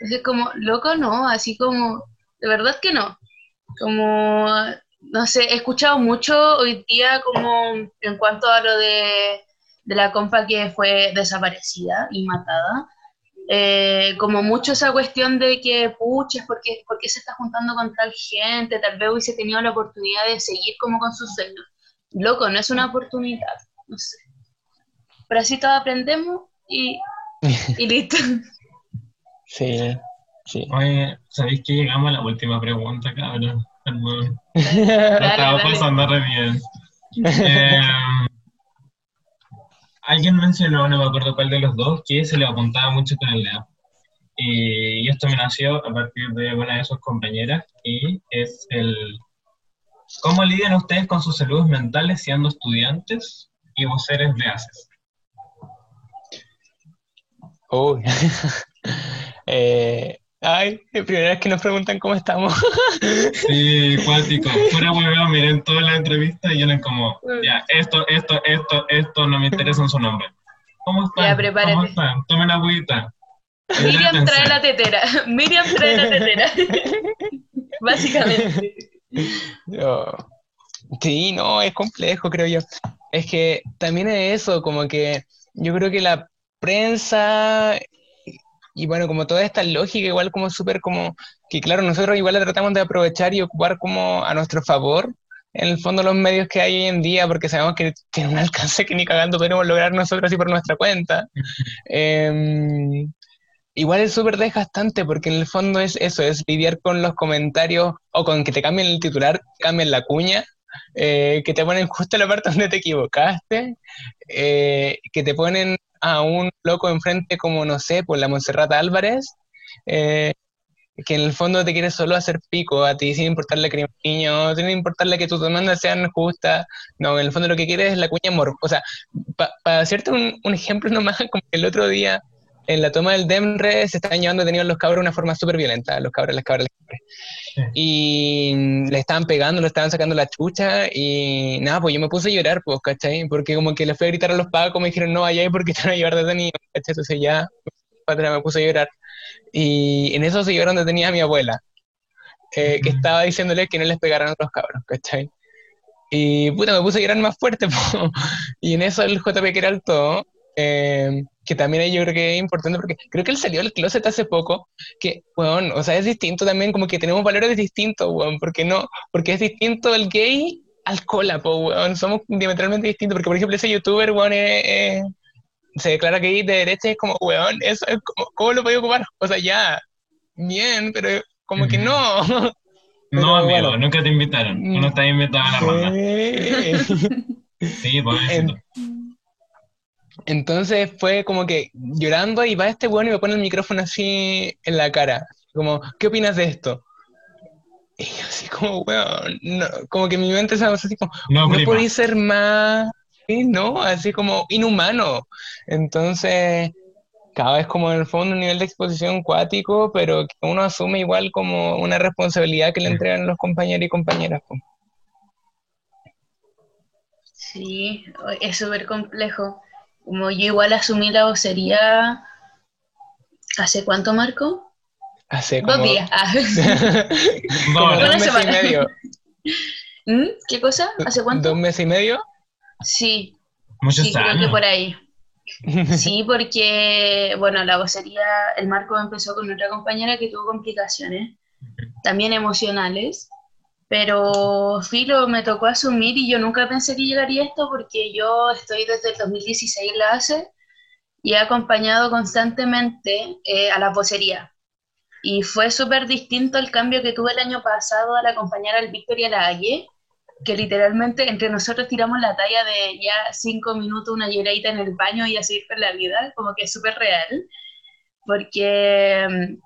Entonces, 0.00 0.22
como, 0.24 0.50
loco, 0.54 0.96
no, 0.96 1.28
así 1.28 1.56
como, 1.56 2.04
de 2.40 2.48
verdad 2.48 2.78
que 2.80 2.92
no. 2.92 3.18
Como, 3.78 4.46
no 5.00 5.26
sé, 5.26 5.44
he 5.44 5.56
escuchado 5.56 5.98
mucho 5.98 6.56
hoy 6.58 6.84
día 6.88 7.20
como 7.22 7.74
en 8.00 8.18
cuanto 8.18 8.48
a 8.48 8.60
lo 8.62 8.78
de, 8.78 9.40
de 9.84 9.94
la 9.94 10.12
compa 10.12 10.46
que 10.46 10.70
fue 10.70 11.12
desaparecida 11.14 12.08
y 12.10 12.24
matada. 12.26 12.88
Eh, 13.54 14.16
como 14.16 14.42
mucho 14.42 14.72
esa 14.72 14.92
cuestión 14.92 15.38
de 15.38 15.60
que, 15.60 15.90
puches, 15.98 16.46
¿por 16.46 16.58
qué, 16.64 16.82
¿por 16.88 16.96
qué 16.98 17.06
se 17.10 17.18
está 17.18 17.34
juntando 17.34 17.74
con 17.74 17.92
tal 17.94 18.10
gente? 18.30 18.78
Tal 18.78 18.98
vez 18.98 19.10
hubiese 19.10 19.34
tenido 19.34 19.60
la 19.60 19.72
oportunidad 19.72 20.24
de 20.26 20.40
seguir 20.40 20.74
como 20.80 20.98
con 20.98 21.12
sus 21.12 21.34
sueños. 21.34 21.62
Loco, 22.12 22.48
no 22.48 22.58
es 22.58 22.70
una 22.70 22.86
oportunidad, 22.86 23.52
no 23.88 23.98
sé. 23.98 24.16
Pero 25.28 25.42
así 25.42 25.60
todos 25.60 25.78
aprendemos 25.78 26.44
y, 26.66 26.98
y 27.76 27.86
listo. 27.86 28.16
Sí, 29.44 29.94
sí. 30.46 30.66
Oye, 30.72 31.18
¿sabéis 31.28 31.60
que 31.62 31.74
llegamos 31.74 32.08
a 32.08 32.12
la 32.12 32.22
última 32.22 32.58
pregunta, 32.58 33.12
cabrón? 33.14 33.62
Perdón. 33.84 34.40
Lo 34.54 34.60
estaba 34.62 35.58
dale. 35.58 35.62
pasando 35.62 36.06
re 36.06 36.20
bien. 36.20 36.60
Eh, 37.26 37.80
alguien 40.02 40.36
mencionó, 40.36 40.88
no 40.88 40.98
me 40.98 41.04
acuerdo 41.04 41.34
cuál 41.34 41.50
de 41.50 41.60
los 41.60 41.76
dos, 41.76 42.02
que 42.06 42.24
se 42.24 42.36
le 42.36 42.46
apuntaba 42.46 42.90
mucho 42.90 43.16
con 43.16 43.30
el 43.30 43.44
dedo. 43.44 43.68
Y, 44.36 45.06
y 45.06 45.08
esto 45.08 45.28
me 45.28 45.36
nació 45.36 45.76
a 45.86 45.92
partir 45.92 46.28
de 46.30 46.54
una 46.54 46.78
de 46.78 46.84
sus 46.84 46.98
compañeras, 47.00 47.64
y 47.84 48.20
es 48.30 48.66
el... 48.70 49.18
¿Cómo 50.22 50.44
lidian 50.44 50.74
ustedes 50.74 51.06
con 51.06 51.22
sus 51.22 51.38
saludos 51.38 51.68
mentales 51.68 52.22
siendo 52.22 52.48
estudiantes 52.48 53.50
y 53.76 53.86
voceres 53.86 54.34
de 54.36 54.46
ACES? 54.46 54.88
Uy. 57.70 58.02
Eh, 59.44 60.21
ay, 60.42 60.80
la 60.92 61.04
primera 61.04 61.28
vez 61.30 61.38
que 61.40 61.48
nos 61.48 61.60
preguntan 61.62 61.98
cómo 61.98 62.14
estamos. 62.14 62.52
Sí, 63.32 63.96
cuático. 64.04 64.48
Fuera 64.70 64.92
hueveo, 64.92 65.26
miren 65.28 65.62
toda 65.62 65.80
la 65.80 65.96
entrevista 65.96 66.52
y 66.52 66.56
vienen 66.58 66.80
como, 66.80 67.18
ya, 67.42 67.64
esto, 67.68 68.06
esto, 68.08 68.40
esto, 68.44 68.86
esto, 68.88 69.26
no 69.26 69.38
me 69.40 69.46
interesa 69.46 69.82
en 69.82 69.88
su 69.88 69.98
nombre. 69.98 70.28
¿Cómo 70.84 71.04
están? 71.06 71.24
Ya, 71.30 71.36
prepárate. 71.36 71.72
¿Cómo 71.74 71.84
están? 71.86 72.24
Tomen 72.26 72.50
agüita. 72.50 73.12
Miriam 73.82 74.24
trae 74.24 74.46
la 74.46 74.60
tetera. 74.60 75.00
Miriam 75.26 75.64
trae 75.74 75.96
la 75.96 76.10
tetera. 76.10 76.50
Básicamente. 77.80 78.90
Yo- 79.66 80.16
Sí, 81.00 81.32
no, 81.32 81.62
es 81.62 81.72
complejo, 81.72 82.28
creo 82.28 82.46
yo. 82.46 82.58
Es 83.12 83.26
que 83.30 83.62
también 83.78 84.08
es 84.08 84.42
eso, 84.42 84.60
como 84.60 84.86
que 84.88 85.24
yo 85.54 85.74
creo 85.74 85.90
que 85.90 86.02
la 86.02 86.28
prensa 86.60 87.78
y 88.74 88.86
bueno, 88.86 89.06
como 89.06 89.26
toda 89.26 89.42
esta 89.42 89.62
lógica, 89.62 90.06
igual 90.06 90.30
como 90.30 90.50
súper 90.50 90.80
como, 90.80 91.14
que 91.50 91.60
claro, 91.60 91.82
nosotros 91.82 92.16
igual 92.16 92.34
la 92.34 92.40
tratamos 92.40 92.72
de 92.74 92.80
aprovechar 92.80 93.34
y 93.34 93.42
ocupar 93.42 93.78
como 93.78 94.24
a 94.24 94.34
nuestro 94.34 94.62
favor, 94.62 95.14
en 95.54 95.68
el 95.68 95.78
fondo 95.80 96.02
los 96.02 96.14
medios 96.14 96.48
que 96.48 96.60
hay 96.60 96.76
hoy 96.76 96.84
en 96.86 97.02
día, 97.02 97.26
porque 97.28 97.48
sabemos 97.48 97.74
que 97.74 97.92
tienen 98.10 98.32
un 98.32 98.38
alcance 98.38 98.86
que 98.86 98.94
ni 98.94 99.04
cagando 99.04 99.38
podemos 99.38 99.66
lograr 99.66 99.92
nosotros 99.92 100.28
así 100.28 100.36
por 100.36 100.48
nuestra 100.50 100.76
cuenta. 100.76 101.26
Em, 101.86 103.12
igual 103.74 104.00
es 104.00 104.12
súper 104.14 104.36
desgastante 104.38 105.04
porque 105.04 105.30
en 105.30 105.36
el 105.36 105.46
fondo 105.46 105.80
es 105.80 105.96
eso, 105.96 106.22
es 106.22 106.42
lidiar 106.46 106.80
con 106.80 107.02
los 107.02 107.14
comentarios 107.14 107.94
o 108.12 108.24
con 108.24 108.44
que 108.44 108.52
te 108.52 108.62
cambien 108.62 108.88
el 108.88 109.00
titular, 109.00 109.38
te 109.58 109.64
cambien 109.64 109.90
la 109.90 110.02
cuña, 110.02 110.44
eh, 110.94 111.42
que 111.44 111.54
te 111.54 111.64
ponen 111.64 111.88
justo 111.88 112.18
la 112.18 112.28
parte 112.28 112.50
donde 112.50 112.68
te 112.68 112.76
equivocaste, 112.76 113.76
eh, 114.28 114.98
que 115.12 115.22
te 115.22 115.34
ponen 115.34 115.76
a 116.00 116.22
un 116.22 116.50
loco 116.64 116.90
enfrente 116.90 117.36
como, 117.38 117.64
no 117.64 117.78
sé, 117.78 118.02
por 118.04 118.18
la 118.18 118.28
Montserrat 118.28 118.72
Álvarez, 118.72 119.26
eh, 119.86 120.32
que 121.06 121.14
en 121.14 121.22
el 121.22 121.32
fondo 121.32 121.64
te 121.64 121.72
quiere 121.72 121.90
solo 121.90 122.16
hacer 122.16 122.40
pico 122.50 122.84
a 122.84 122.96
ti, 122.96 123.14
sin 123.14 123.26
importarle 123.26 123.70
que 123.70 123.86
niño, 124.04 124.54
sin 124.54 124.68
importarle 124.70 125.18
que 125.18 125.28
tus 125.28 125.40
demandas 125.40 125.80
sean 125.80 126.10
justas, 126.12 126.66
no, 126.98 127.18
en 127.18 127.26
el 127.26 127.32
fondo 127.32 127.48
lo 127.48 127.56
que 127.56 127.66
quieres 127.66 127.92
es 127.92 127.98
la 127.98 128.08
cuña 128.08 128.30
mor... 128.34 128.54
O 128.60 128.68
sea, 128.68 128.82
para 129.64 129.80
hacerte 129.80 130.10
un, 130.10 130.40
un 130.44 130.54
ejemplo 130.54 130.90
nomás, 130.90 131.18
como 131.30 131.42
el 131.50 131.64
otro 131.64 131.88
día 131.88 132.22
en 132.66 132.82
la 132.82 132.92
toma 132.92 133.12
del 133.12 133.26
DEMRE 133.26 133.88
se 133.88 133.98
estaban 133.98 134.20
llevando 134.20 134.44
detenidos 134.44 134.66
los 134.66 134.78
cabros 134.78 134.98
de 134.98 135.00
una 135.02 135.12
forma 135.12 135.34
súper 135.34 135.56
violenta, 135.56 135.98
los 136.00 136.12
cabros, 136.12 136.34
las 136.34 136.44
cabras, 136.44 136.68
las 136.68 136.78
cabras. 136.78 137.00
Sí. 137.54 137.62
Y 137.74 138.86
le 138.90 138.98
estaban 138.98 139.24
pegando, 139.24 139.60
le 139.60 139.66
estaban 139.66 139.90
sacando 139.90 140.14
la 140.14 140.26
chucha 140.26 140.86
y 140.92 141.58
nada, 141.60 141.80
pues 141.80 141.94
yo 141.94 142.00
me 142.00 142.08
puse 142.08 142.28
a 142.28 142.32
llorar, 142.32 142.62
pues, 142.64 142.78
¿cachai? 142.82 143.26
Porque 143.28 143.54
como 143.54 143.74
que 143.74 143.86
le 143.86 143.94
fui 143.94 144.06
a 144.06 144.10
gritar 144.10 144.30
a 144.30 144.36
los 144.36 144.46
pagos, 144.46 144.80
me 144.80 144.88
dijeron, 144.88 145.12
no 145.12 145.22
vaya 145.22 145.42
ahí 145.42 145.50
porque 145.50 145.72
te 145.72 145.82
van 145.82 145.92
a 145.92 145.96
llevar 145.96 146.14
detenido, 146.14 146.52
¿cachai? 146.72 146.92
Entonces 146.92 147.18
ya, 147.20 147.48
me 148.08 148.40
puse 148.42 148.62
a 148.62 148.66
llorar. 148.66 148.88
Y 149.52 150.14
en 150.14 150.24
eso 150.24 150.44
se 150.44 150.52
llevaron 150.52 150.76
detenida 150.76 151.08
a 151.08 151.12
mi 151.12 151.20
abuela, 151.20 151.60
eh, 152.56 152.80
que 152.82 152.90
Ujú. 152.90 152.98
estaba 152.98 153.22
diciéndole 153.22 153.66
que 153.68 153.78
no 153.78 153.84
les 153.84 153.98
pegaran 153.98 154.28
a 154.28 154.34
los 154.38 154.50
cabros, 154.50 154.82
¿cachai? 154.86 155.28
Y 156.10 156.50
puta, 156.50 156.72
me 156.74 156.82
puse 156.82 156.98
a 156.98 157.02
llorar 157.02 157.16
más 157.18 157.36
fuerte, 157.38 157.66
po. 157.92 158.10
Y 158.60 158.74
en 158.74 158.82
eso 158.82 159.02
el 159.02 159.18
JP 159.18 159.52
que 159.52 159.58
era 159.58 159.68
alto, 159.68 160.26
eh, 160.56 161.22
que 161.52 161.56
también 161.56 161.82
ahí 161.82 161.92
yo 161.92 162.02
creo 162.02 162.14
que 162.14 162.34
es 162.34 162.40
importante 162.40 162.78
porque 162.78 162.96
creo 163.10 163.24
que 163.24 163.30
él 163.30 163.36
salió 163.36 163.60
del 163.62 163.74
closet 163.74 164.06
hace 164.06 164.24
poco, 164.24 164.68
que, 164.98 165.22
weón, 165.36 165.70
o 165.72 165.82
sea, 165.82 165.98
es 165.98 166.06
distinto 166.06 166.46
también, 166.46 166.72
como 166.72 166.86
que 166.86 166.98
tenemos 166.98 167.22
valores 167.22 167.54
distintos, 167.58 168.08
weón, 168.10 168.38
porque 168.38 168.64
no, 168.64 168.88
porque 169.10 169.34
es 169.34 169.40
distinto 169.40 169.94
el 169.94 170.08
gay 170.08 170.62
al 170.86 171.04
cola, 171.04 171.40
po, 171.42 171.56
weón, 171.56 171.94
somos 171.94 172.22
diametralmente 172.26 172.88
distintos, 172.88 173.16
porque 173.16 173.28
por 173.28 173.36
ejemplo 173.36 173.56
ese 173.56 173.68
youtuber, 173.68 174.12
weón, 174.12 174.32
eh, 174.32 174.96
eh, 174.96 175.02
se 175.76 175.90
declara 175.90 176.18
gay 176.20 176.42
de 176.42 176.54
derecha 176.54 176.88
y 176.88 176.92
es 176.92 176.96
como, 176.96 177.16
weón, 177.20 177.58
eso 177.60 177.86
es 177.86 177.98
como, 178.02 178.28
¿cómo 178.34 178.52
lo 178.54 178.62
podía 178.62 178.78
ocupar? 178.78 179.04
O 179.18 179.26
sea, 179.26 179.36
ya, 179.36 179.78
bien, 180.34 180.90
pero 180.94 181.22
como 181.44 181.68
que 181.68 181.76
no. 181.76 181.92
Pero 183.10 183.26
No, 183.26 183.36
amigo, 183.36 183.50
bueno. 183.50 183.76
nunca 183.76 184.02
te 184.02 184.08
invitaron. 184.08 184.62
No 184.62 184.88
estás 184.88 185.06
invitado 185.06 185.44
a 185.44 185.52
la 185.52 185.60
ronda. 185.60 185.92
Sí. 187.62 188.02
Pobrecito. 188.02 188.56
Entonces 190.26 190.92
fue 190.98 191.24
como 191.24 191.46
que 191.46 191.70
llorando 191.74 192.44
y 192.44 192.54
va 192.54 192.68
este 192.68 192.86
weón 192.86 193.08
y 193.08 193.10
me 193.10 193.18
pone 193.18 193.34
el 193.34 193.40
micrófono 193.40 193.82
así 193.82 194.56
en 194.64 194.76
la 194.76 194.90
cara. 194.92 195.26
Como, 195.52 195.80
¿qué 195.98 196.06
opinas 196.06 196.36
de 196.36 196.44
esto? 196.44 196.84
Y 197.98 198.04
yo 198.04 198.26
así 198.26 198.48
como, 198.48 198.82
weón, 198.82 199.38
no, 199.42 199.66
como 199.88 200.08
que 200.08 200.18
mi 200.18 200.30
mente 200.32 200.56
se 200.56 200.66
va 200.66 200.74
así 200.74 200.96
como, 200.96 201.12
No, 201.28 201.48
no 201.48 201.64
podéis 201.64 201.92
ser 201.92 202.16
más, 202.16 202.90
sí, 203.26 203.44
¿no? 203.44 203.80
Así 203.82 204.12
como 204.12 204.46
inhumano. 204.48 205.26
Entonces, 205.66 206.70
cada 207.34 207.58
vez 207.58 207.66
como 207.66 207.92
en 207.92 208.00
el 208.00 208.06
fondo 208.06 208.34
un 208.34 208.40
nivel 208.40 208.58
de 208.58 208.64
exposición 208.64 209.22
cuático, 209.22 209.92
pero 209.92 210.26
que 210.26 210.36
uno 210.40 210.62
asume 210.62 211.00
igual 211.00 211.30
como 211.32 211.76
una 211.76 211.98
responsabilidad 211.98 212.72
que 212.72 212.80
le 212.80 212.88
entregan 212.88 213.26
los 213.26 213.36
compañeros 213.36 213.86
y 213.86 213.88
compañeras. 213.88 214.42
Sí, 217.22 218.04
es 218.40 218.56
súper 218.56 218.86
complejo. 218.86 219.60
Como 220.04 220.30
yo 220.30 220.46
igual 220.46 220.72
asumí 220.72 221.10
la 221.10 221.26
vocería, 221.26 222.24
¿hace 223.58 223.84
cuánto, 223.84 224.12
Marco? 224.12 224.74
Hace 225.28 225.62
Dos 225.62 225.82
días. 225.82 226.08
Ah. 226.12 226.32
como 227.74 227.80
Dos 227.80 228.00
dos 228.00 228.02
Una 228.02 228.12
meses 228.12 228.34
y 228.42 228.46
medio. 228.46 228.86
¿Mm? 230.06 230.26
¿Qué 230.48 230.60
cosa? 230.60 230.90
¿Hace 231.04 231.22
cuánto? 231.22 231.50
¿Dos 231.50 231.58
meses 231.58 231.80
y 231.80 231.86
medio? 231.86 232.22
Sí, 232.80 233.36
Muchos 233.80 234.04
sí, 234.06 234.12
creo 234.12 234.38
que 234.38 234.46
años. 234.46 234.50
por 234.50 234.64
ahí. 234.64 234.96
Sí, 235.96 236.24
porque, 236.26 237.34
bueno, 237.38 237.64
la 237.64 237.76
vocería, 237.78 238.22
el 238.56 238.68
Marco 238.68 238.98
empezó 238.98 239.34
con 239.34 239.50
otra 239.52 239.68
compañera 239.68 240.16
que 240.18 240.28
tuvo 240.28 240.46
complicaciones, 240.46 241.36
también 242.02 242.32
emocionales, 242.32 243.28
pero 243.92 244.80
Filo 244.80 245.28
me 245.28 245.42
tocó 245.42 245.66
asumir 245.66 246.16
y 246.16 246.30
yo 246.30 246.38
nunca 246.38 246.66
pensé 246.66 246.96
que 246.96 247.02
llegaría 247.02 247.44
esto 247.44 247.68
porque 247.70 248.10
yo 248.14 248.50
estoy 248.50 248.86
desde 248.86 249.10
el 249.10 249.18
2016 249.18 249.92
en 249.92 249.98
la 249.98 250.12
ACE 250.12 250.48
y 251.22 251.34
he 251.34 251.36
acompañado 251.36 252.08
constantemente 252.08 253.36
eh, 253.44 253.70
a 253.70 253.78
la 253.78 253.90
vocería. 253.90 254.50
Y 255.22 255.42
fue 255.42 255.70
súper 255.70 256.06
distinto 256.06 256.56
el 256.56 256.70
cambio 256.70 257.02
que 257.02 257.12
tuve 257.12 257.32
el 257.32 257.40
año 257.40 257.62
pasado 257.62 258.16
al 258.16 258.24
acompañar 258.24 258.76
al 258.76 258.90
Víctor 258.90 259.18
y 259.18 259.24
a 259.24 259.28
la 259.28 259.46
Aye, 259.48 259.86
que 260.42 260.56
literalmente 260.56 261.28
entre 261.28 261.50
nosotros 261.50 261.86
tiramos 261.86 262.18
la 262.18 262.34
talla 262.34 262.64
de 262.64 262.98
ya 262.98 263.30
cinco 263.32 263.74
minutos, 263.74 264.14
una 264.14 264.30
lloradita 264.30 264.70
en 264.70 264.78
el 264.78 264.94
baño 264.94 265.26
y 265.26 265.36
a 265.36 265.42
seguir 265.42 265.64
con 265.68 265.78
la 265.78 265.92
vida, 265.92 266.32
como 266.34 266.54
que 266.56 266.64
es 266.64 266.72
súper 266.72 266.94
real, 266.94 267.44
porque 268.24 269.58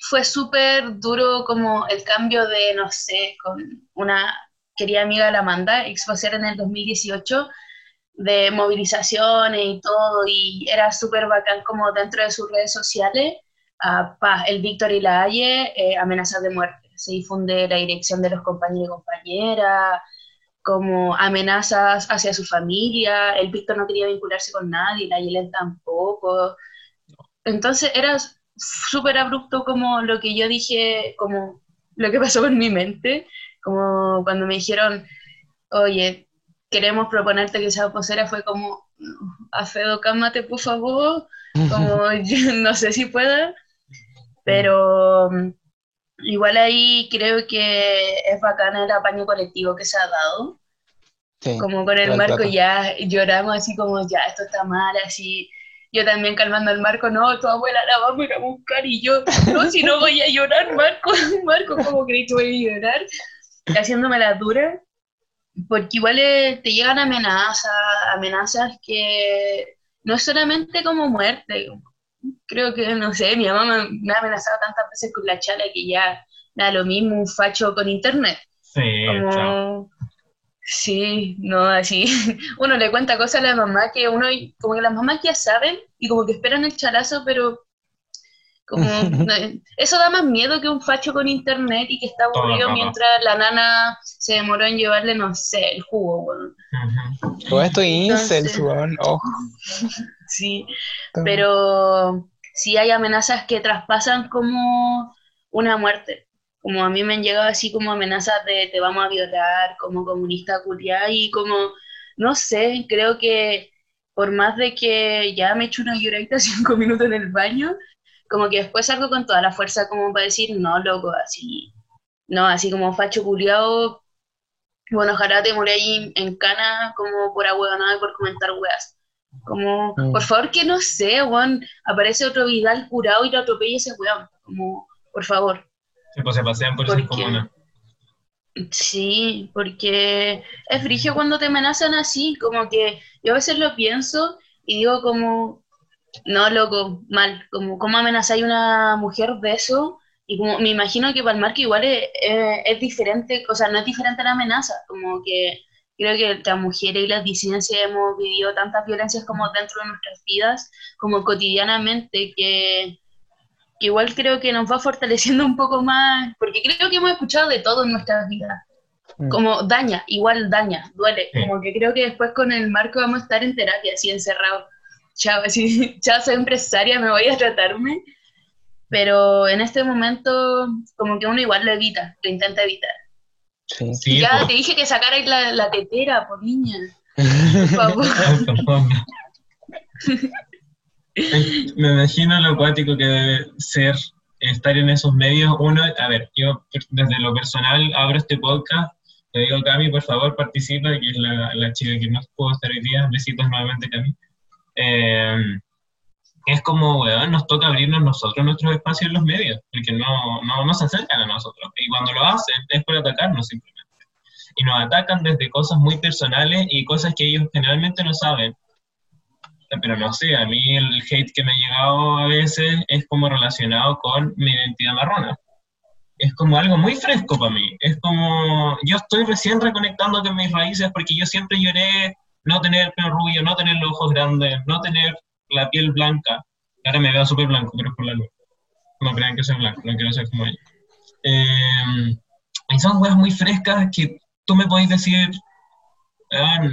fue 0.00 0.24
súper 0.24 0.98
duro 1.00 1.44
como 1.44 1.86
el 1.88 2.02
cambio 2.04 2.46
de, 2.46 2.74
no 2.74 2.90
sé, 2.90 3.36
con 3.42 3.88
una 3.94 4.34
querida 4.76 5.02
amiga 5.02 5.30
la 5.30 5.40
Amanda, 5.40 5.86
exposer 5.86 6.34
en 6.34 6.44
el 6.44 6.56
2018, 6.56 7.48
de 8.14 8.50
movilizaciones 8.50 9.60
y 9.64 9.80
todo, 9.80 10.24
y 10.26 10.66
era 10.70 10.92
súper 10.92 11.26
bacán 11.28 11.62
como 11.64 11.92
dentro 11.92 12.22
de 12.22 12.30
sus 12.30 12.50
redes 12.50 12.72
sociales, 12.72 13.34
a 13.80 14.16
pa, 14.18 14.42
el 14.44 14.60
Víctor 14.62 14.92
y 14.92 15.00
la 15.00 15.22
Haye, 15.22 15.72
eh, 15.76 15.96
amenazas 15.96 16.42
de 16.42 16.50
muerte. 16.50 16.88
Se 16.96 17.12
difunde 17.12 17.68
la 17.68 17.76
dirección 17.76 18.22
de 18.22 18.30
los 18.30 18.42
compañeros 18.42 18.88
y 18.88 18.90
compañeras, 18.90 20.00
como 20.62 21.14
amenazas 21.16 22.06
hacia 22.10 22.34
su 22.34 22.44
familia. 22.44 23.34
El 23.34 23.50
Víctor 23.50 23.78
no 23.78 23.86
quería 23.86 24.08
vincularse 24.08 24.52
con 24.52 24.70
nadie, 24.70 25.08
la 25.08 25.20
Yelen 25.20 25.50
tampoco. 25.50 26.56
Entonces 27.44 27.90
era 27.94 28.16
súper 28.58 29.18
abrupto 29.18 29.64
como 29.64 30.02
lo 30.02 30.20
que 30.20 30.36
yo 30.36 30.48
dije, 30.48 31.14
como 31.16 31.62
lo 31.96 32.10
que 32.10 32.20
pasó 32.20 32.46
en 32.46 32.58
mi 32.58 32.70
mente, 32.70 33.26
como 33.62 34.22
cuando 34.24 34.46
me 34.46 34.54
dijeron, 34.54 35.06
oye, 35.70 36.28
queremos 36.70 37.08
proponerte 37.08 37.60
que 37.60 37.70
sea 37.70 37.92
posera, 37.92 38.26
fue 38.26 38.42
como, 38.44 38.86
Afedo, 39.52 40.00
cálmate 40.00 40.42
por 40.42 40.60
favor, 40.60 41.26
como 41.68 42.12
yo 42.24 42.52
no 42.54 42.74
sé 42.74 42.92
si 42.92 43.06
pueda, 43.06 43.54
pero 44.44 45.30
igual 46.18 46.56
ahí 46.56 47.08
creo 47.10 47.46
que 47.46 48.18
es 48.18 48.40
bacana 48.40 48.84
el 48.84 48.90
apaño 48.90 49.26
colectivo 49.26 49.76
que 49.76 49.84
se 49.84 49.98
ha 49.98 50.08
dado. 50.08 50.60
como 51.60 51.84
con 51.84 51.98
el 51.98 52.16
marco 52.16 52.42
ya 52.42 52.96
lloramos 52.98 53.56
así 53.56 53.76
como 53.76 54.00
ya 54.08 54.20
esto 54.28 54.42
está 54.42 54.64
mal, 54.64 54.94
así 55.04 55.50
yo 55.92 56.04
también 56.04 56.34
calmando 56.34 56.70
al 56.70 56.80
Marco, 56.80 57.10
no, 57.10 57.38
tu 57.40 57.46
abuela 57.48 57.80
la 57.86 57.98
vamos 57.98 58.20
a 58.20 58.24
ir 58.24 58.32
a 58.34 58.38
buscar 58.38 58.84
y 58.84 59.00
yo, 59.00 59.24
no, 59.52 59.70
si 59.70 59.82
no 59.82 59.98
voy 60.00 60.20
a 60.20 60.28
llorar, 60.28 60.74
Marco, 60.74 61.10
Marco, 61.44 61.76
¿cómo 61.76 62.04
crees 62.04 62.28
que 62.28 62.34
voy 62.34 62.68
a 62.68 62.74
llorar? 62.74 63.06
Haciéndome 63.66 64.18
la 64.18 64.34
dura, 64.34 64.80
porque 65.68 65.88
igual 65.92 66.18
eh, 66.18 66.60
te 66.62 66.72
llegan 66.72 66.98
amenazas, 66.98 67.72
amenazas 68.14 68.78
que 68.82 69.76
no 70.04 70.14
es 70.14 70.22
solamente 70.22 70.82
como 70.82 71.08
muerte, 71.08 71.68
creo 72.46 72.74
que, 72.74 72.94
no 72.94 73.12
sé, 73.12 73.36
mi 73.36 73.46
mamá 73.46 73.88
me, 73.90 74.12
ha 74.12 74.18
amenazado 74.18 74.58
tantas 74.60 74.86
veces 74.90 75.12
con 75.14 75.24
la 75.26 75.38
chala 75.38 75.64
que 75.72 75.86
ya 75.86 76.24
da 76.54 76.72
lo 76.72 76.84
mismo 76.84 77.20
un 77.20 77.26
facho 77.26 77.74
con 77.74 77.88
internet. 77.88 78.38
Sí, 78.60 78.82
como, 79.06 79.90
Sí, 80.70 81.36
no, 81.38 81.64
así. 81.64 82.04
Uno 82.58 82.76
le 82.76 82.90
cuenta 82.90 83.16
cosas 83.16 83.36
a 83.36 83.46
la 83.46 83.56
mamá 83.56 83.90
que 83.90 84.06
uno, 84.06 84.26
como 84.60 84.74
que 84.74 84.82
las 84.82 84.92
mamás 84.92 85.20
ya 85.22 85.34
saben 85.34 85.78
y 85.98 86.08
como 86.08 86.26
que 86.26 86.32
esperan 86.32 86.62
el 86.62 86.76
chalazo, 86.76 87.22
pero 87.24 87.60
como 88.66 88.84
eso 89.78 89.98
da 89.98 90.10
más 90.10 90.24
miedo 90.24 90.60
que 90.60 90.68
un 90.68 90.82
facho 90.82 91.14
con 91.14 91.26
internet 91.26 91.86
y 91.88 91.98
que 91.98 92.04
está 92.04 92.26
aburrido 92.26 92.68
mientras 92.72 93.08
la 93.24 93.36
nana 93.36 93.98
se 94.02 94.34
demoró 94.34 94.66
en 94.66 94.76
llevarle, 94.76 95.14
no 95.14 95.34
sé, 95.34 95.70
el 95.74 95.80
jugo, 95.84 96.24
bueno. 96.24 96.54
Todo 97.48 97.62
esto 97.62 97.82
incels, 97.82 98.60
ojo. 98.60 99.20
Sí, 100.28 100.66
pero 101.24 102.28
sí 102.52 102.76
hay 102.76 102.90
amenazas 102.90 103.46
que 103.46 103.60
traspasan 103.60 104.28
como 104.28 105.16
una 105.50 105.78
muerte 105.78 106.27
como 106.60 106.84
a 106.84 106.90
mí 106.90 107.04
me 107.04 107.14
han 107.14 107.22
llegado 107.22 107.48
así 107.48 107.72
como 107.72 107.92
amenazas 107.92 108.44
de 108.44 108.68
te 108.72 108.80
vamos 108.80 109.04
a 109.04 109.08
violar 109.08 109.76
como 109.78 110.04
comunista 110.04 110.62
culiá 110.64 111.10
y 111.10 111.30
como, 111.30 111.72
no 112.16 112.34
sé, 112.34 112.86
creo 112.88 113.18
que 113.18 113.70
por 114.14 114.32
más 114.32 114.56
de 114.56 114.74
que 114.74 115.34
ya 115.36 115.54
me 115.54 115.66
echo 115.66 115.82
una 115.82 115.96
lloradita 115.96 116.38
cinco 116.40 116.76
minutos 116.76 117.06
en 117.06 117.14
el 117.14 117.30
baño, 117.30 117.76
como 118.28 118.48
que 118.50 118.58
después 118.58 118.86
salgo 118.86 119.08
con 119.08 119.26
toda 119.26 119.42
la 119.42 119.52
fuerza 119.52 119.88
como 119.88 120.12
para 120.12 120.24
decir, 120.26 120.58
no, 120.58 120.78
loco, 120.80 121.12
así, 121.24 121.72
no, 122.28 122.46
así 122.46 122.70
como 122.70 122.92
facho 122.94 123.24
culiao, 123.24 124.02
bueno, 124.90 125.12
ojalá 125.12 125.42
te 125.42 125.52
morí 125.52 125.70
ahí 125.70 126.12
en 126.14 126.36
cana 126.36 126.94
como 126.96 127.34
por 127.34 127.44
nada 127.46 127.96
y 127.96 128.00
por 128.00 128.14
comentar 128.14 128.50
weas. 128.52 128.96
Como, 129.44 129.94
mm. 129.96 130.12
por 130.12 130.22
favor, 130.22 130.50
que 130.50 130.64
no 130.64 130.80
sé, 130.80 131.22
weón, 131.22 131.62
aparece 131.84 132.26
otro 132.26 132.46
Vidal 132.46 132.88
curado 132.88 133.24
y 133.24 133.30
lo 133.30 133.38
atropella 133.38 133.76
ese 133.76 133.92
weón. 133.98 134.28
Como, 134.42 134.88
por 135.12 135.24
favor. 135.24 135.67
Pues 136.22 136.36
se 136.36 136.42
pasean 136.42 136.76
por 136.76 136.86
esa 136.86 137.06
comuna. 137.06 137.50
Sí, 138.70 139.50
porque 139.54 140.42
es 140.68 140.82
frigio 140.82 141.14
cuando 141.14 141.38
te 141.38 141.46
amenazan 141.46 141.94
así, 141.94 142.36
como 142.40 142.68
que 142.68 143.00
yo 143.22 143.32
a 143.32 143.36
veces 143.36 143.58
lo 143.58 143.76
pienso 143.76 144.38
y 144.66 144.78
digo 144.78 145.00
como, 145.02 145.62
no, 146.24 146.50
loco, 146.50 147.02
mal, 147.08 147.46
como 147.50 147.78
cómo 147.78 147.98
amenazáis 147.98 148.42
a 148.42 148.46
una 148.46 148.96
mujer 148.96 149.34
de 149.40 149.52
eso, 149.52 149.98
y 150.26 150.38
como 150.38 150.58
me 150.58 150.70
imagino 150.70 151.12
que 151.14 151.22
para 151.22 151.34
el 151.34 151.40
marco 151.40 151.60
igual 151.60 151.84
es, 151.84 152.08
es, 152.64 152.80
diferente, 152.80 153.44
o 153.48 153.54
sea, 153.54 153.68
no 153.68 153.78
es 153.78 153.84
diferente 153.84 154.22
la 154.22 154.32
amenaza, 154.32 154.74
como 154.88 155.22
que 155.24 155.60
creo 155.96 156.16
que 156.16 156.42
las 156.44 156.58
mujeres 156.58 157.04
y 157.04 157.06
las 157.08 157.24
disidencias 157.24 157.80
hemos 157.82 158.16
vivido 158.18 158.54
tantas 158.54 158.84
violencias 158.86 159.24
como 159.24 159.50
dentro 159.52 159.80
de 159.82 159.88
nuestras 159.88 160.22
vidas, 160.26 160.70
como 160.98 161.24
cotidianamente, 161.24 162.32
que 162.36 162.98
que 163.78 163.86
igual 163.86 164.14
creo 164.14 164.40
que 164.40 164.52
nos 164.52 164.70
va 164.70 164.78
fortaleciendo 164.78 165.44
un 165.44 165.56
poco 165.56 165.82
más, 165.82 166.34
porque 166.38 166.62
creo 166.62 166.90
que 166.90 166.96
hemos 166.96 167.12
escuchado 167.12 167.48
de 167.48 167.60
todo 167.60 167.84
en 167.84 167.92
nuestras 167.92 168.28
vidas. 168.28 168.62
Mm. 169.18 169.28
Como 169.28 169.62
daña, 169.62 170.04
igual 170.06 170.50
daña, 170.50 170.90
duele. 170.94 171.30
Como 171.32 171.60
que 171.60 171.72
creo 171.72 171.94
que 171.94 172.06
después 172.06 172.32
con 172.34 172.52
el 172.52 172.70
marco 172.70 173.00
vamos 173.00 173.20
a 173.20 173.22
estar 173.22 173.42
en 173.42 173.54
terapia, 173.54 173.92
así 173.94 174.10
encerrado. 174.10 174.66
Chao, 175.14 175.42
así, 175.44 175.98
chao, 176.02 176.20
soy 176.20 176.34
empresaria, 176.34 177.00
me 177.00 177.10
voy 177.10 177.28
a 177.28 177.36
tratarme. 177.36 178.02
Pero 178.90 179.46
en 179.48 179.60
este 179.60 179.84
momento, 179.84 180.68
como 180.96 181.18
que 181.18 181.26
uno 181.26 181.40
igual 181.40 181.64
lo 181.64 181.72
evita, 181.72 182.16
lo 182.22 182.30
intenta 182.30 182.62
evitar. 182.62 182.90
Sí. 183.66 184.20
ya 184.20 184.46
te 184.46 184.54
dije 184.54 184.74
que 184.74 184.86
sacarais 184.86 185.26
la, 185.26 185.52
la 185.52 185.70
tetera, 185.70 186.26
por 186.26 186.42
niña. 186.42 186.74
Por 187.16 187.68
favor. 187.68 188.06
Me 191.76 191.92
imagino 191.92 192.40
lo 192.40 192.50
acuático 192.50 192.96
que 192.96 193.04
debe 193.04 193.46
ser 193.58 193.94
estar 194.40 194.76
en 194.76 194.90
esos 194.90 195.12
medios. 195.14 195.54
Uno, 195.58 195.82
a 195.82 196.08
ver, 196.08 196.30
yo 196.36 196.64
desde 196.90 197.18
lo 197.20 197.34
personal 197.34 197.92
abro 197.96 198.18
este 198.18 198.38
podcast, 198.38 198.92
le 199.32 199.42
digo, 199.42 199.62
Cami, 199.62 199.90
por 199.90 200.02
favor, 200.02 200.36
participa, 200.36 200.90
que 200.98 201.10
es 201.10 201.16
la, 201.18 201.54
la 201.54 201.72
chica 201.72 201.98
que 201.98 202.10
no 202.10 202.20
pudo 202.36 202.52
estar 202.52 202.70
hoy 202.70 202.80
día. 202.80 203.08
Besitos 203.12 203.48
nuevamente, 203.48 203.88
Cami. 203.90 204.14
Eh, 204.76 205.58
es 206.46 206.62
como, 206.62 207.02
weón, 207.02 207.30
nos 207.30 207.46
toca 207.46 207.66
abrirnos 207.66 208.02
nosotros 208.02 208.44
nuestros 208.44 208.74
espacios 208.74 209.08
en 209.08 209.14
los 209.14 209.22
medios, 209.24 209.60
porque 209.70 209.92
no, 209.92 210.42
no, 210.42 210.64
no 210.64 210.74
se 210.74 210.86
acercan 210.86 211.20
a 211.20 211.26
nosotros. 211.26 211.70
Y 211.76 211.88
cuando 211.88 212.12
lo 212.12 212.24
hacen 212.24 212.54
es 212.70 212.82
por 212.84 212.96
atacarnos 212.96 213.48
simplemente. 213.48 213.82
Y 214.56 214.64
nos 214.64 214.80
atacan 214.80 215.22
desde 215.22 215.50
cosas 215.50 215.78
muy 215.78 215.98
personales 215.98 216.66
y 216.70 216.84
cosas 216.84 217.14
que 217.14 217.26
ellos 217.26 217.48
generalmente 217.52 218.02
no 218.02 218.14
saben 218.14 218.54
pero 219.82 219.96
no 219.96 220.12
sé, 220.12 220.34
a 220.34 220.46
mí 220.46 220.76
el 220.76 221.02
hate 221.10 221.32
que 221.34 221.44
me 221.44 221.52
ha 221.52 221.56
llegado 221.56 222.18
a 222.18 222.26
veces 222.26 222.82
es 222.88 223.06
como 223.08 223.28
relacionado 223.28 223.98
con 223.98 224.32
mi 224.36 224.50
identidad 224.52 224.94
marrona. 224.94 225.36
Es 226.18 226.34
como 226.34 226.58
algo 226.58 226.76
muy 226.76 226.96
fresco 226.96 227.38
para 227.38 227.52
mí. 227.52 227.76
Es 227.80 227.98
como, 228.00 228.76
yo 228.84 228.96
estoy 228.96 229.24
recién 229.24 229.60
reconectando 229.60 230.22
con 230.22 230.36
mis 230.36 230.50
raíces 230.50 230.90
porque 230.92 231.14
yo 231.16 231.26
siempre 231.26 231.60
lloré 231.60 232.16
no 232.44 232.60
tener 232.60 232.86
el 232.86 232.92
pelo 232.92 233.10
rubio, 233.10 233.42
no 233.42 233.54
tener 233.56 233.76
los 233.76 233.92
ojos 233.92 234.12
grandes, 234.12 234.58
no 234.66 234.80
tener 234.80 235.16
la 235.50 235.68
piel 235.70 235.92
blanca. 235.92 236.42
Ahora 236.84 237.00
me 237.00 237.12
veo 237.12 237.26
súper 237.26 237.46
blanco, 237.46 237.72
pero 237.76 237.90
es 237.90 237.96
por 237.96 238.06
la 238.06 238.14
luz. 238.14 238.28
No 239.00 239.14
crean 239.14 239.36
que 239.36 239.44
soy 239.44 239.56
blanco, 239.56 239.82
no 239.84 239.94
quiero 239.94 240.12
ser 240.12 240.28
como 240.30 240.46
ella. 240.46 240.58
Eh, 241.24 242.16
y 242.70 242.78
son 242.80 242.98
cosas 242.98 243.16
muy 243.16 243.30
frescas 243.30 243.88
que 243.94 244.18
tú 244.44 244.54
me 244.54 244.66
podés 244.66 244.88
decir, 244.88 245.30
ah, 246.32 246.68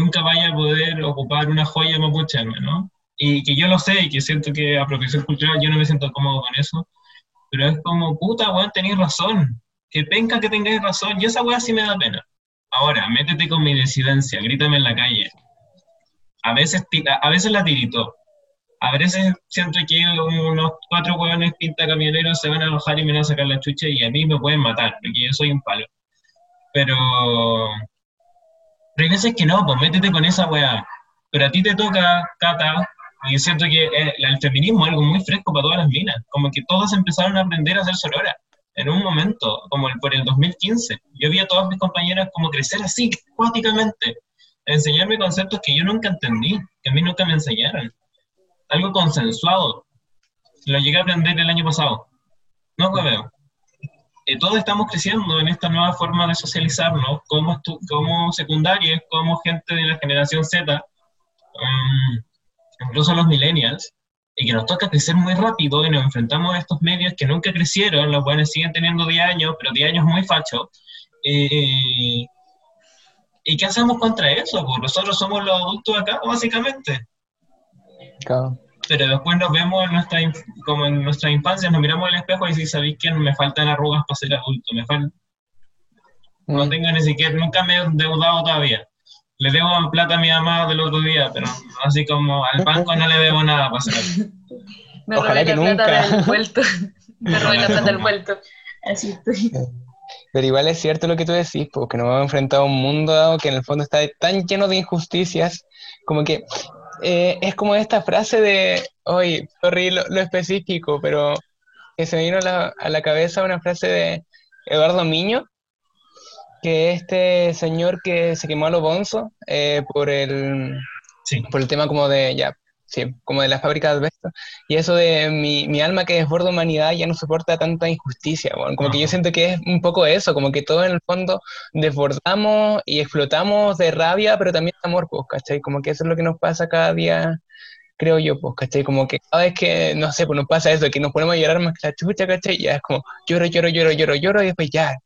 nunca 0.00 0.22
vaya 0.22 0.48
a 0.48 0.54
poder 0.54 1.02
ocupar 1.04 1.48
una 1.48 1.64
joya 1.64 1.98
mapuche, 1.98 2.44
¿no? 2.44 2.90
Y 3.16 3.42
que 3.42 3.54
yo 3.54 3.68
lo 3.68 3.78
sé 3.78 4.02
y 4.02 4.08
que 4.08 4.20
siento 4.20 4.52
que 4.52 4.78
a 4.78 4.86
profesión 4.86 5.24
cultural 5.24 5.58
yo 5.60 5.70
no 5.70 5.76
me 5.76 5.84
siento 5.84 6.10
cómodo 6.12 6.42
con 6.42 6.54
eso, 6.56 6.88
pero 7.50 7.68
es 7.68 7.78
como, 7.84 8.18
puta, 8.18 8.50
weón, 8.50 8.70
tenéis 8.72 8.96
razón, 8.96 9.60
que 9.90 10.04
penca 10.04 10.40
que 10.40 10.48
tengáis 10.48 10.80
razón, 10.82 11.20
y 11.20 11.26
esa 11.26 11.42
weá 11.42 11.60
sí 11.60 11.72
me 11.72 11.82
da 11.82 11.96
pena. 11.98 12.24
Ahora, 12.70 13.08
métete 13.08 13.48
con 13.48 13.62
mi 13.62 13.74
disidencia, 13.74 14.40
grítame 14.40 14.76
en 14.76 14.84
la 14.84 14.94
calle. 14.94 15.28
A 16.44 16.54
veces, 16.54 16.84
a 17.22 17.28
veces 17.28 17.50
la 17.50 17.64
tirito. 17.64 18.14
A 18.80 18.96
veces 18.96 19.34
siento 19.48 19.78
que 19.86 20.02
unos 20.06 20.72
cuatro 20.88 21.16
hueones 21.16 21.52
pinta 21.58 21.86
camioneros 21.86 22.40
se 22.40 22.48
van 22.48 22.62
a 22.62 22.66
enojar 22.66 22.98
y 22.98 23.04
me 23.04 23.12
van 23.12 23.20
a 23.20 23.24
sacar 23.24 23.46
la 23.46 23.60
chucha 23.60 23.88
y 23.88 24.02
a 24.04 24.10
mí 24.10 24.24
me 24.24 24.38
pueden 24.38 24.60
matar, 24.60 24.96
porque 25.02 25.26
yo 25.26 25.32
soy 25.32 25.50
un 25.50 25.60
palo. 25.62 25.84
Pero 26.72 26.96
pero 29.00 29.08
hay 29.08 29.16
veces 29.16 29.34
que 29.34 29.46
no, 29.46 29.64
pues 29.64 29.80
métete 29.80 30.12
con 30.12 30.26
esa 30.26 30.46
weá. 30.46 30.86
Pero 31.30 31.46
a 31.46 31.50
ti 31.50 31.62
te 31.62 31.74
toca, 31.74 32.22
Cata, 32.38 32.86
y 33.30 33.38
siento 33.38 33.64
que 33.64 33.86
eh, 33.86 34.12
el 34.18 34.38
feminismo 34.40 34.84
es 34.84 34.90
algo 34.90 35.00
muy 35.00 35.24
fresco 35.24 35.54
para 35.54 35.62
todas 35.62 35.78
las 35.78 35.88
minas. 35.88 36.16
Como 36.28 36.50
que 36.50 36.60
todas 36.68 36.92
empezaron 36.92 37.34
a 37.38 37.40
aprender 37.40 37.78
a 37.78 37.80
hacer 37.80 37.94
sonora 37.96 38.36
en 38.74 38.90
un 38.90 39.02
momento, 39.02 39.62
como 39.70 39.88
el, 39.88 39.94
por 40.00 40.14
el 40.14 40.22
2015. 40.24 40.98
Yo 41.14 41.30
vi 41.30 41.38
a 41.38 41.46
todas 41.46 41.66
mis 41.68 41.78
compañeras 41.78 42.28
como 42.34 42.50
crecer 42.50 42.82
así, 42.82 43.08
cuáticamente, 43.36 44.18
enseñarme 44.66 45.16
conceptos 45.16 45.60
que 45.62 45.74
yo 45.74 45.82
nunca 45.82 46.10
entendí, 46.10 46.58
que 46.82 46.90
a 46.90 46.92
mí 46.92 47.00
nunca 47.00 47.24
me 47.24 47.32
enseñaron. 47.32 47.90
Algo 48.68 48.92
consensuado. 48.92 49.86
Lo 50.66 50.78
llegué 50.78 50.98
a 50.98 51.02
aprender 51.04 51.40
el 51.40 51.48
año 51.48 51.64
pasado. 51.64 52.06
No 52.76 52.94
lo 52.94 53.02
veo. 53.02 53.32
Eh, 54.30 54.38
todos 54.38 54.58
estamos 54.58 54.86
creciendo 54.86 55.40
en 55.40 55.48
esta 55.48 55.68
nueva 55.68 55.92
forma 55.92 56.24
de 56.28 56.36
socializarnos 56.36 57.20
como, 57.26 57.60
como 57.88 58.30
secundarios, 58.30 59.00
como 59.10 59.40
gente 59.40 59.74
de 59.74 59.86
la 59.86 59.98
generación 59.98 60.44
Z, 60.44 60.72
um, 60.72 62.22
incluso 62.86 63.12
los 63.12 63.26
millennials, 63.26 63.92
y 64.36 64.46
que 64.46 64.52
nos 64.52 64.66
toca 64.66 64.88
crecer 64.88 65.16
muy 65.16 65.34
rápido 65.34 65.84
y 65.84 65.90
nos 65.90 66.04
enfrentamos 66.04 66.54
a 66.54 66.58
estos 66.58 66.80
medios 66.80 67.14
que 67.16 67.26
nunca 67.26 67.52
crecieron, 67.52 68.12
los 68.12 68.22
cuales 68.22 68.52
siguen 68.52 68.72
teniendo 68.72 69.04
10 69.04 69.20
años, 69.20 69.56
pero 69.58 69.72
10 69.72 69.88
años 69.90 70.04
muy 70.04 70.22
fachos. 70.22 70.68
Eh, 71.24 72.24
¿Y 73.42 73.56
qué 73.56 73.66
hacemos 73.66 73.98
contra 73.98 74.30
eso? 74.30 74.64
Pues 74.64 74.78
nosotros 74.80 75.18
somos 75.18 75.44
los 75.44 75.60
adultos 75.60 75.98
acá, 75.98 76.20
básicamente. 76.24 77.04
Pero 78.90 79.06
después 79.08 79.38
nos 79.38 79.52
vemos 79.52 79.84
en 79.86 79.92
nuestra, 79.92 80.20
inf- 80.20 80.44
como 80.66 80.84
en 80.84 81.02
nuestra 81.04 81.30
infancia, 81.30 81.70
nos 81.70 81.80
miramos 81.80 82.08
al 82.08 82.16
espejo 82.16 82.48
y 82.48 82.54
si 82.54 82.66
sabéis 82.66 82.98
que 82.98 83.12
me 83.12 83.32
faltan 83.36 83.68
arrugas 83.68 84.02
para 84.08 84.16
ser 84.16 84.34
adulto, 84.34 84.74
me 84.74 84.84
falta, 84.84 85.14
no 86.48 86.64
Mm. 86.66 86.68
tengo 86.70 86.90
ni 86.90 87.00
siquiera, 87.00 87.32
nunca 87.38 87.62
me 87.62 87.76
he 87.76 87.82
endeudado 87.82 88.42
todavía. 88.42 88.84
Le 89.38 89.52
debo 89.52 89.68
plata 89.92 90.16
a 90.16 90.18
mi 90.18 90.28
mamá 90.28 90.66
del 90.66 90.80
otro 90.80 91.00
día, 91.00 91.30
pero 91.32 91.46
así 91.84 92.04
como 92.04 92.44
al 92.44 92.64
banco 92.64 92.94
no 92.96 93.06
le 93.06 93.16
debo 93.18 93.42
nada 93.44 93.70
para 93.70 93.80
ser 93.80 93.94
adulto. 93.94 94.34
Me 95.06 95.16
Ojalá 95.16 95.44
que 95.44 95.54
la 95.54 95.62
plata 95.76 95.86
nunca. 96.02 96.16
del 96.16 96.24
vuelto. 96.24 96.60
Me 97.20 97.38
robé 97.38 97.58
la 97.58 97.66
plata 97.68 97.82
del 97.82 97.98
vuelto. 97.98 98.38
Así 98.82 99.10
estoy. 99.12 99.52
Pero 100.32 100.46
igual 100.46 100.66
es 100.68 100.80
cierto 100.80 101.06
lo 101.06 101.16
que 101.16 101.24
tú 101.24 101.32
decís, 101.32 101.68
porque 101.72 101.96
nos 101.96 102.06
hemos 102.06 102.22
enfrentado 102.22 102.62
a 102.62 102.66
un 102.66 102.76
mundo 102.82 103.38
que 103.40 103.48
en 103.48 103.54
el 103.54 103.64
fondo 103.64 103.84
está 103.84 103.98
tan 104.18 104.44
lleno 104.46 104.66
de 104.68 104.76
injusticias, 104.76 105.64
como 106.04 106.24
que 106.24 106.42
eh, 107.02 107.38
es 107.42 107.54
como 107.54 107.74
esta 107.74 108.02
frase 108.02 108.40
de, 108.40 108.82
hoy, 109.04 109.48
sorry 109.60 109.90
lo, 109.90 110.06
lo 110.08 110.20
específico, 110.20 111.00
pero 111.00 111.34
que 111.96 112.06
se 112.06 112.16
me 112.16 112.24
vino 112.24 112.38
a 112.38 112.42
la, 112.42 112.74
a 112.78 112.88
la 112.88 113.02
cabeza 113.02 113.44
una 113.44 113.60
frase 113.60 113.86
de 113.88 114.24
Eduardo 114.66 115.04
Miño, 115.04 115.44
que 116.62 116.92
este 116.92 117.54
señor 117.54 118.00
que 118.02 118.36
se 118.36 118.48
quemó 118.48 118.66
a 118.66 118.70
los 118.70 118.82
bonzos 118.82 119.24
eh, 119.46 119.82
por 119.92 120.10
el, 120.10 120.78
Sí, 121.24 121.42
por 121.50 121.60
el 121.60 121.68
tema 121.68 121.86
como 121.86 122.08
de, 122.08 122.34
ya, 122.34 122.56
sí, 122.90 123.14
como 123.24 123.42
de 123.42 123.48
las 123.48 123.62
fábricas 123.62 123.92
de 123.92 123.96
asbesto, 123.98 124.30
y 124.68 124.76
eso 124.76 124.94
de 124.94 125.30
mi, 125.30 125.68
mi 125.68 125.80
alma 125.80 126.04
que 126.04 126.14
desborda 126.14 126.50
humanidad 126.50 126.92
ya 126.92 127.06
no 127.06 127.14
soporta 127.14 127.56
tanta 127.58 127.88
injusticia, 127.88 128.52
weón. 128.56 128.76
como 128.76 128.90
que 128.90 128.98
yo 129.00 129.08
siento 129.08 129.32
que 129.32 129.54
es 129.54 129.60
un 129.66 129.80
poco 129.80 130.06
eso, 130.06 130.34
como 130.34 130.52
que 130.52 130.62
todo 130.62 130.84
en 130.84 130.92
el 130.92 131.00
fondo 131.06 131.40
desbordamos 131.72 132.82
y 132.86 133.00
explotamos 133.00 133.78
de 133.78 133.90
rabia, 133.92 134.36
pero 134.38 134.52
también 134.52 134.74
de 134.82 134.88
amor, 134.88 135.08
pues, 135.10 135.22
¿cachai? 135.28 135.60
Como 135.60 135.82
que 135.82 135.90
eso 135.90 136.04
es 136.04 136.08
lo 136.08 136.16
que 136.16 136.22
nos 136.22 136.38
pasa 136.38 136.68
cada 136.68 136.92
día, 136.94 137.38
creo 137.96 138.18
yo, 138.18 138.40
pues, 138.40 138.54
¿cachai? 138.56 138.84
Como 138.84 139.06
que 139.08 139.20
cada 139.20 139.44
vez 139.44 139.54
que, 139.54 139.94
no 139.94 140.12
sé, 140.12 140.26
pues 140.26 140.36
nos 140.36 140.46
pasa 140.46 140.72
eso, 140.72 140.90
que 140.90 141.00
nos 141.00 141.12
ponemos 141.12 141.34
a 141.34 141.38
llorar 141.38 141.60
más 141.60 141.74
que 141.74 141.88
la 141.88 141.94
chucha, 141.94 142.26
¿cachai? 142.26 142.58
Ya 142.58 142.76
es 142.76 142.82
como, 142.82 143.04
lloro, 143.28 143.46
lloro, 143.46 143.68
lloro, 143.68 143.92
lloro, 143.92 144.14
lloro, 144.16 144.42
y 144.42 144.46
después 144.46 144.70
ya, 144.72 144.96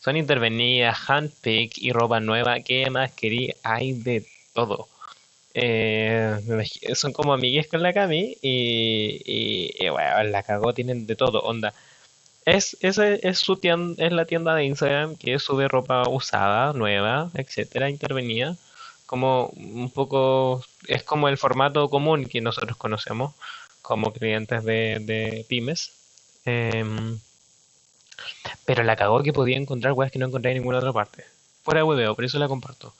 Son 0.00 0.16
intervenidas, 0.16 0.98
handpick 1.08 1.78
y 1.78 1.92
ropa 1.92 2.18
nueva. 2.20 2.60
¿Qué 2.60 2.90
más 2.90 3.12
quería? 3.12 3.54
Hay 3.62 3.92
de 3.92 4.26
todo. 4.54 4.88
Eh, 5.54 6.36
son 6.94 7.12
como 7.12 7.32
amigues 7.32 7.68
con 7.68 7.82
la 7.82 7.92
Cami 7.92 8.36
y, 8.40 9.20
y, 9.24 9.88
bueno, 9.88 10.22
la 10.24 10.42
cagó, 10.42 10.72
tienen 10.72 11.06
de 11.06 11.16
todo, 11.16 11.40
onda. 11.40 11.74
Es, 12.44 12.76
es 12.80 13.38
su 13.38 13.56
tienda, 13.56 14.04
es 14.04 14.12
la 14.12 14.24
tienda 14.24 14.54
de 14.54 14.64
Instagram 14.64 15.16
que 15.16 15.38
sube 15.38 15.68
ropa 15.68 16.08
usada, 16.08 16.72
nueva, 16.72 17.30
etcétera, 17.34 17.90
intervenida. 17.90 18.56
Como 19.06 19.46
un 19.48 19.90
poco, 19.90 20.64
es 20.86 21.02
como 21.02 21.28
el 21.28 21.36
formato 21.36 21.88
común 21.88 22.26
que 22.26 22.40
nosotros 22.40 22.76
conocemos 22.76 23.34
como 23.82 24.12
clientes 24.12 24.64
de, 24.64 25.44
pymes. 25.48 25.92
Em, 26.44 27.18
pero 28.64 28.82
la 28.84 28.96
cagó 28.96 29.22
que 29.22 29.32
podía 29.32 29.56
encontrar 29.56 29.92
weas 29.92 30.12
que 30.12 30.18
no 30.18 30.26
encontré 30.26 30.52
en 30.52 30.58
ninguna 30.58 30.78
otra 30.78 30.92
parte. 30.92 31.24
Fuera 31.62 31.80
de 31.80 31.84
hueveo, 31.84 32.14
por 32.14 32.24
eso 32.24 32.38
la 32.38 32.48
comparto. 32.48 32.94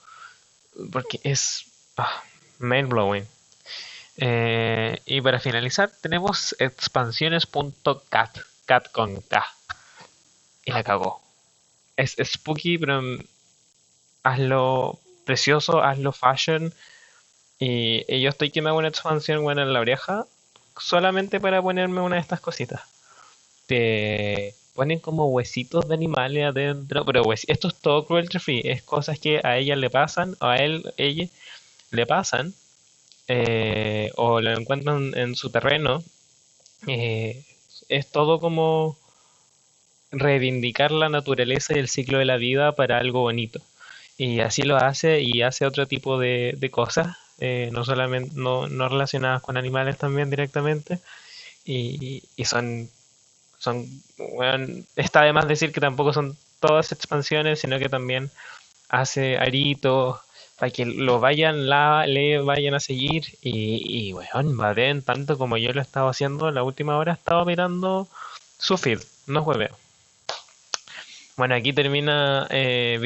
Porque 0.91 1.19
es 1.23 1.65
ah, 1.97 2.23
main 2.59 2.89
blowing. 2.89 3.25
Eh, 4.17 5.01
y 5.05 5.21
para 5.21 5.39
finalizar, 5.39 5.91
tenemos 6.01 6.55
expansiones.cat 6.59 8.37
con 8.79 9.21
K. 9.21 9.45
Y 10.65 10.71
la 10.71 10.83
cagó. 10.83 11.21
Es, 11.97 12.15
spooky, 12.23 12.77
pero 12.77 13.01
mm, 13.01 13.19
hazlo 14.23 14.99
precioso, 15.25 15.81
hazlo 15.83 16.11
fashion. 16.11 16.73
Y, 17.59 18.21
yo 18.21 18.29
estoy 18.29 18.51
que 18.51 18.61
me 18.61 18.69
hago 18.69 18.79
una 18.79 18.87
expansión 18.87 19.43
buena 19.43 19.63
en 19.63 19.73
la 19.73 19.81
oreja 19.81 20.25
solamente 20.77 21.39
para 21.39 21.61
ponerme 21.61 22.01
una 22.01 22.15
de 22.15 22.21
estas 22.21 22.39
cositas. 22.39 22.81
Te 23.67 24.55
ponen 24.73 24.99
como 24.99 25.27
huesitos 25.27 25.87
de 25.87 25.93
animales 25.93 26.45
adentro, 26.45 27.05
pero 27.05 27.23
esto 27.33 27.67
es 27.67 27.75
todo 27.75 28.05
cruelty 28.05 28.39
free, 28.39 28.61
es 28.63 28.81
cosas 28.83 29.19
que 29.19 29.41
a 29.43 29.57
ella 29.57 29.75
le 29.75 29.89
pasan, 29.89 30.35
o 30.39 30.45
a 30.45 30.55
él, 30.57 30.93
ella 30.97 31.27
le 31.91 32.05
pasan, 32.05 32.53
eh, 33.27 34.11
o 34.15 34.41
lo 34.41 34.51
encuentran 34.51 35.13
en 35.15 35.35
su 35.35 35.51
terreno, 35.51 36.03
eh, 36.87 37.43
es 37.91 38.09
todo 38.09 38.39
como 38.39 38.97
reivindicar 40.11 40.91
la 40.91 41.09
naturaleza 41.09 41.75
y 41.75 41.79
el 41.79 41.89
ciclo 41.89 42.19
de 42.19 42.25
la 42.25 42.37
vida 42.37 42.73
para 42.73 42.97
algo 42.97 43.21
bonito. 43.21 43.61
Y 44.17 44.39
así 44.39 44.63
lo 44.63 44.77
hace 44.77 45.21
y 45.21 45.41
hace 45.41 45.65
otro 45.65 45.87
tipo 45.87 46.17
de, 46.17 46.69
cosas, 46.71 47.17
eh, 47.39 47.69
no 47.73 47.83
solamente 47.83 48.31
no, 48.35 48.67
relacionadas 48.67 49.41
con 49.41 49.57
animales 49.57 49.97
también 49.97 50.29
directamente. 50.29 50.99
Y, 51.65 52.23
son, 52.45 52.89
son 53.59 53.85
bueno, 54.35 54.83
está 54.95 55.23
de 55.23 55.33
más 55.33 55.47
decir 55.47 55.71
que 55.71 55.81
tampoco 55.81 56.13
son 56.13 56.37
todas 56.59 56.91
expansiones, 56.91 57.59
sino 57.59 57.77
que 57.77 57.89
también 57.89 58.31
hace 58.89 59.37
aritos 59.37 60.19
para 60.61 60.71
que 60.71 60.85
lo 60.85 61.19
vayan, 61.19 61.67
la, 61.67 62.05
le 62.05 62.37
vayan 62.37 62.75
a 62.75 62.79
seguir 62.79 63.23
y, 63.41 63.81
y 64.09 64.11
bueno, 64.11 64.29
vaden 64.57 65.01
tanto 65.01 65.35
como 65.39 65.57
yo 65.57 65.73
lo 65.73 65.81
estaba 65.81 66.11
haciendo. 66.11 66.51
La 66.51 66.61
última 66.61 66.97
hora, 66.97 67.13
estaba 67.13 67.43
mirando 67.45 68.07
su 68.59 68.77
feed, 68.77 68.99
no 69.25 69.43
jueves. 69.43 69.71
Bueno, 71.35 71.55
aquí 71.55 71.73
termina 71.73 72.45
eh, 72.51 72.99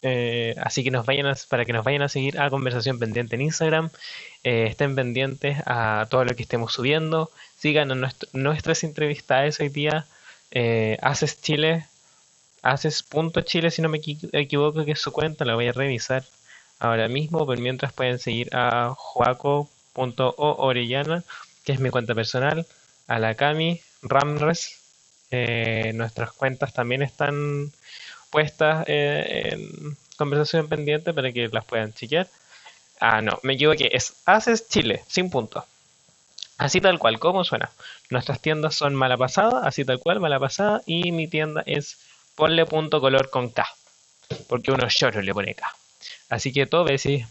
eh, 0.00 0.54
así 0.62 0.82
que 0.82 0.90
nos 0.90 1.04
vayan 1.04 1.30
para 1.50 1.66
que 1.66 1.74
nos 1.74 1.84
vayan 1.84 2.00
a 2.00 2.08
seguir 2.08 2.40
a 2.40 2.48
Conversación 2.48 2.98
Pendiente 2.98 3.36
en 3.36 3.42
Instagram, 3.42 3.90
eh, 4.42 4.66
estén 4.70 4.94
pendientes 4.94 5.58
a 5.66 6.06
todo 6.08 6.24
lo 6.24 6.34
que 6.36 6.44
estemos 6.44 6.72
subiendo, 6.72 7.30
sigan 7.58 7.90
nuestras 8.32 8.82
entrevistas 8.82 9.60
hoy 9.60 9.68
día, 9.68 10.06
eh, 10.52 10.96
Haces 11.02 11.38
Chile, 11.42 11.84
Haces 12.62 13.02
punto 13.02 13.42
Chile 13.42 13.70
si 13.70 13.82
no 13.82 13.90
me 13.90 14.00
equivoco 14.32 14.86
que 14.86 14.92
es 14.92 15.00
su 15.02 15.12
cuenta, 15.12 15.44
la 15.44 15.54
voy 15.54 15.68
a 15.68 15.72
revisar 15.72 16.24
ahora 16.78 17.08
mismo, 17.08 17.46
pero 17.46 17.60
mientras 17.60 17.92
pueden 17.92 18.18
seguir 18.18 18.48
a 18.52 18.94
joaco.orellana, 18.96 21.24
que 21.64 21.72
es 21.72 21.80
mi 21.80 21.90
cuenta 21.90 22.14
personal, 22.14 22.66
a 23.08 23.18
la 23.18 23.34
Cami, 23.34 23.80
Ramres, 24.02 24.80
eh, 25.30 25.92
nuestras 25.94 26.32
cuentas 26.32 26.72
también 26.72 27.02
están 27.02 27.72
puestas 28.30 28.84
eh, 28.88 29.50
en 29.52 29.96
conversación 30.16 30.68
pendiente 30.68 31.12
para 31.12 31.32
que 31.32 31.48
las 31.48 31.64
puedan 31.64 31.92
chequear. 31.92 32.28
Ah, 33.00 33.20
no, 33.22 33.38
me 33.42 33.54
equivoqué, 33.54 33.90
es 33.92 34.14
Haces 34.26 34.68
Chile, 34.68 35.02
sin 35.08 35.30
punto. 35.30 35.64
Así 36.58 36.80
tal 36.80 36.98
cual, 36.98 37.18
como 37.18 37.44
suena. 37.44 37.70
Nuestras 38.10 38.40
tiendas 38.40 38.74
son 38.74 38.94
mala 38.94 39.16
pasada, 39.16 39.66
así 39.66 39.84
tal 39.84 39.98
cual, 39.98 40.20
mala 40.20 40.40
pasada, 40.40 40.82
y 40.86 41.12
mi 41.12 41.28
tienda 41.28 41.62
es 41.66 41.98
ponle 42.34 42.66
punto 42.66 43.00
color 43.00 43.30
con 43.30 43.50
K, 43.50 43.66
porque 44.48 44.72
uno 44.72 44.88
lloro 44.88 45.22
le 45.22 45.34
pone 45.34 45.54
K. 45.54 45.66
Así 46.28 46.52
que 46.52 46.66
todo, 46.66 46.86
sí. 46.98 47.24